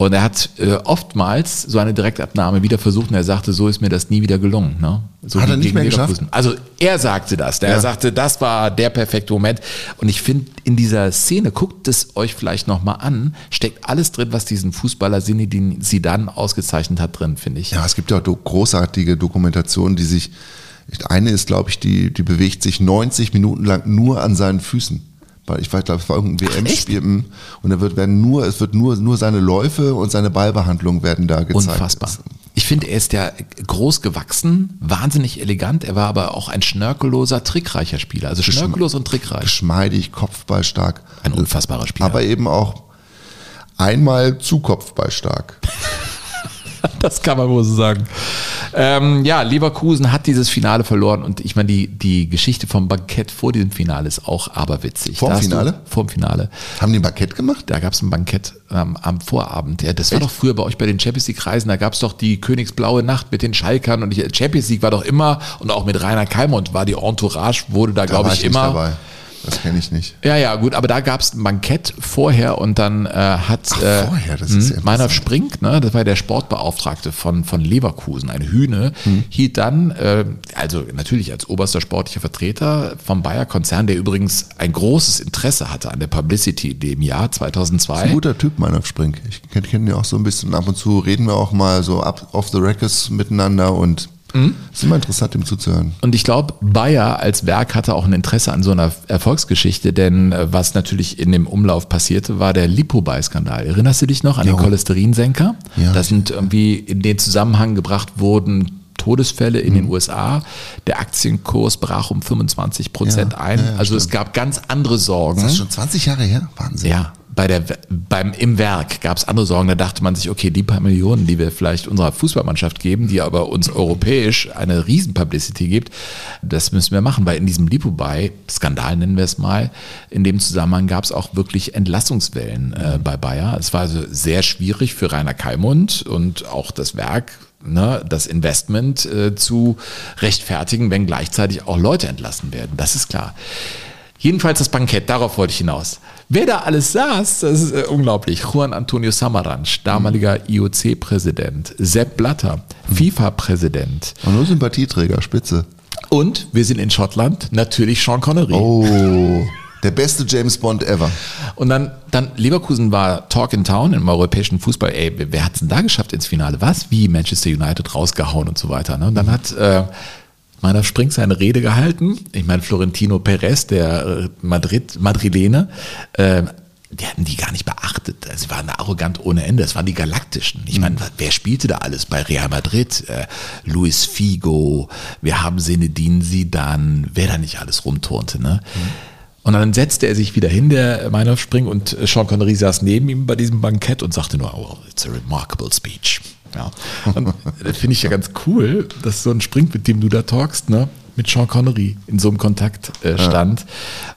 Und 0.01 0.15
er 0.15 0.23
hat 0.23 0.49
äh, 0.57 0.77
oftmals 0.85 1.61
so 1.61 1.79
eine 1.79 1.93
Direktabnahme 1.93 2.63
wieder 2.63 2.79
versucht 2.79 3.11
und 3.11 3.17
er 3.17 3.23
sagte, 3.23 3.53
so 3.53 3.69
ist 3.69 3.83
mir 3.83 3.91
das 3.91 4.09
nie 4.09 4.23
wieder 4.23 4.39
gelungen. 4.39 4.79
Ne? 4.81 5.03
So 5.27 5.43
Hat 5.43 5.51
er 5.51 5.59
nicht 5.59 5.75
mehr 5.75 5.85
Leverkusen. 5.85 6.29
Also 6.31 6.55
er 6.79 6.99
sagte 6.99 7.37
das. 7.37 7.59
Der 7.59 7.69
Ja. 7.69 7.81
sagte, 7.81 8.11
das 8.11 8.41
war 8.41 8.71
der 8.71 8.89
perfekte 8.89 9.35
Moment. 9.35 9.61
Und 9.99 10.09
ich 10.09 10.23
finde, 10.23 10.47
in 10.65 10.75
dieser 10.75 11.13
Szene, 11.13 11.51
guckt 11.53 11.87
es 11.87 12.17
euch 12.17 12.35
vielleicht 12.35 12.67
nochmal 12.67 12.97
an, 13.01 13.35
steckt 13.51 13.87
alles 13.87 14.11
drin, 14.11 14.29
was 14.31 14.47
diesen 14.47 14.73
Fußballer 14.73 15.21
Zinedine 15.21 15.81
Zidane 15.81 16.35
ausgezeichnet 16.35 16.99
hat, 16.99 17.21
drin, 17.21 17.37
finde 17.37 17.61
ich. 17.61 17.73
Ja, 17.73 17.85
es 17.85 17.95
gibt 17.95 18.11
ja 18.11 18.17
auch 18.17 18.23
do 18.23 18.35
großartige 18.37 19.19
Dokumentationen, 19.19 19.97
die 19.97 20.05
sich, 20.05 20.31
eine 21.11 21.29
ist, 21.29 21.47
glaube 21.47 21.69
ich, 21.69 21.79
die, 21.79 22.11
die 22.11 22.23
bewegt 22.23 22.63
sich 22.63 22.81
90 22.81 23.35
Minuten 23.35 23.67
lang 23.67 23.83
nur 23.85 24.23
an 24.23 24.35
seinen 24.35 24.61
Füßen. 24.61 25.10
Weil 25.51 25.61
ich 25.61 25.73
weiß, 25.73 25.85
glaube, 25.85 26.01
es 26.01 26.09
war 26.09 26.17
irgendein 26.17 26.49
WM-Spiel 26.49 27.01
mm, 27.01 27.25
und 27.63 27.71
da 27.71 27.81
wird 27.81 27.97
werden 27.97 28.21
nur, 28.21 28.47
es 28.47 28.61
wird 28.61 28.75
nur, 28.75 28.97
nur 28.97 29.17
seine 29.17 29.41
Läufe 29.41 29.95
und 29.95 30.11
seine 30.11 30.31
Ballbehandlung 30.31 31.03
werden 31.03 31.27
da 31.27 31.43
gezeigt. 31.43 31.69
Unfassbar. 31.69 32.11
Ich 32.55 32.67
finde, 32.67 32.89
er 32.89 32.97
ist 32.97 33.13
ja 33.13 33.33
groß 33.67 34.03
gewachsen, 34.03 34.79
wahnsinnig 34.81 35.41
elegant. 35.41 35.85
Er 35.85 35.95
war 35.97 36.09
aber 36.09 36.37
auch 36.37 36.49
ein 36.49 36.63
schnörkelloser, 36.63 37.43
trickreicher 37.43 37.99
Spieler. 37.99 38.29
Also 38.29 38.43
schnörkellos 38.43 38.95
und 38.95 39.07
trickreich. 39.07 39.43
Geschmeidig, 39.43 40.13
kopfballstark. 40.13 41.03
Ein 41.23 41.33
unfassbarer 41.33 41.87
Spieler. 41.87 42.07
Aber 42.07 42.23
eben 42.23 42.47
auch 42.47 42.83
einmal 43.77 44.39
zu 44.39 44.61
kopfballstark. 44.61 45.59
Das 47.01 47.21
kann 47.21 47.37
man 47.37 47.49
wohl 47.49 47.63
so 47.63 47.75
sagen. 47.75 48.07
Ähm, 48.75 49.25
ja, 49.25 49.43
Leverkusen 49.43 50.13
hat 50.13 50.27
dieses 50.27 50.49
Finale 50.49 50.85
verloren 50.85 51.23
und 51.23 51.41
ich 51.41 51.57
meine, 51.57 51.67
die, 51.67 51.87
die 51.89 52.29
Geschichte 52.29 52.67
vom 52.67 52.89
Bankett 52.89 53.31
vor 53.31 53.53
diesem 53.53 53.71
Finale 53.71 54.09
ist 54.09 54.27
auch 54.29 54.49
aberwitzig. 54.55 55.19
Vorm 55.19 55.37
Finale? 55.37 55.73
Du, 55.73 55.91
vorm 55.91 56.09
Finale. 56.09 56.51
Haben 56.81 56.93
die 56.93 56.99
ein 56.99 57.03
Parkett 57.03 57.35
gemacht? 57.35 57.65
Da 57.67 57.79
gab 57.81 57.93
es 57.93 58.03
ein 58.03 58.11
Bankett 58.11 58.55
ähm, 58.71 58.97
am 59.03 59.21
Vorabend. 59.21 59.83
Ja, 59.83 59.93
das 59.93 60.13
war 60.13 60.21
doch 60.21 60.31
früher 60.31 60.55
bei 60.55 60.63
euch 60.63 60.79
bei 60.79 60.87
den 60.87 61.01
Champions 61.01 61.27
League-Reisen, 61.29 61.69
da 61.69 61.77
gab 61.77 61.95
es 61.95 62.01
doch 62.01 62.13
die 62.13 62.41
Königsblaue 62.41 63.03
Nacht 63.03 63.33
mit 63.33 63.43
den 63.43 63.55
Schalkern 63.55 64.03
und 64.03 64.11
die 64.11 64.25
Champions 64.33 64.69
League 64.69 64.83
war 64.83 64.91
doch 64.91 65.03
immer 65.03 65.41
und 65.59 65.71
auch 65.71 65.85
mit 65.85 66.01
Rainer 66.03 66.27
Kalmund 66.27 66.73
war 66.73 66.85
die 66.85 66.95
Entourage, 66.95 67.65
wurde 67.69 67.93
da, 67.93 68.03
Da 68.03 68.07
glaube 68.07 68.29
ich, 68.29 68.43
nicht 68.43 68.45
immer. 68.45 68.63
dabei. 68.63 68.93
Das 69.44 69.62
kenne 69.62 69.79
ich 69.79 69.90
nicht. 69.90 70.16
Ja, 70.22 70.37
ja, 70.37 70.55
gut, 70.57 70.74
aber 70.74 70.87
da 70.88 71.00
gab 71.00 71.20
es 71.20 71.33
ein 71.35 71.42
Bankett 71.42 71.94
vorher 71.98 72.59
und 72.59 72.79
dann 72.79 73.07
äh, 73.07 73.11
hat 73.11 73.68
Ach, 73.72 73.83
äh, 73.83 74.05
vorher, 74.07 74.37
das 74.37 74.50
ist 74.50 74.70
ja 74.70 74.76
Meiner. 74.83 75.09
Sprink, 75.09 75.62
ne, 75.62 75.81
das 75.81 75.94
war 75.94 76.05
der 76.05 76.16
Sportbeauftragte 76.16 77.11
von, 77.12 77.44
von 77.44 77.61
Leverkusen, 77.61 78.31
eine 78.31 78.46
Hühne, 78.50 78.92
Hm. 79.05 79.24
hielt 79.29 79.57
dann, 79.57 79.90
äh, 79.92 80.24
also 80.55 80.85
natürlich 80.94 81.33
als 81.33 81.48
oberster 81.48 81.81
sportlicher 81.81 82.20
Vertreter 82.20 82.96
vom 83.05 83.22
Bayer-Konzern, 83.22 83.87
der 83.87 83.96
übrigens 83.96 84.50
ein 84.59 84.72
großes 84.72 85.20
Interesse 85.20 85.70
hatte 85.72 85.90
an 85.90 86.00
der 86.00 86.07
Publicity 86.07 86.72
in 86.72 86.81
dem 86.81 87.03
Jahr 87.03 87.31
2002. 87.33 87.94
Ein 87.94 88.12
guter 88.12 88.37
Typ, 88.37 88.59
meiner 88.59 88.83
Sprink. 88.85 89.20
Ich 89.29 89.42
kenne 89.50 89.66
kenn 89.66 89.87
ihn 89.87 89.92
auch 89.92 90.05
so 90.05 90.16
ein 90.16 90.22
bisschen. 90.22 90.55
Ab 90.55 90.68
und 90.68 90.76
zu 90.76 90.98
reden 90.98 91.26
wir 91.26 91.35
auch 91.35 91.53
mal 91.53 91.83
so 91.83 92.03
up, 92.03 92.29
off 92.33 92.48
the 92.50 92.59
records 92.59 93.11
miteinander 93.11 93.72
und 93.74 94.09
Mhm. 94.35 94.55
ist 94.73 94.83
immer 94.85 94.97
interessant, 94.97 95.35
ihm 95.35 95.45
zuzuhören. 95.45 95.93
Und 96.03 96.14
ich 96.14 96.25
glaube, 96.25 96.55
Bayer 96.61 97.19
als 97.21 97.47
Werk 97.47 97.75
hatte 97.75 97.95
auch 97.95 98.05
ein 98.05 98.12
Interesse 98.12 98.53
an 98.53 98.62
so 98.62 98.71
einer 98.71 98.93
Erfolgsgeschichte, 99.09 99.93
denn 99.93 100.33
äh, 100.33 100.53
was 100.53 100.75
natürlich 100.75 101.19
in 101.19 101.33
dem 101.33 101.47
Umlauf 101.47 101.88
passierte, 101.88 102.38
war 102.38 102.53
der 102.53 102.69
Lipobuy-Skandal. 102.69 103.66
Erinnerst 103.66 104.03
du 104.03 104.07
dich 104.07 104.23
noch 104.23 104.38
an 104.38 104.47
den 104.47 104.57
Ja. 104.57 104.62
Cholesterinsenker? 104.62 105.55
Ja. 105.77 105.93
Das 105.93 106.09
sind 106.09 106.31
irgendwie 106.31 106.75
in 106.75 107.03
den 107.03 107.19
Zusammenhang 107.19 107.75
gebracht 107.75 108.12
wurden 108.16 108.77
Todesfälle 108.97 109.61
in 109.61 109.73
Mhm. 109.73 109.77
den 109.79 109.88
USA. 109.88 110.43
Der 110.87 111.01
Aktienkurs 111.01 111.79
brach 111.79 112.11
um 112.11 112.21
25 112.21 112.93
Prozent 112.93 113.33
Ja, 113.33 113.38
ein. 113.40 113.59
ja, 113.59 113.77
also 113.79 113.97
es 113.97 114.11
gab 114.11 114.35
ganz 114.35 114.61
andere 114.69 114.99
Sorgen. 114.99 115.40
Das 115.43 115.53
ist 115.53 115.59
schon 115.59 115.71
20 115.71 116.05
Jahre 116.07 116.25
her? 116.25 116.49
Wahnsinn. 116.57 116.90
Ja, 116.90 117.12
bei 117.40 117.46
der, 117.46 117.62
beim, 117.88 118.35
im 118.35 118.59
Werk 118.59 119.00
gab 119.00 119.16
es 119.16 119.26
andere 119.26 119.46
Sorgen. 119.46 119.66
Da 119.66 119.74
dachte 119.74 120.05
man 120.05 120.14
sich, 120.14 120.29
okay, 120.29 120.50
die 120.50 120.62
paar 120.62 120.81
Millionen, 120.81 121.26
die 121.26 121.38
wir 121.38 121.50
vielleicht 121.50 121.88
unserer 121.88 122.12
Fußballmannschaft 122.12 122.81
geben, 122.81 123.09
die 123.09 123.22
aber 123.22 123.48
uns 123.48 123.70
europäisch 123.70 124.55
eine 124.55 124.87
Riesenpublicity 124.87 125.68
gibt, 125.68 125.90
das 126.42 126.72
müssen 126.72 126.92
wir 126.92 127.00
machen, 127.00 127.24
weil 127.24 127.38
in 127.38 127.46
diesem 127.46 127.66
Lipobuy-Skandal, 127.66 128.94
nennen 128.94 129.16
wir 129.16 129.24
es 129.24 129.38
mal, 129.38 129.70
in 130.11 130.22
dem 130.22 130.38
Zusammenhang 130.38 130.87
gab 130.87 131.05
es 131.05 131.12
auch 131.12 131.35
wirklich 131.35 131.74
Entlassungswellen 131.74 132.74
äh, 132.74 132.98
bei 133.03 133.16
Bayer. 133.16 133.57
Es 133.59 133.72
war 133.72 133.81
also 133.81 134.03
sehr 134.11 134.42
schwierig 134.42 134.92
für 134.92 135.11
Rainer 135.11 135.33
Kalmund 135.33 136.03
und 136.03 136.46
auch 136.46 136.70
das 136.70 136.94
Werk, 136.94 137.33
ne, 137.64 138.05
das 138.07 138.26
Investment 138.26 139.07
äh, 139.07 139.35
zu 139.35 139.79
rechtfertigen, 140.18 140.90
wenn 140.90 141.07
gleichzeitig 141.07 141.66
auch 141.66 141.79
Leute 141.79 142.07
entlassen 142.07 142.53
werden. 142.53 142.72
Das 142.76 142.96
ist 142.96 143.09
klar. 143.09 143.35
Jedenfalls 144.23 144.59
das 144.59 144.69
Bankett, 144.69 145.09
darauf 145.09 145.39
wollte 145.39 145.53
ich 145.53 145.59
hinaus. 145.59 145.99
Wer 146.29 146.45
da 146.45 146.59
alles 146.59 146.93
saß, 146.93 147.41
das 147.41 147.63
ist 147.63 147.73
äh, 147.73 147.85
unglaublich. 147.89 148.43
Juan 148.53 148.75
Antonio 148.75 149.11
Samaranch, 149.11 149.83
damaliger 149.83 150.47
IOC-Präsident, 150.47 151.75
Sepp 151.79 152.19
Blatter, 152.19 152.63
FIFA-Präsident. 152.93 154.13
Und 154.25 154.35
nur 154.35 154.45
Sympathieträger, 154.45 155.23
Spitze. 155.23 155.65
Und 156.11 156.49
wir 156.53 156.67
sind 156.67 156.79
in 156.79 156.91
Schottland, 156.91 157.49
natürlich 157.51 158.05
Sean 158.05 158.21
Connery. 158.21 158.53
Oh, 158.53 159.43
der 159.83 159.91
beste 159.91 160.27
James 160.29 160.59
Bond 160.59 160.83
ever. 160.83 161.11
Und 161.55 161.71
dann, 161.71 161.91
dann 162.11 162.33
Leverkusen 162.37 162.93
war 162.93 163.27
Talk 163.31 163.55
in 163.55 163.65
Town 163.65 163.95
im 163.95 164.07
europäischen 164.07 164.59
Fußball. 164.59 164.91
Ey, 164.91 165.15
wer 165.17 165.47
hat's 165.47 165.61
denn 165.61 165.69
da 165.69 165.81
geschafft 165.81 166.13
ins 166.13 166.27
Finale? 166.27 166.61
Was? 166.61 166.91
Wie 166.91 167.09
Manchester 167.09 167.49
United 167.49 167.95
rausgehauen 167.95 168.49
und 168.49 168.59
so 168.59 168.69
weiter. 168.69 168.99
Ne? 168.99 169.07
Und 169.09 169.15
dann 169.15 169.31
hat 169.31 169.53
äh, 169.53 169.85
meiner 170.61 170.83
Spring 170.85 171.11
seine 171.11 171.40
Rede 171.40 171.61
gehalten. 171.61 172.18
Ich 172.33 172.46
meine, 172.46 172.62
Florentino 172.62 173.18
Perez, 173.18 173.66
der 173.66 174.07
äh, 174.07 174.29
Madrid, 174.42 175.01
Madrilene, 175.01 175.68
äh, 176.14 176.42
die 176.90 177.07
hatten 177.07 177.25
die 177.25 177.37
gar 177.37 177.53
nicht 177.53 177.64
beachtet. 177.64 178.27
Sie 178.35 178.51
waren 178.51 178.68
arrogant 178.68 179.25
ohne 179.25 179.44
Ende. 179.44 179.62
Es 179.62 179.77
waren 179.77 179.87
die 179.87 179.94
Galaktischen. 179.94 180.62
Ich 180.66 180.81
meine, 180.81 180.96
wer 181.18 181.31
spielte 181.31 181.68
da 181.68 181.77
alles 181.79 182.07
bei 182.07 182.23
Real 182.23 182.49
Madrid? 182.49 183.05
Äh, 183.09 183.27
Luis 183.64 184.05
Figo, 184.05 184.88
wir 185.23 185.42
haben 185.42 185.59
Zinedine 185.59 186.25
Zidane, 186.25 187.05
wer 187.14 187.29
da 187.29 187.38
nicht 187.38 187.61
alles 187.61 187.85
rumturnte. 187.85 188.42
Ne? 188.42 188.61
Und 189.42 189.53
dann 189.53 189.73
setzte 189.73 190.07
er 190.07 190.16
sich 190.16 190.35
wieder 190.35 190.49
hin, 190.49 190.68
der 190.68 191.11
Meinhof 191.11 191.40
Spring, 191.40 191.66
und 191.66 191.96
Sean 192.05 192.27
Connery 192.27 192.57
saß 192.57 192.83
neben 192.83 193.09
ihm 193.09 193.27
bei 193.27 193.37
diesem 193.37 193.61
Bankett 193.61 194.03
und 194.03 194.12
sagte 194.12 194.37
nur, 194.37 194.53
oh, 194.55 194.77
it's 194.88 195.07
a 195.07 195.11
remarkable 195.11 195.73
speech. 195.73 196.20
Ja. 196.55 196.71
Und 197.15 197.35
das 197.63 197.77
finde 197.79 197.93
ich 197.93 198.03
ja 198.03 198.11
ganz 198.11 198.31
cool, 198.47 198.89
dass 199.03 199.23
so 199.23 199.31
ein 199.31 199.41
Spring, 199.41 199.69
mit 199.73 199.89
dem 199.89 200.01
du 200.01 200.09
da 200.09 200.23
talkst, 200.23 200.71
ne, 200.71 200.89
mit 201.17 201.29
Sean 201.29 201.49
Connery 201.49 201.97
in 202.07 202.19
so 202.19 202.29
einem 202.29 202.39
Kontakt 202.39 202.93
äh, 203.05 203.19
stand. 203.19 203.67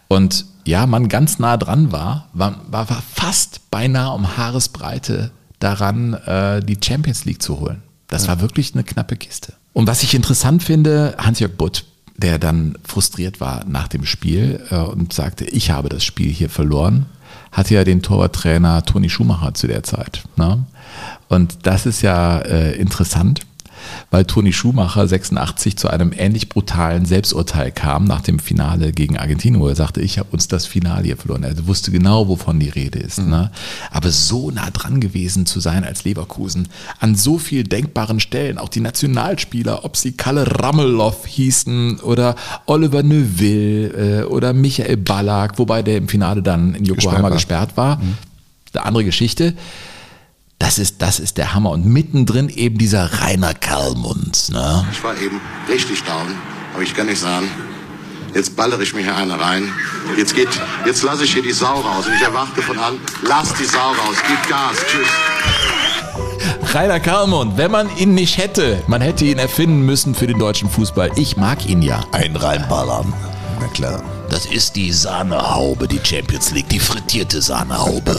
Und 0.08 0.46
ja, 0.66 0.86
man 0.86 1.10
ganz 1.10 1.40
nah 1.40 1.58
dran 1.58 1.92
war, 1.92 2.30
war, 2.34 2.62
war, 2.70 2.90
war 2.90 3.04
fast 3.14 3.70
beinahe 3.72 4.14
um 4.14 4.38
Haaresbreite 4.38 5.32
daran, 5.60 6.14
äh, 6.14 6.62
die 6.64 6.78
Champions 6.82 7.26
League 7.26 7.42
zu 7.42 7.60
holen. 7.60 7.82
Das 8.08 8.28
war 8.28 8.42
wirklich 8.42 8.74
eine 8.74 8.84
knappe 8.84 9.16
Kiste. 9.16 9.54
Und 9.74 9.88
was 9.88 10.04
ich 10.04 10.14
interessant 10.14 10.62
finde, 10.62 11.16
Hans-Jörg 11.18 11.54
Butt, 11.54 11.86
der 12.16 12.38
dann 12.38 12.78
frustriert 12.84 13.42
war 13.42 13.66
nach 13.66 13.88
dem 13.88 14.06
Spiel 14.06 14.64
äh, 14.70 14.76
und 14.76 15.14
sagte, 15.14 15.46
ich 15.46 15.72
habe 15.72 15.90
das 15.90 16.04
Spiel 16.04 16.32
hier 16.32 16.50
verloren, 16.50 17.08
hatte 17.54 17.76
ja 17.76 17.84
den 17.84 18.02
Torwarttrainer 18.02 18.84
Toni 18.84 19.10
Schumacher 19.10 19.54
zu 19.54 19.68
der 19.68 19.84
Zeit. 19.84 20.24
Ne? 20.36 20.66
Und 21.30 21.66
das 21.66 21.86
ist 21.86 22.02
ja 22.02 22.40
äh, 22.40 22.76
interessant, 22.76 23.42
weil 24.12 24.26
Toni 24.26 24.54
Schumacher 24.54 25.08
86 25.08 25.78
zu 25.78 25.90
einem 25.90 26.12
ähnlich 26.16 26.50
brutalen 26.50 27.06
Selbsturteil 27.06 27.72
kam 27.72 28.06
nach 28.06 28.22
dem 28.22 28.40
Finale 28.40 28.92
gegen 28.92 29.18
Argentinien, 29.18 29.62
wo 29.62 29.68
er 29.68 29.76
sagte, 29.76 30.02
ich 30.02 30.20
habe 30.20 30.30
uns 30.32 30.48
das 30.48 30.66
Finale 30.66 31.04
hier 31.06 31.18
verloren. 31.18 31.44
Er 31.44 31.68
wusste 31.68 31.92
genau, 31.92 32.28
wovon 32.28 32.60
die 32.60 32.70
Rede 32.70 33.00
ist. 33.00 33.20
Ne? 33.20 33.52
Aber 33.92 34.12
so 34.12 34.52
nah 34.52 34.70
dran 34.70 35.00
gewesen 35.00 35.46
zu 35.46 35.60
sein 35.60 35.84
als 35.84 36.04
Leverkusen, 36.04 36.68
an 37.00 37.16
so 37.16 37.38
vielen 37.38 37.70
denkbaren 37.70 38.20
Stellen, 38.20 38.58
auch 38.58 38.70
die 38.70 38.80
Nationalspieler, 38.82 39.86
ob 39.86 39.98
sie 39.98 40.14
Kalle 40.14 40.46
Ramelow 40.60 41.26
hießen 41.26 42.00
oder 42.00 42.36
Oliver 42.66 43.04
Neuville 43.04 44.22
äh, 44.22 44.24
oder 44.24 44.54
Michael 44.54 44.98
Ballack, 44.98 45.58
wobei 45.60 45.82
der 45.82 45.98
im 45.98 46.08
Finale 46.08 46.42
dann 46.42 46.76
in 46.76 46.86
Yokohama 46.86 47.30
Gesperrt 47.30 47.78
war. 47.78 47.98
gesperrt 47.98 48.04
war. 48.04 48.14
Eine 48.74 48.86
andere 48.86 49.06
Geschichte. 49.06 49.54
Das 50.64 50.80
ist, 50.80 51.02
das 51.02 51.20
ist 51.20 51.38
der 51.38 51.54
Hammer. 51.54 51.72
Und 51.72 51.86
mittendrin 51.86 52.48
eben 52.48 52.78
dieser 52.78 53.20
Rainer 53.20 53.54
Kalmund. 53.54 54.48
Ne? 54.50 54.88
Ich 54.94 55.04
war 55.04 55.14
eben 55.18 55.42
richtig 55.68 56.02
down, 56.04 56.38
aber 56.74 56.84
ich 56.84 56.96
kann 56.96 57.08
nicht 57.08 57.20
sagen, 57.20 57.52
jetzt 58.34 58.56
ballere 58.56 58.82
ich 58.82 58.94
mir 58.94 59.02
hier 59.02 59.14
eine 59.14 59.38
rein. 59.38 59.74
Jetzt 60.18 60.34
geht, 60.34 60.48
jetzt 60.86 61.04
lasse 61.04 61.26
ich 61.26 61.34
hier 61.34 61.44
die 61.44 61.52
Sau 61.52 61.82
raus. 61.82 62.08
Und 62.08 62.14
ich 62.16 62.22
erwarte 62.22 62.62
von 62.62 62.80
an, 62.80 62.98
lass 63.24 63.54
die 63.56 63.66
Sau 63.66 63.90
raus, 63.90 64.16
gib 64.26 64.50
Gas, 64.50 64.78
tschüss. 64.88 66.74
Rainer 66.74 67.02
Kalmund, 67.02 67.58
wenn 67.58 67.70
man 67.70 67.90
ihn 67.98 68.14
nicht 68.14 68.38
hätte, 68.38 68.82
man 68.88 69.02
hätte 69.02 69.26
ihn 69.26 69.40
erfinden 69.40 69.86
müssen 69.86 70.16
für 70.16 70.28
den 70.28 70.40
deutschen 70.40 70.70
Fußball. 70.70 71.12
Ich 71.18 71.36
mag 71.36 71.68
ihn 71.68 71.82
ja. 71.82 72.06
Ein 72.14 72.38
reinballern. 72.38 73.14
Na 73.60 73.68
klar. 73.68 74.02
Das 74.30 74.46
ist 74.46 74.78
die 74.78 74.94
Sahnehaube, 74.94 75.90
die 75.90 76.00
Champions 76.02 76.52
League, 76.52 76.70
die 76.70 76.80
frittierte 76.80 77.42
Sahnehaube. 77.42 78.18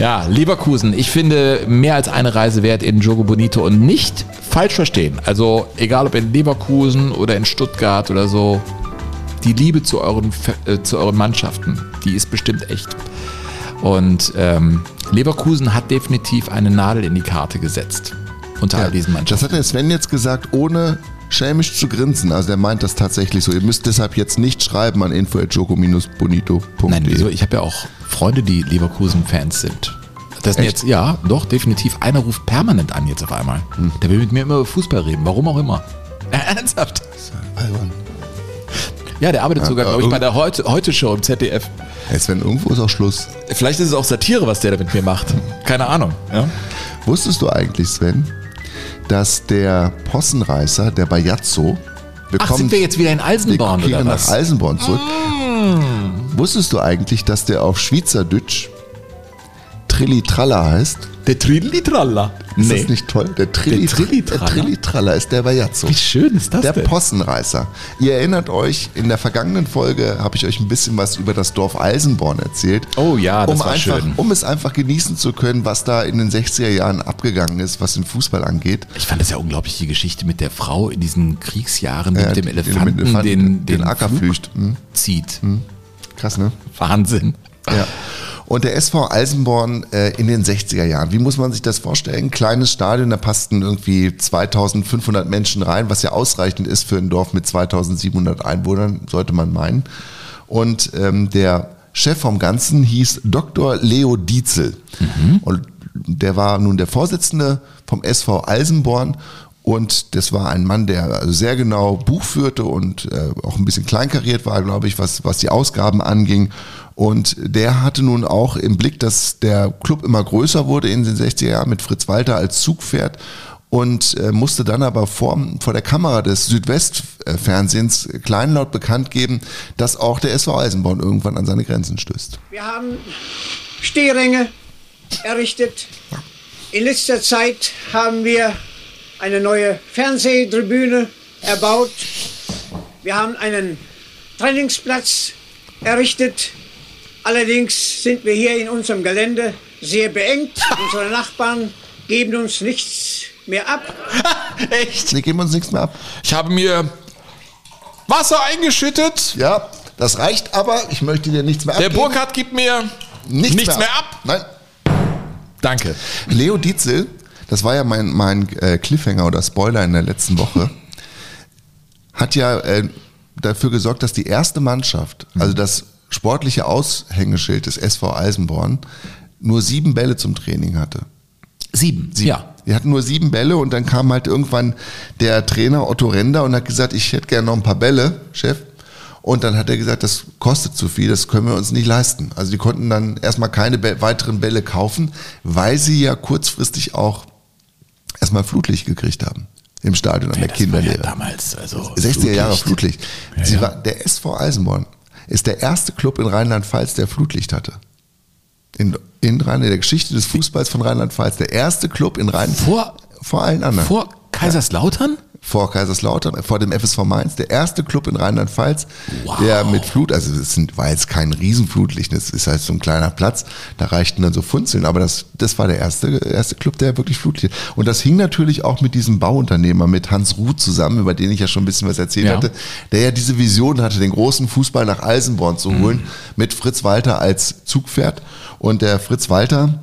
Ja, 0.00 0.24
Leverkusen, 0.26 0.94
ich 0.98 1.10
finde 1.10 1.60
mehr 1.68 1.94
als 1.94 2.08
eine 2.08 2.34
Reise 2.34 2.62
wert 2.62 2.82
in 2.82 3.00
Jogo 3.00 3.22
Bonito 3.22 3.62
und 3.62 3.82
nicht 3.82 4.24
falsch 4.48 4.72
verstehen. 4.72 5.20
Also 5.26 5.66
egal 5.76 6.06
ob 6.06 6.14
in 6.14 6.32
Leverkusen 6.32 7.12
oder 7.12 7.36
in 7.36 7.44
Stuttgart 7.44 8.10
oder 8.10 8.26
so, 8.26 8.62
die 9.44 9.52
Liebe 9.52 9.82
zu 9.82 10.00
euren, 10.00 10.32
äh, 10.64 10.78
zu 10.82 10.96
euren 10.96 11.16
Mannschaften, 11.16 11.78
die 12.06 12.14
ist 12.14 12.30
bestimmt 12.30 12.70
echt. 12.70 12.88
Und 13.82 14.32
ähm, 14.38 14.80
Leverkusen 15.12 15.74
hat 15.74 15.90
definitiv 15.90 16.48
eine 16.48 16.70
Nadel 16.70 17.04
in 17.04 17.14
die 17.14 17.20
Karte 17.20 17.58
gesetzt. 17.58 18.14
Unter 18.62 18.78
all 18.78 18.90
diesen 18.90 19.12
Das 19.12 19.20
Mannschaften. 19.20 19.44
hat 19.44 19.52
der 19.52 19.62
Sven 19.62 19.90
jetzt 19.90 20.08
gesagt, 20.08 20.48
ohne 20.52 20.96
schelmisch 21.30 21.74
zu 21.78 21.88
grinsen. 21.88 22.32
Also 22.32 22.50
er 22.50 22.56
meint 22.56 22.82
das 22.82 22.94
tatsächlich 22.94 23.42
so. 23.44 23.52
Ihr 23.52 23.62
müsst 23.62 23.86
deshalb 23.86 24.16
jetzt 24.16 24.38
nicht 24.38 24.62
schreiben 24.62 25.02
an 25.02 25.12
info.joko-bonito.de. 25.12 26.90
Nein, 26.90 27.04
wieso? 27.06 27.28
Ich 27.28 27.42
habe 27.42 27.56
ja 27.56 27.62
auch 27.62 27.86
Freunde, 28.06 28.42
die 28.42 28.62
Leverkusen-Fans 28.62 29.60
sind. 29.62 29.96
Das 30.42 30.56
sind 30.56 30.64
jetzt, 30.64 30.84
ja, 30.84 31.18
doch, 31.28 31.44
definitiv. 31.44 31.98
Einer 32.00 32.20
ruft 32.20 32.44
permanent 32.46 32.94
an 32.94 33.06
jetzt 33.06 33.22
auf 33.22 33.32
einmal. 33.32 33.60
Hm. 33.76 33.92
Der 34.02 34.10
will 34.10 34.18
mit 34.18 34.32
mir 34.32 34.42
immer 34.42 34.54
über 34.56 34.66
Fußball 34.66 35.00
reden, 35.00 35.20
warum 35.24 35.48
auch 35.48 35.58
immer. 35.58 35.82
Ernsthaft? 36.30 37.02
Albern. 37.56 37.90
Ja, 39.20 39.32
der 39.32 39.42
arbeitet 39.44 39.66
sogar, 39.66 39.84
aber 39.86 39.98
glaube 39.98 40.04
ich, 40.04 40.10
bei 40.10 40.18
der 40.18 40.34
Heute- 40.34 40.64
Heute-Show 40.64 41.12
im 41.14 41.22
ZDF. 41.22 41.68
Hey 42.08 42.18
Sven, 42.18 42.40
irgendwo 42.40 42.70
ist 42.72 42.80
auch 42.80 42.88
Schluss. 42.88 43.28
Vielleicht 43.48 43.78
ist 43.80 43.88
es 43.88 43.94
auch 43.94 44.04
Satire, 44.04 44.46
was 44.46 44.60
der 44.60 44.70
da 44.72 44.76
mit 44.78 44.94
mir 44.94 45.02
macht. 45.02 45.26
Keine 45.66 45.86
Ahnung. 45.86 46.12
Ja? 46.32 46.48
Wusstest 47.04 47.42
du 47.42 47.50
eigentlich, 47.50 47.88
Sven, 47.88 48.26
dass 49.10 49.44
der 49.44 49.92
Possenreißer, 50.10 50.92
der 50.92 51.06
Bajazzo, 51.06 51.76
Ach, 51.76 52.30
bekommt, 52.30 52.58
sind 52.58 52.70
wir 52.70 52.78
jetzt 52.78 52.96
wieder 52.96 53.10
in 53.10 53.18
wir 53.18 53.26
Eisenborn 53.26 53.80
kehren 53.80 53.94
oder 53.94 54.04
nach 54.04 54.14
was? 54.14 54.28
Mm. 54.28 54.32
Eisenborn 54.32 54.78
zurück. 54.78 55.00
Wusstest 56.36 56.72
du 56.72 56.78
eigentlich, 56.78 57.24
dass 57.24 57.44
der 57.44 57.62
auf 57.62 57.80
Schweizerdeutsch 57.80 58.68
Trillitralla 59.88 60.70
heißt? 60.70 60.98
Der 61.26 61.38
Trillitralla. 61.38 62.32
Ist 62.60 62.72
das 62.72 62.88
nicht 62.88 63.08
toll? 63.08 63.28
Der, 63.36 63.50
Trilli 63.52 63.86
Der 63.86 63.96
Trillitralla? 63.96 64.44
der 64.44 64.54
Trillitralla 64.62 65.12
ist 65.12 65.32
der 65.32 65.42
Bajazzo. 65.42 65.88
Wie 65.88 65.94
schön 65.94 66.36
ist 66.36 66.52
das 66.54 66.60
Der 66.62 66.72
denn? 66.72 66.84
Possenreißer. 66.84 67.66
Ihr 67.98 68.14
erinnert 68.14 68.48
euch, 68.50 68.90
in 68.94 69.08
der 69.08 69.18
vergangenen 69.18 69.66
Folge 69.66 70.18
habe 70.20 70.36
ich 70.36 70.46
euch 70.46 70.60
ein 70.60 70.68
bisschen 70.68 70.96
was 70.96 71.16
über 71.16 71.34
das 71.34 71.52
Dorf 71.54 71.80
Eisenborn 71.80 72.38
erzählt. 72.38 72.86
Oh 72.96 73.16
ja, 73.16 73.46
das 73.46 73.54
um 73.54 73.60
war 73.60 73.72
einfach, 73.72 74.00
schön. 74.00 74.12
Um 74.16 74.30
es 74.30 74.44
einfach 74.44 74.72
genießen 74.72 75.16
zu 75.16 75.32
können, 75.32 75.64
was 75.64 75.84
da 75.84 76.02
in 76.02 76.18
den 76.18 76.30
60er 76.30 76.68
Jahren 76.68 77.02
abgegangen 77.02 77.60
ist, 77.60 77.80
was 77.80 77.94
den 77.94 78.04
Fußball 78.04 78.44
angeht. 78.44 78.86
Ich 78.96 79.06
fand 79.06 79.20
das 79.20 79.30
ja 79.30 79.36
unglaublich, 79.36 79.78
die 79.78 79.86
Geschichte 79.86 80.26
mit 80.26 80.40
der 80.40 80.50
Frau 80.50 80.90
in 80.90 81.00
diesen 81.00 81.40
Kriegsjahren, 81.40 82.14
die 82.14 82.20
Ja, 82.20 82.28
mit 82.28 82.36
dem 82.36 82.46
Elefanten, 82.48 82.96
mit 82.96 83.00
Elefanten 83.06 83.66
den, 83.66 83.66
den 83.66 83.84
Acker 83.84 84.08
Flug 84.08 84.18
flücht. 84.20 84.50
Hm. 84.54 84.76
zieht. 84.92 85.40
Krass, 86.16 86.38
ne? 86.38 86.52
Wahnsinn. 86.78 87.34
Ja. 87.68 87.86
Und 88.50 88.64
der 88.64 88.74
SV 88.74 89.08
Eisenborn 89.12 89.86
äh, 89.92 90.10
in 90.16 90.26
den 90.26 90.42
60er 90.42 90.82
Jahren, 90.82 91.12
wie 91.12 91.20
muss 91.20 91.38
man 91.38 91.52
sich 91.52 91.62
das 91.62 91.78
vorstellen? 91.78 92.32
Kleines 92.32 92.72
Stadion, 92.72 93.08
da 93.10 93.16
passten 93.16 93.62
irgendwie 93.62 94.16
2500 94.16 95.28
Menschen 95.28 95.62
rein, 95.62 95.88
was 95.88 96.02
ja 96.02 96.10
ausreichend 96.10 96.66
ist 96.66 96.82
für 96.82 96.96
ein 96.96 97.10
Dorf 97.10 97.32
mit 97.32 97.46
2700 97.46 98.44
Einwohnern, 98.44 99.02
sollte 99.08 99.32
man 99.32 99.52
meinen. 99.52 99.84
Und 100.48 100.90
ähm, 100.98 101.30
der 101.30 101.76
Chef 101.92 102.18
vom 102.18 102.40
Ganzen 102.40 102.82
hieß 102.82 103.20
Dr. 103.22 103.76
Leo 103.76 104.16
Dietzel. 104.16 104.76
Und 105.42 105.62
der 105.94 106.34
war 106.34 106.58
nun 106.58 106.76
der 106.76 106.88
Vorsitzende 106.88 107.60
vom 107.86 108.02
SV 108.02 108.48
Eisenborn 108.48 109.16
und 109.62 110.14
das 110.14 110.32
war 110.32 110.48
ein 110.48 110.64
Mann, 110.64 110.86
der 110.86 111.04
also 111.04 111.32
sehr 111.32 111.54
genau 111.54 111.96
Buch 111.96 112.22
führte 112.22 112.64
und 112.64 113.10
äh, 113.12 113.30
auch 113.44 113.58
ein 113.58 113.64
bisschen 113.64 113.84
kleinkariert 113.86 114.46
war, 114.46 114.62
glaube 114.62 114.88
ich, 114.88 114.98
was, 114.98 115.22
was 115.24 115.38
die 115.38 115.50
Ausgaben 115.50 116.00
anging. 116.00 116.50
Und 117.00 117.36
der 117.38 117.82
hatte 117.82 118.02
nun 118.02 118.26
auch 118.26 118.56
im 118.56 118.76
Blick, 118.76 119.00
dass 119.00 119.38
der 119.38 119.72
Club 119.82 120.04
immer 120.04 120.22
größer 120.22 120.66
wurde 120.66 120.90
in 120.90 121.02
den 121.02 121.16
60er 121.16 121.48
Jahren 121.48 121.70
mit 121.70 121.80
Fritz 121.80 122.08
Walter 122.08 122.36
als 122.36 122.60
Zugpferd 122.60 123.16
und 123.70 124.18
äh, 124.18 124.32
musste 124.32 124.64
dann 124.64 124.82
aber 124.82 125.06
vor, 125.06 125.40
vor 125.60 125.72
der 125.72 125.80
Kamera 125.80 126.20
des 126.20 126.48
Südwestfernsehens 126.48 128.06
kleinlaut 128.22 128.70
bekannt 128.70 129.10
geben, 129.10 129.40
dass 129.78 129.96
auch 129.96 130.20
der 130.20 130.34
SV 130.34 130.58
Eisenborn 130.58 131.00
irgendwann 131.00 131.38
an 131.38 131.46
seine 131.46 131.64
Grenzen 131.64 131.96
stößt. 131.96 132.38
Wir 132.50 132.66
haben 132.66 132.98
Stehränge 133.80 134.48
errichtet. 135.24 135.86
In 136.70 136.84
letzter 136.84 137.22
Zeit 137.22 137.72
haben 137.94 138.24
wir 138.24 138.52
eine 139.20 139.40
neue 139.40 139.80
Fernsehtribüne 139.90 141.08
erbaut. 141.40 141.92
Wir 143.02 143.16
haben 143.16 143.36
einen 143.36 143.78
Trainingsplatz 144.36 145.32
errichtet. 145.80 146.50
Allerdings 147.22 148.02
sind 148.02 148.24
wir 148.24 148.34
hier 148.34 148.56
in 148.56 148.68
unserem 148.68 149.02
Gelände 149.02 149.54
sehr 149.80 150.08
beengt. 150.08 150.52
Unsere 150.84 151.10
Nachbarn 151.10 151.72
geben 152.08 152.34
uns 152.36 152.60
nichts 152.60 153.22
mehr 153.46 153.68
ab. 153.68 153.82
Echt? 154.70 155.08
Sie 155.08 155.22
geben 155.22 155.40
uns 155.40 155.52
nichts 155.52 155.70
mehr 155.70 155.82
ab. 155.82 155.94
Ich 156.22 156.32
habe 156.32 156.50
mir 156.50 156.88
Wasser 158.06 158.42
eingeschüttet. 158.44 159.34
Ja, 159.36 159.68
das 159.96 160.18
reicht 160.18 160.54
aber. 160.54 160.80
Ich 160.90 161.02
möchte 161.02 161.30
dir 161.30 161.42
nichts 161.42 161.64
mehr 161.64 161.76
Der 161.76 161.86
abgeben. 161.86 162.02
Burkhardt 162.02 162.32
gibt 162.32 162.52
mir 162.52 162.90
nichts, 163.28 163.54
mehr, 163.78 163.96
ab. 163.96 164.20
Nein. 164.24 164.44
Danke. 165.60 165.94
Leo 166.26 166.56
Dietzel, 166.56 167.06
das 167.48 167.62
war 167.62 167.74
ja 167.74 167.84
mein, 167.84 168.06
mein 168.06 168.48
äh, 168.58 168.78
Cliffhanger 168.78 169.26
oder 169.26 169.42
Spoiler 169.42 169.84
in 169.84 169.92
der 169.92 170.02
letzten 170.02 170.38
Woche, 170.38 170.70
hat 172.14 172.34
ja 172.34 172.58
äh, 172.60 172.88
dafür 173.40 173.70
gesorgt, 173.70 174.02
dass 174.02 174.12
die 174.12 174.24
erste 174.24 174.60
Mannschaft, 174.60 175.26
also 175.38 175.52
das 175.52 175.84
sportliche 176.10 176.66
Aushängeschild 176.66 177.66
des 177.66 177.78
SV 177.78 178.14
Eisenborn, 178.14 178.78
nur 179.40 179.62
sieben 179.62 179.94
Bälle 179.94 180.16
zum 180.16 180.34
Training 180.34 180.76
hatte. 180.76 181.00
Sieben. 181.72 182.10
Ja. 182.18 182.54
Die 182.66 182.74
hatten 182.74 182.90
nur 182.90 183.02
sieben 183.02 183.30
Bälle 183.30 183.56
und 183.56 183.72
dann 183.72 183.86
kam 183.86 184.12
halt 184.12 184.26
irgendwann 184.26 184.74
der 185.20 185.46
Trainer 185.46 185.88
Otto 185.88 186.08
Render 186.08 186.44
und 186.44 186.54
hat 186.54 186.66
gesagt, 186.66 186.92
ich 186.92 187.12
hätte 187.12 187.26
gerne 187.26 187.46
noch 187.46 187.54
ein 187.54 187.62
paar 187.62 187.76
Bälle, 187.76 188.20
Chef. 188.32 188.58
Und 189.22 189.44
dann 189.44 189.56
hat 189.56 189.68
er 189.68 189.76
gesagt, 189.76 190.02
das 190.02 190.24
kostet 190.38 190.76
zu 190.76 190.88
viel, 190.88 191.08
das 191.08 191.28
können 191.28 191.46
wir 191.46 191.54
uns 191.54 191.72
nicht 191.72 191.86
leisten. 191.86 192.30
Also 192.36 192.50
die 192.50 192.58
konnten 192.58 192.88
dann 192.90 193.16
erstmal 193.18 193.50
keine 193.50 193.82
weiteren 194.00 194.40
Bälle 194.40 194.62
kaufen, 194.62 195.12
weil 195.42 195.78
sie 195.78 196.02
ja 196.02 196.14
kurzfristig 196.14 196.94
auch 196.94 197.26
erstmal 198.20 198.44
Flutlicht 198.44 198.86
gekriegt 198.86 199.24
haben 199.24 199.46
im 199.82 199.94
Stadion 199.94 200.32
an 200.32 200.38
der 200.38 200.48
war 200.48 200.48
ja 200.48 200.54
Kinderlehre. 200.54 201.02
damals, 201.02 201.56
also 201.56 201.94
60er 201.94 202.32
Jahre 202.32 202.56
Flutlicht. 202.56 203.00
Ja, 203.36 203.44
Sie 203.44 203.54
ja. 203.54 203.60
War, 203.62 203.74
der 203.76 204.04
SV 204.04 204.38
Eisenborn 204.38 204.86
ist 205.30 205.46
der 205.46 205.62
erste 205.62 205.92
Club 205.92 206.18
in 206.18 206.26
Rheinland-Pfalz, 206.26 206.94
der 206.94 207.06
Flutlicht 207.06 207.52
hatte. 207.52 207.72
In, 208.76 208.96
in, 209.20 209.40
Rhein, 209.40 209.62
in 209.62 209.68
der 209.68 209.78
Geschichte 209.78 210.12
des 210.14 210.26
Fußballs 210.26 210.68
von 210.68 210.82
Rheinland-Pfalz. 210.82 211.36
Der 211.36 211.52
erste 211.52 211.88
Club 211.88 212.18
in 212.18 212.28
Rhein 212.28 212.52
Vor- 212.52 212.96
vor 213.22 213.44
allen 213.44 213.62
anderen. 213.62 213.86
Vor 213.86 214.08
Kaiserslautern? 214.32 215.16
Vor 215.42 215.70
Kaiserslautern, 215.70 216.42
vor 216.42 216.58
dem 216.58 216.70
FSV 216.70 216.98
Mainz, 217.04 217.34
der 217.34 217.50
erste 217.50 217.82
Club 217.82 218.06
in 218.06 218.16
Rheinland-Pfalz, 218.16 218.86
der 219.40 219.64
mit 219.64 219.84
Flut, 219.84 220.12
also 220.12 220.32
es 220.32 220.54
sind, 220.54 220.76
war 220.76 220.90
jetzt 220.90 221.08
kein 221.08 221.32
Riesenflutlicht, 221.32 222.12
es 222.12 222.30
ist 222.30 222.46
halt 222.46 222.60
so 222.60 222.72
ein 222.72 222.78
kleiner 222.78 223.10
Platz, 223.10 223.46
da 223.78 223.86
reichten 223.86 224.22
dann 224.22 224.32
so 224.32 224.42
Funzeln, 224.42 224.84
aber 224.84 225.00
das, 225.00 225.26
das 225.38 225.58
war 225.58 225.66
der 225.66 225.78
erste, 225.78 226.08
erste 226.18 226.54
Club, 226.56 226.76
der 226.78 226.96
wirklich 226.96 227.18
Flutlicht. 227.18 227.54
Und 227.74 227.86
das 227.88 228.00
hing 228.00 228.16
natürlich 228.16 228.64
auch 228.64 228.80
mit 228.80 228.94
diesem 228.94 229.18
Bauunternehmer, 229.18 229.86
mit 229.86 230.10
Hans 230.10 230.36
Ruth 230.36 230.60
zusammen, 230.60 230.98
über 231.00 231.14
den 231.14 231.30
ich 231.30 231.40
ja 231.40 231.46
schon 231.46 231.62
ein 231.62 231.66
bisschen 231.66 231.88
was 231.88 231.98
erzählt 231.98 232.26
Ja. 232.26 232.36
hatte, 232.36 232.52
der 232.92 233.00
ja 233.00 233.10
diese 233.10 233.38
Vision 233.38 233.80
hatte, 233.80 233.98
den 233.98 234.12
großen 234.12 234.46
Fußball 234.46 234.84
nach 234.84 235.02
Eisenborn 235.02 235.56
zu 235.58 235.76
holen, 235.78 236.02
mit 236.36 236.52
Fritz 236.52 236.84
Walter 236.84 237.20
als 237.20 237.64
Zugpferd. 237.64 238.22
Und 238.58 238.82
der 238.82 239.00
Fritz 239.00 239.30
Walter, 239.30 239.80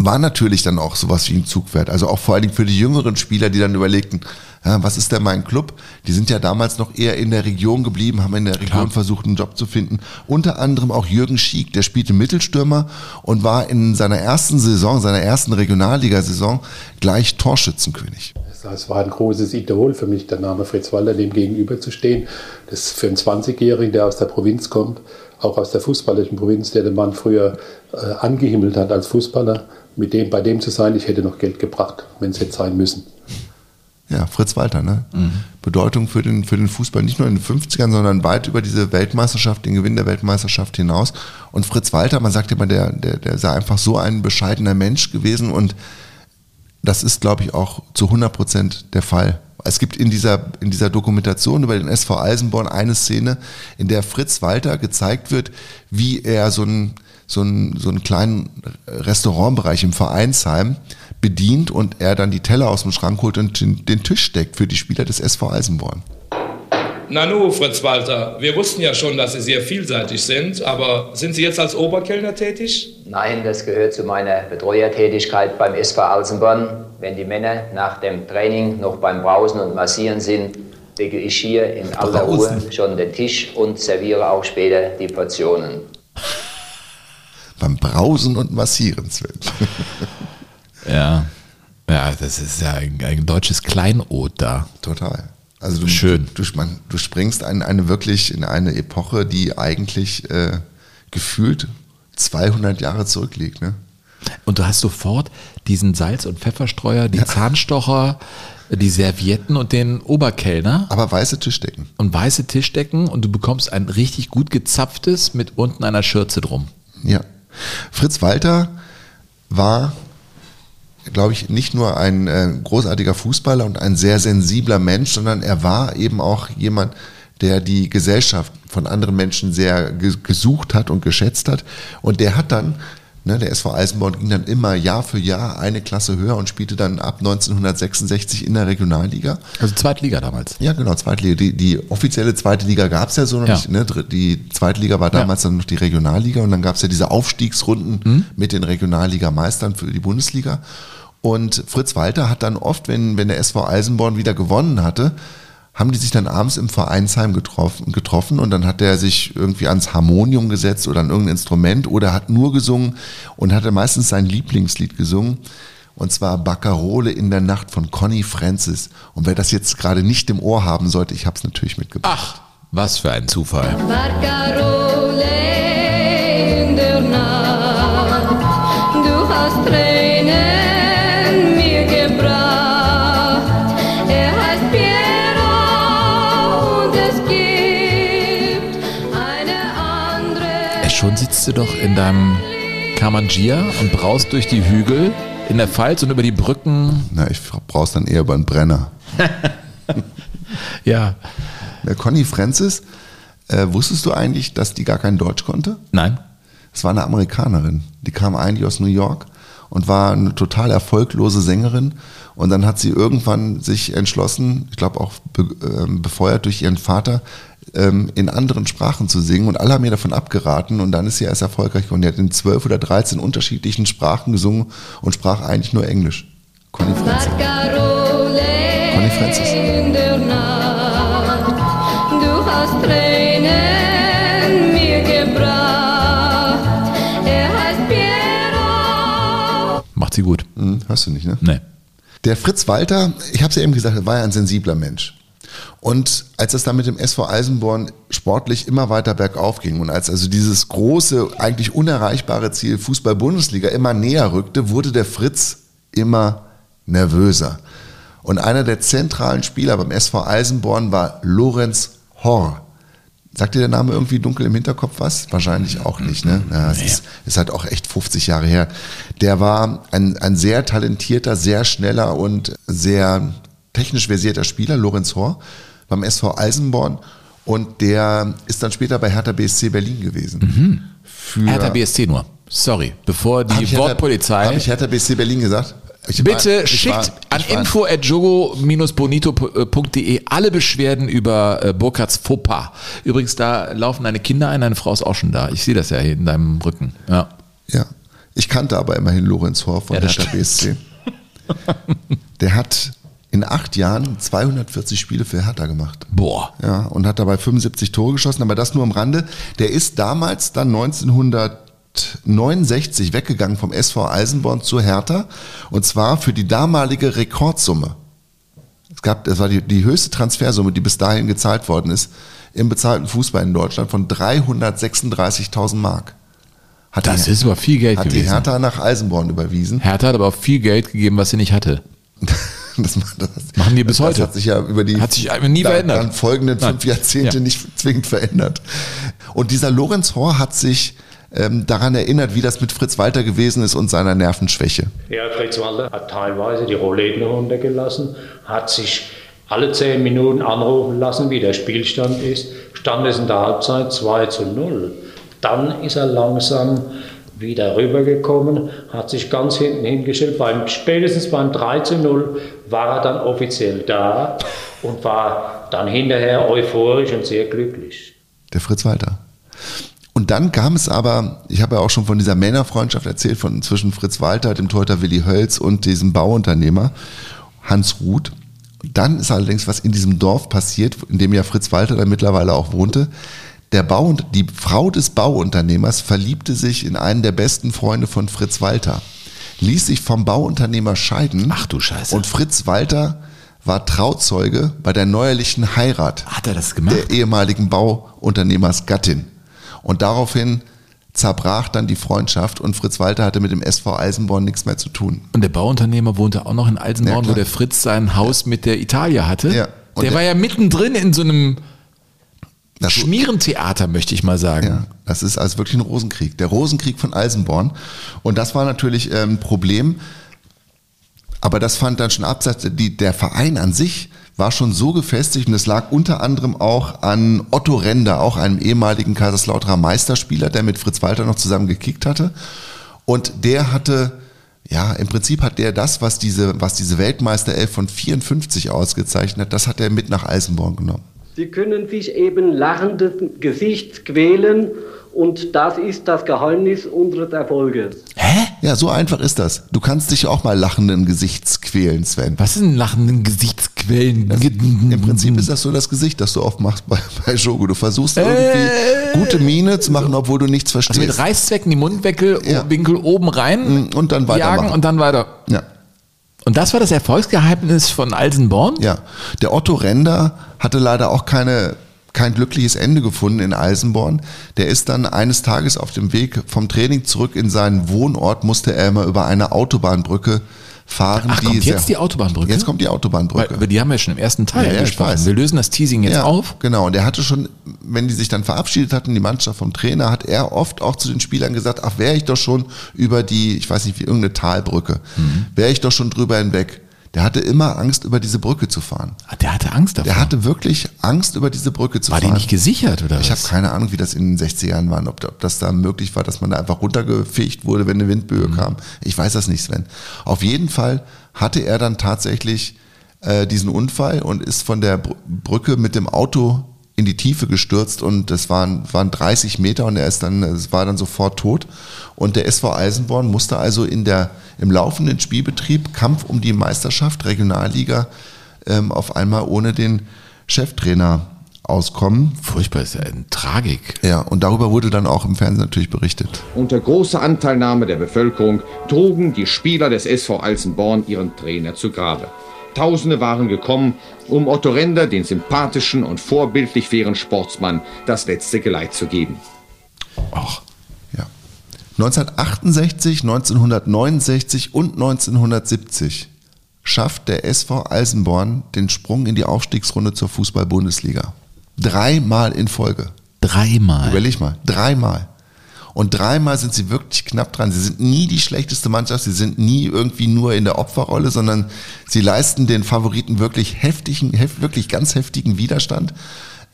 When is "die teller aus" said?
62.30-62.82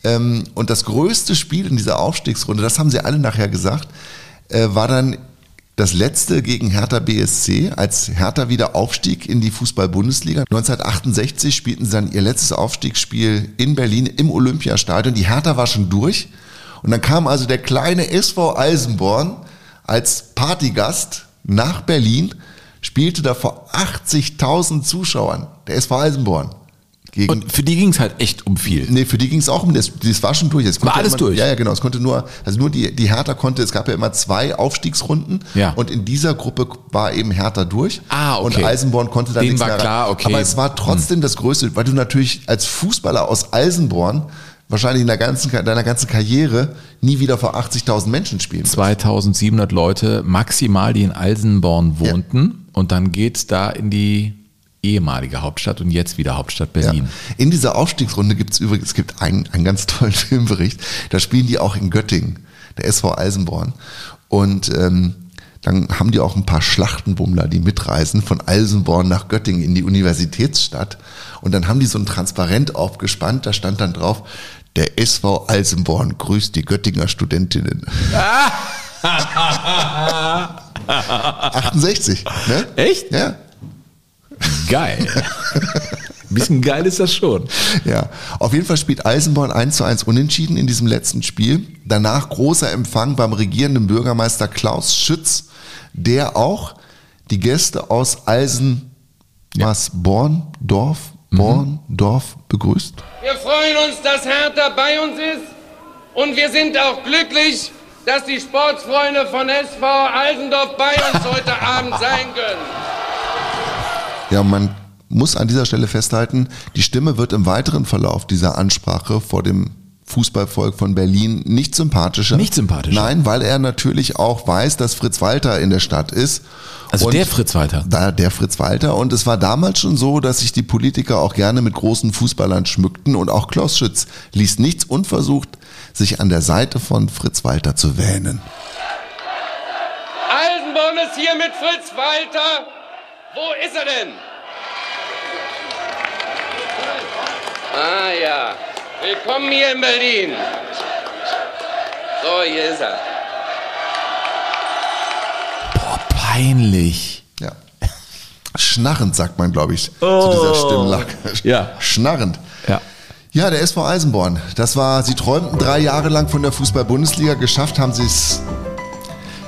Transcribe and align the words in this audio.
Ähm, 0.02 0.44
und 0.54 0.70
das 0.70 0.84
größte 0.84 1.34
Spiel 1.34 1.66
in 1.66 1.76
dieser 1.76 1.98
Aufstiegsrunde, 1.98 2.62
das 2.62 2.78
haben 2.78 2.90
sie 2.90 3.04
alle 3.04 3.18
nachher 3.18 3.48
gesagt, 3.48 3.88
äh, 4.48 4.68
war 4.70 4.88
dann 4.88 5.16
das 5.76 5.92
letzte 5.92 6.42
gegen 6.42 6.70
Hertha 6.70 7.00
BSC, 7.00 7.72
als 7.74 8.08
Hertha 8.08 8.48
wieder 8.48 8.76
aufstieg 8.76 9.28
in 9.28 9.40
die 9.40 9.50
Fußball-Bundesliga. 9.50 10.42
1968 10.42 11.54
spielten 11.54 11.84
sie 11.84 11.92
dann 11.92 12.12
ihr 12.12 12.22
letztes 12.22 12.52
Aufstiegsspiel 12.52 13.52
in 13.56 13.74
Berlin 13.74 14.06
im 14.06 14.30
Olympiastadion. 14.30 15.14
Die 15.14 15.26
Hertha 15.26 15.56
war 15.56 15.66
schon 15.66 15.90
durch. 15.90 16.28
Und 16.84 16.90
dann 16.90 17.00
kam 17.00 17.26
also 17.26 17.46
der 17.46 17.58
kleine 17.58 18.10
SV 18.10 18.58
Eisenborn 18.58 19.38
als 19.84 20.34
Partygast 20.34 21.24
nach 21.42 21.80
Berlin, 21.80 22.34
spielte 22.82 23.22
da 23.22 23.32
vor 23.32 23.70
80.000 23.72 24.82
Zuschauern. 24.82 25.46
Der 25.66 25.76
SV 25.76 25.98
Eisenborn. 25.98 26.50
Gegen 27.10 27.32
Und 27.32 27.50
für 27.50 27.62
die 27.62 27.76
ging 27.76 27.88
es 27.90 28.00
halt 28.00 28.16
echt 28.18 28.46
um 28.46 28.58
viel. 28.58 28.86
Nee, 28.90 29.06
für 29.06 29.16
die 29.16 29.30
ging 29.30 29.38
es 29.38 29.48
auch 29.48 29.62
um 29.62 29.72
das, 29.72 29.92
das 30.02 30.22
war 30.22 30.34
schon 30.34 30.50
durch. 30.50 30.66
Es 30.66 30.82
War 30.82 30.88
konnte 30.88 30.98
alles 30.98 31.12
immer, 31.12 31.18
durch? 31.18 31.38
Ja, 31.38 31.46
ja, 31.46 31.54
genau. 31.54 31.70
Es 31.70 31.80
konnte 31.80 32.00
nur, 32.00 32.28
also 32.44 32.58
nur 32.58 32.68
die, 32.68 32.94
die 32.94 33.08
Hertha 33.08 33.32
konnte, 33.32 33.62
es 33.62 33.72
gab 33.72 33.88
ja 33.88 33.94
immer 33.94 34.12
zwei 34.12 34.54
Aufstiegsrunden. 34.54 35.40
Ja. 35.54 35.72
Und 35.74 35.90
in 35.90 36.04
dieser 36.04 36.34
Gruppe 36.34 36.68
war 36.90 37.12
eben 37.12 37.30
Hertha 37.30 37.64
durch. 37.64 38.02
Ah, 38.10 38.38
okay. 38.38 38.56
Und 38.56 38.64
Eisenborn 38.64 39.10
konnte 39.10 39.32
dann 39.32 39.42
Denen 39.42 39.52
nichts 39.52 39.60
war 39.60 39.68
mehr 39.68 39.78
klar, 39.78 40.10
okay. 40.10 40.26
Aber 40.26 40.40
es 40.40 40.56
war 40.58 40.74
trotzdem 40.76 41.22
das 41.22 41.36
Größte, 41.36 41.74
weil 41.76 41.84
du 41.84 41.92
natürlich 41.92 42.42
als 42.46 42.66
Fußballer 42.66 43.28
aus 43.28 43.52
Eisenborn 43.54 44.24
wahrscheinlich 44.68 45.02
in 45.02 45.06
der 45.06 45.18
ganzen, 45.18 45.50
deiner 45.50 45.82
ganzen 45.82 46.08
Karriere 46.08 46.74
nie 47.00 47.20
wieder 47.20 47.38
vor 47.38 47.56
80.000 47.56 48.08
Menschen 48.08 48.40
spielen. 48.40 48.64
2700 48.64 49.72
Leute 49.72 50.22
maximal, 50.24 50.92
die 50.92 51.02
in 51.02 51.12
Alsenborn 51.12 51.98
wohnten. 51.98 52.66
Und 52.72 52.92
dann 52.92 53.12
geht's 53.12 53.46
da 53.46 53.70
in 53.70 53.90
die 53.90 54.34
ehemalige 54.82 55.42
Hauptstadt 55.42 55.80
und 55.80 55.90
jetzt 55.90 56.18
wieder 56.18 56.36
Hauptstadt 56.36 56.72
Berlin. 56.72 57.04
Ja. 57.04 57.34
In 57.38 57.50
dieser 57.50 57.76
Aufstiegsrunde 57.76 58.34
gibt 58.34 58.52
es 58.52 58.60
übrigens, 58.60 58.88
es 58.88 58.94
gibt 58.94 59.22
einen, 59.22 59.48
einen 59.52 59.64
ganz 59.64 59.86
tollen 59.86 60.12
Filmbericht, 60.12 60.80
da 61.10 61.18
spielen 61.18 61.46
die 61.46 61.58
auch 61.58 61.76
in 61.76 61.90
Göttingen, 61.90 62.40
der 62.76 62.86
SV 62.86 63.16
Eisenborn. 63.16 63.72
Und 64.28 64.70
ähm, 64.76 65.14
dann 65.64 65.88
haben 65.98 66.10
die 66.10 66.20
auch 66.20 66.36
ein 66.36 66.46
paar 66.46 66.62
Schlachtenbummler, 66.62 67.48
die 67.48 67.60
mitreisen 67.60 68.22
von 68.22 68.40
Eisenborn 68.46 69.08
nach 69.08 69.28
Göttingen 69.28 69.62
in 69.62 69.74
die 69.74 69.82
Universitätsstadt. 69.82 70.98
Und 71.40 71.52
dann 71.52 71.66
haben 71.68 71.80
die 71.80 71.86
so 71.86 71.98
ein 71.98 72.06
Transparent 72.06 72.76
aufgespannt, 72.76 73.46
da 73.46 73.52
stand 73.52 73.80
dann 73.80 73.92
drauf, 73.92 74.22
der 74.76 74.98
SV 74.98 75.46
Eisenborn 75.48 76.18
grüßt 76.18 76.54
die 76.54 76.64
Göttinger 76.64 77.08
Studentinnen. 77.08 77.86
68, 80.86 82.24
ne? 82.48 82.66
Echt? 82.76 83.10
Ja. 83.10 83.36
Geil. 84.68 85.06
Ein 86.30 86.34
bisschen 86.34 86.62
geil 86.62 86.84
ist 86.86 86.98
das 86.98 87.14
schon. 87.14 87.46
Ja, 87.84 88.08
auf 88.40 88.52
jeden 88.54 88.66
Fall 88.66 88.76
spielt 88.76 89.06
Eisenborn 89.06 89.52
1 89.52 89.76
zu 89.76 89.84
1 89.84 90.02
unentschieden 90.02 90.56
in 90.56 90.66
diesem 90.66 90.86
letzten 90.86 91.22
Spiel. 91.22 91.64
Danach 91.84 92.28
großer 92.28 92.72
Empfang 92.72 93.14
beim 93.14 93.32
regierenden 93.32 93.86
Bürgermeister 93.86 94.48
Klaus 94.48 94.96
Schütz, 94.96 95.44
der 95.94 96.36
auch 96.36 96.74
die 97.30 97.40
Gäste 97.40 97.90
aus 97.90 98.28
Eisen, 98.28 98.94
was, 99.56 99.90
Born, 99.92 100.42
Dorf, 100.60 100.98
Born, 101.30 101.80
Dorf 101.88 102.36
begrüßt. 102.48 102.94
Wir 103.22 103.34
freuen 103.36 103.76
uns, 103.88 104.02
dass 104.02 104.24
Hertha 104.24 104.68
bei 104.76 105.00
uns 105.00 105.18
ist 105.18 105.54
und 106.14 106.36
wir 106.36 106.50
sind 106.50 106.76
auch 106.76 107.02
glücklich, 107.02 107.72
dass 108.04 108.24
die 108.24 108.38
Sportsfreunde 108.38 109.26
von 109.28 109.48
SV 109.48 109.86
Eisendorf 109.86 110.76
bei 110.76 110.92
uns 110.92 111.24
heute 111.24 111.52
Abend 111.60 111.94
sein 111.98 112.34
können. 112.34 112.60
Ja, 114.30 114.42
man 114.42 114.74
muss 115.08 115.36
an 115.36 115.48
dieser 115.48 115.64
Stelle 115.64 115.86
festhalten, 115.86 116.48
die 116.76 116.82
Stimme 116.82 117.16
wird 117.16 117.32
im 117.32 117.46
weiteren 117.46 117.84
Verlauf 117.84 118.26
dieser 118.26 118.58
Ansprache 118.58 119.20
vor 119.20 119.42
dem 119.42 119.70
Fußballvolk 120.06 120.78
von 120.78 120.94
Berlin 120.94 121.42
nicht 121.46 121.74
sympathischer. 121.74 122.36
Nicht 122.36 122.54
sympathischer? 122.54 123.00
Nein, 123.00 123.24
weil 123.24 123.42
er 123.42 123.58
natürlich 123.58 124.16
auch 124.16 124.46
weiß, 124.46 124.76
dass 124.76 124.94
Fritz 124.94 125.20
Walter 125.20 125.58
in 125.60 125.70
der 125.70 125.80
Stadt 125.80 126.12
ist. 126.12 126.44
Also 126.92 127.06
Und 127.06 127.14
der 127.14 127.26
Fritz 127.26 127.54
Walter. 127.54 127.84
Da, 127.88 128.12
der 128.12 128.30
Fritz 128.30 128.58
Walter. 128.58 128.96
Und 128.96 129.12
es 129.12 129.26
war 129.26 129.36
damals 129.36 129.80
schon 129.80 129.96
so, 129.96 130.20
dass 130.20 130.40
sich 130.40 130.52
die 130.52 130.62
Politiker 130.62 131.18
auch 131.18 131.34
gerne 131.34 131.62
mit 131.62 131.74
großen 131.74 132.12
Fußballern 132.12 132.66
schmückten. 132.66 133.16
Und 133.16 133.30
auch 133.30 133.48
Klaus 133.48 133.78
Schütz 133.78 134.06
ließ 134.32 134.58
nichts 134.58 134.84
unversucht, 134.84 135.48
sich 135.92 136.20
an 136.20 136.28
der 136.28 136.42
Seite 136.42 136.78
von 136.80 137.08
Fritz 137.08 137.42
Walter 137.42 137.74
zu 137.74 137.96
wähnen. 137.96 138.40
Eisenborn 140.30 140.98
ist 141.08 141.16
hier 141.16 141.34
mit 141.34 141.52
Fritz 141.54 141.90
Walter. 141.96 142.66
Wo 143.34 143.66
ist 143.66 143.74
er 143.74 143.84
denn? 143.84 144.12
Ah 147.74 148.12
ja, 148.22 148.54
willkommen 149.04 149.52
hier 149.52 149.72
in 149.74 149.80
Berlin. 149.80 150.30
So, 152.22 152.42
hier 152.50 152.72
ist 152.72 152.80
er. 152.80 152.98
Peinlich. 156.08 157.24
Ja. 157.38 157.52
Schnarrend, 158.56 159.14
sagt 159.14 159.38
man, 159.38 159.52
glaube 159.52 159.74
ich, 159.74 159.90
zu 159.98 160.06
Oh. 160.06 160.30
dieser 160.32 160.54
Stimmlage. 160.54 161.06
Ja. 161.42 161.70
Schnarrend. 161.80 162.38
Ja. 162.66 162.80
Ja, 163.32 163.50
der 163.50 163.60
SV 163.62 163.84
Eisenborn. 163.84 164.40
Das 164.56 164.76
war, 164.76 165.02
sie 165.02 165.14
träumten 165.14 165.58
drei 165.58 165.80
Jahre 165.80 166.08
lang 166.08 166.28
von 166.28 166.42
der 166.42 166.52
Fußball-Bundesliga. 166.52 167.34
Geschafft 167.34 167.78
haben 167.78 167.92
sie 167.92 168.04
es 168.06 168.40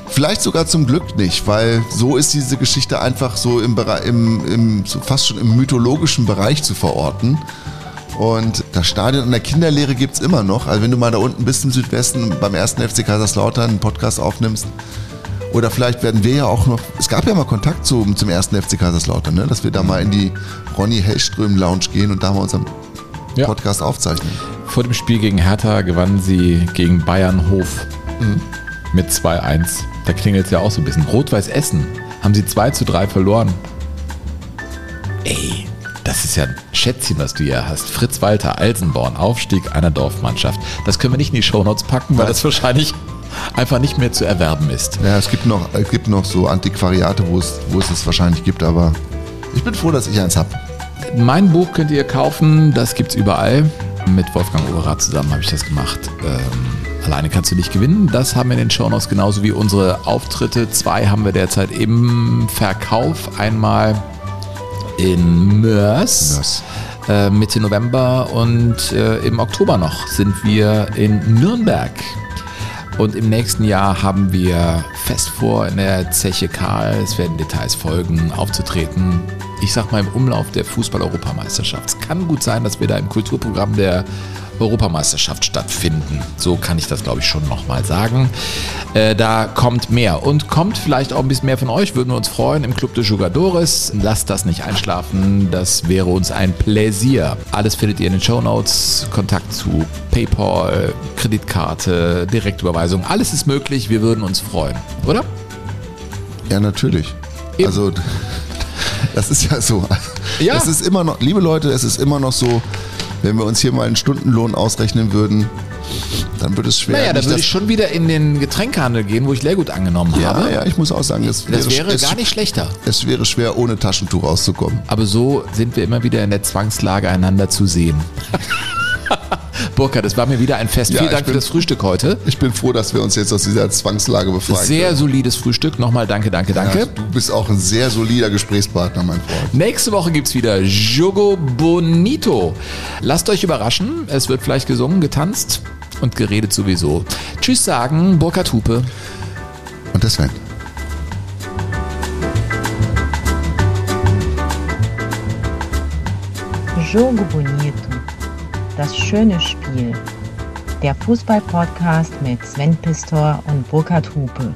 vielleicht 0.08 0.42
sogar 0.42 0.66
zum 0.66 0.86
Glück 0.86 1.16
nicht, 1.16 1.46
weil 1.46 1.82
so 1.90 2.16
ist 2.16 2.34
diese 2.34 2.56
Geschichte 2.56 3.00
einfach 3.00 3.36
so 3.36 3.60
im, 3.60 3.78
im, 4.04 4.46
im 4.52 4.86
so 4.86 5.00
fast 5.00 5.28
schon 5.28 5.38
im 5.38 5.56
mythologischen 5.56 6.26
Bereich 6.26 6.62
zu 6.62 6.74
verorten. 6.74 7.38
Und 8.18 8.64
das 8.72 8.86
Stadion 8.86 9.24
an 9.24 9.30
der 9.30 9.40
Kinderlehre 9.40 9.94
gibt's 9.94 10.20
immer 10.20 10.42
noch. 10.42 10.66
Also 10.66 10.82
wenn 10.82 10.90
du 10.90 10.96
mal 10.96 11.10
da 11.10 11.18
unten 11.18 11.44
bist 11.44 11.64
im 11.64 11.70
Südwesten 11.70 12.32
beim 12.40 12.54
ersten 12.54 12.80
FC 12.86 13.04
Kaiserslautern 13.06 13.70
einen 13.70 13.78
Podcast 13.78 14.18
aufnimmst, 14.20 14.66
oder 15.52 15.70
vielleicht 15.70 16.02
werden 16.02 16.22
wir 16.24 16.34
ja 16.34 16.44
auch 16.46 16.66
noch, 16.66 16.80
es 16.98 17.08
gab 17.08 17.26
ja 17.26 17.34
mal 17.34 17.44
Kontakt 17.44 17.86
zum, 17.86 18.16
zum 18.16 18.28
ersten 18.28 18.60
FC 18.60 18.78
Kaiserslautern, 18.78 19.34
ne? 19.34 19.46
dass 19.46 19.64
wir 19.64 19.70
da 19.70 19.82
mal 19.82 20.02
in 20.02 20.10
die 20.10 20.32
Ronny 20.76 21.00
Hellström 21.00 21.56
Lounge 21.56 21.86
gehen 21.92 22.10
und 22.10 22.22
da 22.22 22.32
mal 22.32 22.40
unseren 22.40 22.66
Podcast 23.42 23.80
aufzeichnen. 23.82 24.30
Vor 24.66 24.82
dem 24.82 24.92
Spiel 24.92 25.18
gegen 25.18 25.38
Hertha 25.38 25.82
gewannen 25.82 26.20
sie 26.20 26.66
gegen 26.74 27.04
Bayern 27.04 27.48
Hof 27.50 27.86
Mhm. 28.20 28.40
mit 28.92 29.10
2-1. 29.10 29.84
Da 30.06 30.12
klingelt 30.14 30.46
es 30.46 30.50
ja 30.50 30.58
auch 30.58 30.70
so 30.70 30.80
ein 30.80 30.84
bisschen. 30.84 31.02
Rot-Weiß 31.04 31.48
Essen 31.48 31.86
haben 32.22 32.34
sie 32.34 32.44
2 32.46 32.70
zu 32.70 32.84
3 32.84 33.06
verloren. 33.06 33.52
Ey, 35.24 35.55
das 36.16 36.24
ist 36.24 36.36
ja 36.36 36.44
ein 36.44 36.56
Schätzchen, 36.72 37.18
was 37.18 37.34
du 37.34 37.44
hier 37.44 37.68
hast. 37.68 37.90
Fritz 37.90 38.22
Walter, 38.22 38.58
Alsenborn, 38.58 39.16
Aufstieg 39.16 39.76
einer 39.76 39.90
Dorfmannschaft. 39.90 40.58
Das 40.86 40.98
können 40.98 41.12
wir 41.12 41.18
nicht 41.18 41.28
in 41.28 41.36
die 41.36 41.42
Shownotes 41.42 41.84
packen, 41.84 42.16
weil 42.16 42.26
das 42.26 42.42
wahrscheinlich 42.42 42.94
einfach 43.54 43.78
nicht 43.78 43.98
mehr 43.98 44.12
zu 44.12 44.24
erwerben 44.24 44.70
ist. 44.70 44.98
Ja, 45.04 45.18
es 45.18 45.28
gibt 45.28 45.44
noch, 45.44 45.68
es 45.74 45.90
gibt 45.90 46.08
noch 46.08 46.24
so 46.24 46.48
Antiquariate, 46.48 47.28
wo 47.28 47.38
es, 47.38 47.60
wo 47.68 47.80
es 47.80 47.90
es 47.90 48.06
wahrscheinlich 48.06 48.44
gibt, 48.44 48.62
aber 48.62 48.94
ich 49.54 49.62
bin 49.62 49.74
froh, 49.74 49.90
dass 49.90 50.06
ich 50.06 50.18
eins 50.18 50.36
habe. 50.36 50.48
Mein 51.14 51.52
Buch 51.52 51.72
könnt 51.72 51.90
ihr 51.90 52.04
kaufen, 52.04 52.72
das 52.72 52.94
gibt's 52.94 53.14
überall. 53.14 53.70
Mit 54.08 54.34
Wolfgang 54.34 54.66
Overath 54.70 55.02
zusammen 55.02 55.30
habe 55.32 55.42
ich 55.42 55.50
das 55.50 55.66
gemacht. 55.66 55.98
Ähm, 56.24 57.04
alleine 57.04 57.28
kannst 57.28 57.50
du 57.50 57.56
nicht 57.56 57.74
gewinnen. 57.74 58.08
Das 58.10 58.34
haben 58.34 58.48
wir 58.48 58.54
in 58.54 58.60
den 58.60 58.70
Shownotes, 58.70 59.10
genauso 59.10 59.42
wie 59.42 59.52
unsere 59.52 60.06
Auftritte. 60.06 60.70
Zwei 60.70 61.08
haben 61.08 61.26
wir 61.26 61.32
derzeit 61.32 61.70
im 61.72 62.48
Verkauf. 62.48 63.38
Einmal 63.38 64.02
in 64.98 65.60
Mörs. 65.60 66.62
Äh, 67.08 67.30
Mitte 67.30 67.60
November 67.60 68.32
und 68.32 68.92
äh, 68.92 69.18
im 69.18 69.38
Oktober 69.38 69.78
noch 69.78 70.08
sind 70.08 70.34
wir 70.44 70.88
in 70.96 71.20
Nürnberg. 71.34 71.92
Und 72.98 73.14
im 73.14 73.28
nächsten 73.28 73.64
Jahr 73.64 74.02
haben 74.02 74.32
wir 74.32 74.84
fest 75.04 75.28
vor, 75.28 75.68
in 75.68 75.76
der 75.76 76.10
Zeche 76.10 76.48
Karl, 76.48 76.94
es 77.02 77.18
werden 77.18 77.36
Details 77.36 77.74
folgen, 77.74 78.32
aufzutreten. 78.32 79.20
Ich 79.62 79.72
sag 79.72 79.92
mal 79.92 80.00
im 80.00 80.08
Umlauf 80.08 80.50
der 80.50 80.64
Fußball-Europameisterschaft. 80.64 81.90
Es 81.90 81.98
kann 81.98 82.26
gut 82.26 82.42
sein, 82.42 82.64
dass 82.64 82.80
wir 82.80 82.86
da 82.86 82.96
im 82.96 83.08
Kulturprogramm 83.08 83.76
der 83.76 84.04
Europameisterschaft 84.60 85.44
stattfinden. 85.44 86.22
So 86.36 86.56
kann 86.56 86.78
ich 86.78 86.86
das, 86.86 87.02
glaube 87.02 87.20
ich, 87.20 87.26
schon 87.26 87.46
nochmal 87.48 87.84
sagen. 87.84 88.30
Äh, 88.94 89.14
da 89.14 89.46
kommt 89.46 89.90
mehr 89.90 90.22
und 90.22 90.48
kommt 90.48 90.78
vielleicht 90.78 91.12
auch 91.12 91.20
ein 91.20 91.28
bisschen 91.28 91.46
mehr 91.46 91.58
von 91.58 91.68
euch, 91.68 91.94
würden 91.94 92.10
wir 92.10 92.16
uns 92.16 92.28
freuen 92.28 92.64
im 92.64 92.74
Club 92.74 92.94
de 92.94 93.04
Jugadores. 93.04 93.92
Lasst 94.00 94.30
das 94.30 94.44
nicht 94.44 94.64
einschlafen, 94.64 95.48
das 95.50 95.88
wäre 95.88 96.06
uns 96.06 96.30
ein 96.30 96.52
Pläsier. 96.52 97.36
Alles 97.52 97.74
findet 97.74 98.00
ihr 98.00 98.06
in 98.06 98.14
den 98.14 98.22
Show 98.22 98.40
Notes. 98.40 99.06
Kontakt 99.10 99.52
zu 99.52 99.84
PayPal, 100.10 100.94
Kreditkarte, 101.16 102.26
Direktüberweisung, 102.26 103.04
alles 103.04 103.32
ist 103.32 103.46
möglich. 103.46 103.90
Wir 103.90 104.02
würden 104.02 104.22
uns 104.24 104.40
freuen, 104.40 104.76
oder? 105.06 105.24
Ja, 106.50 106.60
natürlich. 106.60 107.12
Also, 107.64 107.92
das 109.14 109.30
ist 109.30 109.50
ja 109.50 109.60
so. 109.60 109.84
Ja. 110.40 110.56
Es 110.56 110.66
ist 110.66 110.86
immer 110.86 111.04
noch, 111.04 111.20
liebe 111.20 111.40
Leute, 111.40 111.70
es 111.70 111.84
ist 111.84 111.98
immer 112.00 112.20
noch 112.20 112.32
so, 112.32 112.62
wenn 113.26 113.36
wir 113.38 113.44
uns 113.44 113.60
hier 113.60 113.72
mal 113.72 113.86
einen 113.86 113.96
Stundenlohn 113.96 114.54
ausrechnen 114.54 115.12
würden, 115.12 115.50
dann 116.38 116.56
wird 116.56 116.68
es 116.68 116.78
schwer. 116.78 116.96
Naja, 116.96 117.12
da 117.12 117.18
Nicht, 117.18 117.28
würde 117.28 117.40
ich 117.40 117.46
schon 117.48 117.66
wieder 117.66 117.88
in 117.88 118.06
den 118.06 118.38
Getränkehandel 118.38 119.02
gehen, 119.02 119.26
wo 119.26 119.32
ich 119.32 119.42
Leergut 119.42 119.70
angenommen 119.70 120.14
ja, 120.20 120.34
habe. 120.34 120.52
ja, 120.52 120.64
ich 120.64 120.78
muss 120.78 120.92
auch 120.92 121.02
sagen, 121.02 121.24
es 121.24 121.44
Das 121.44 121.68
wäre 121.68 121.90
es, 121.90 122.02
gar 122.02 122.14
nicht 122.14 122.28
schlechter. 122.28 122.68
Es 122.84 123.04
wäre 123.06 123.24
schwer, 123.24 123.58
ohne 123.58 123.78
Taschentuch 123.78 124.22
auszukommen. 124.22 124.78
Aber 124.86 125.06
so 125.06 125.44
sind 125.52 125.76
wir 125.76 125.82
immer 125.82 126.04
wieder 126.04 126.22
in 126.22 126.30
der 126.30 126.44
Zwangslage, 126.44 127.08
einander 127.08 127.48
zu 127.48 127.66
sehen. 127.66 127.96
Burkhard, 129.76 130.06
es 130.06 130.16
war 130.16 130.24
mir 130.26 130.40
wieder 130.40 130.56
ein 130.56 130.68
Fest. 130.68 130.92
Ja, 130.92 131.00
Vielen 131.00 131.10
Dank 131.12 131.24
für 131.26 131.32
bin- 131.32 131.34
das 131.34 131.46
Frühstück 131.48 131.82
heute. 131.82 132.16
Ich 132.26 132.38
bin 132.38 132.52
froh, 132.52 132.72
dass 132.72 132.94
wir 132.94 133.02
uns 133.02 133.14
jetzt 133.14 133.32
aus 133.32 133.44
dieser 133.44 133.70
Zwangslage 133.70 134.32
befreien 134.32 134.64
Sehr 134.66 134.86
können. 134.86 134.96
solides 134.96 135.36
Frühstück. 135.36 135.78
Nochmal 135.78 136.06
danke, 136.06 136.30
danke, 136.30 136.52
danke. 136.54 136.78
Ja, 136.80 136.86
du 136.86 137.02
bist 137.12 137.30
auch 137.30 137.48
ein 137.50 137.58
sehr 137.58 137.90
solider 137.90 138.30
Gesprächspartner, 138.30 139.02
mein 139.02 139.20
Freund. 139.20 139.54
Nächste 139.54 139.92
Woche 139.92 140.10
gibt's 140.10 140.34
wieder 140.34 140.60
Jogo 140.62 141.36
Bonito. 141.36 142.54
Lasst 143.02 143.28
euch 143.28 143.44
überraschen. 143.44 144.04
Es 144.08 144.28
wird 144.30 144.42
vielleicht 144.42 144.66
gesungen, 144.66 145.00
getanzt 145.00 145.60
und 146.00 146.16
geredet 146.16 146.52
sowieso. 146.54 147.04
Tschüss 147.42 147.64
sagen, 147.64 148.18
Burkhard 148.18 148.52
Hupe. 148.54 148.82
Und 149.92 150.02
der 150.02 150.10
Sven. 150.10 150.30
Jogo 156.92 157.24
Bonito. 157.24 157.65
Das 158.76 158.94
schöne 158.94 159.40
Spiel. 159.40 159.92
Der 160.82 160.94
Fußball-Podcast 160.94 162.20
mit 162.20 162.44
Sven 162.44 162.76
Pistor 162.76 163.42
und 163.46 163.66
Burkhard 163.70 164.14
Hupe. 164.14 164.54